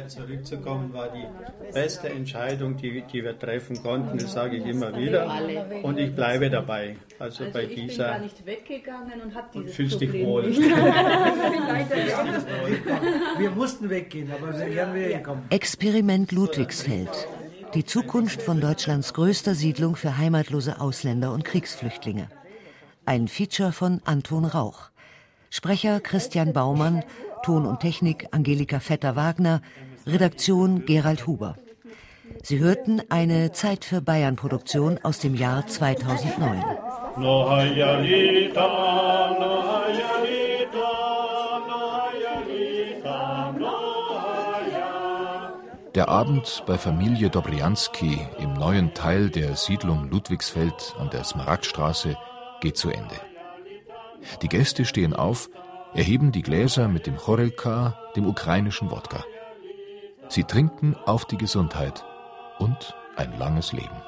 Hierher 0.00 0.08
zurückzukommen 0.08 0.92
war 0.94 1.08
die 1.08 1.26
beste 1.72 2.08
Entscheidung, 2.08 2.76
die, 2.76 3.02
die 3.02 3.22
wir 3.22 3.38
treffen 3.38 3.82
konnten. 3.82 4.16
Das 4.18 4.32
sage 4.32 4.56
ich 4.56 4.64
immer 4.64 4.96
wieder. 4.96 5.30
Und 5.82 5.98
ich 5.98 6.14
bleibe 6.14 6.48
dabei. 6.48 6.96
Also, 7.18 7.44
also 7.44 7.52
bei 7.52 7.64
ich 7.64 7.74
dieser. 7.74 8.04
bin 8.04 8.12
gar 8.12 8.20
nicht 8.20 8.46
weggegangen 8.46 9.20
und 9.20 9.34
habe 9.34 9.48
dieses 9.54 9.74
fühlst 9.74 10.00
dich 10.00 10.12
wohl. 10.24 10.44
wir 13.38 13.50
mussten 13.50 13.90
weggehen, 13.90 14.32
aber 14.32 14.58
wir 14.58 14.74
wären 14.74 14.94
wieder 14.94 15.18
gekommen. 15.18 15.42
Experiment 15.50 16.32
Ludwigsfeld. 16.32 17.28
Die 17.74 17.84
Zukunft 17.84 18.40
von 18.42 18.60
Deutschlands 18.60 19.12
größter 19.14 19.54
Siedlung 19.54 19.96
für 19.96 20.16
heimatlose 20.16 20.80
Ausländer 20.80 21.32
und 21.32 21.44
Kriegsflüchtlinge. 21.44 22.28
Ein 23.04 23.28
Feature 23.28 23.72
von 23.72 24.00
Anton 24.04 24.46
Rauch. 24.46 24.90
Sprecher 25.50 26.00
Christian 26.00 26.52
Baumann, 26.52 27.04
Ton 27.42 27.66
und 27.66 27.80
Technik 27.80 28.28
Angelika 28.30 28.80
Vetter-Wagner, 28.80 29.62
Redaktion 30.06 30.86
Gerald 30.86 31.26
Huber. 31.26 31.56
Sie 32.42 32.58
hörten 32.58 33.02
eine 33.10 33.52
Zeit 33.52 33.84
für 33.84 34.00
Bayern 34.00 34.36
Produktion 34.36 34.98
aus 35.02 35.18
dem 35.18 35.34
Jahr 35.34 35.66
2009. 35.66 36.64
Der 45.94 46.08
Abend 46.08 46.62
bei 46.66 46.78
Familie 46.78 47.30
Dobrianski 47.30 48.20
im 48.38 48.54
neuen 48.54 48.94
Teil 48.94 49.28
der 49.28 49.56
Siedlung 49.56 50.08
Ludwigsfeld 50.08 50.94
an 50.98 51.10
der 51.10 51.24
Smaragdstraße 51.24 52.16
geht 52.60 52.76
zu 52.76 52.90
Ende. 52.90 53.16
Die 54.40 54.48
Gäste 54.48 54.84
stehen 54.84 55.14
auf, 55.14 55.50
erheben 55.92 56.32
die 56.32 56.42
Gläser 56.42 56.88
mit 56.88 57.06
dem 57.06 57.16
Chorelka, 57.16 57.98
dem 58.16 58.26
ukrainischen 58.26 58.90
Wodka. 58.90 59.24
Sie 60.30 60.44
trinken 60.44 60.94
auf 61.06 61.24
die 61.24 61.36
Gesundheit 61.36 62.04
und 62.60 62.94
ein 63.16 63.36
langes 63.36 63.72
Leben. 63.72 64.00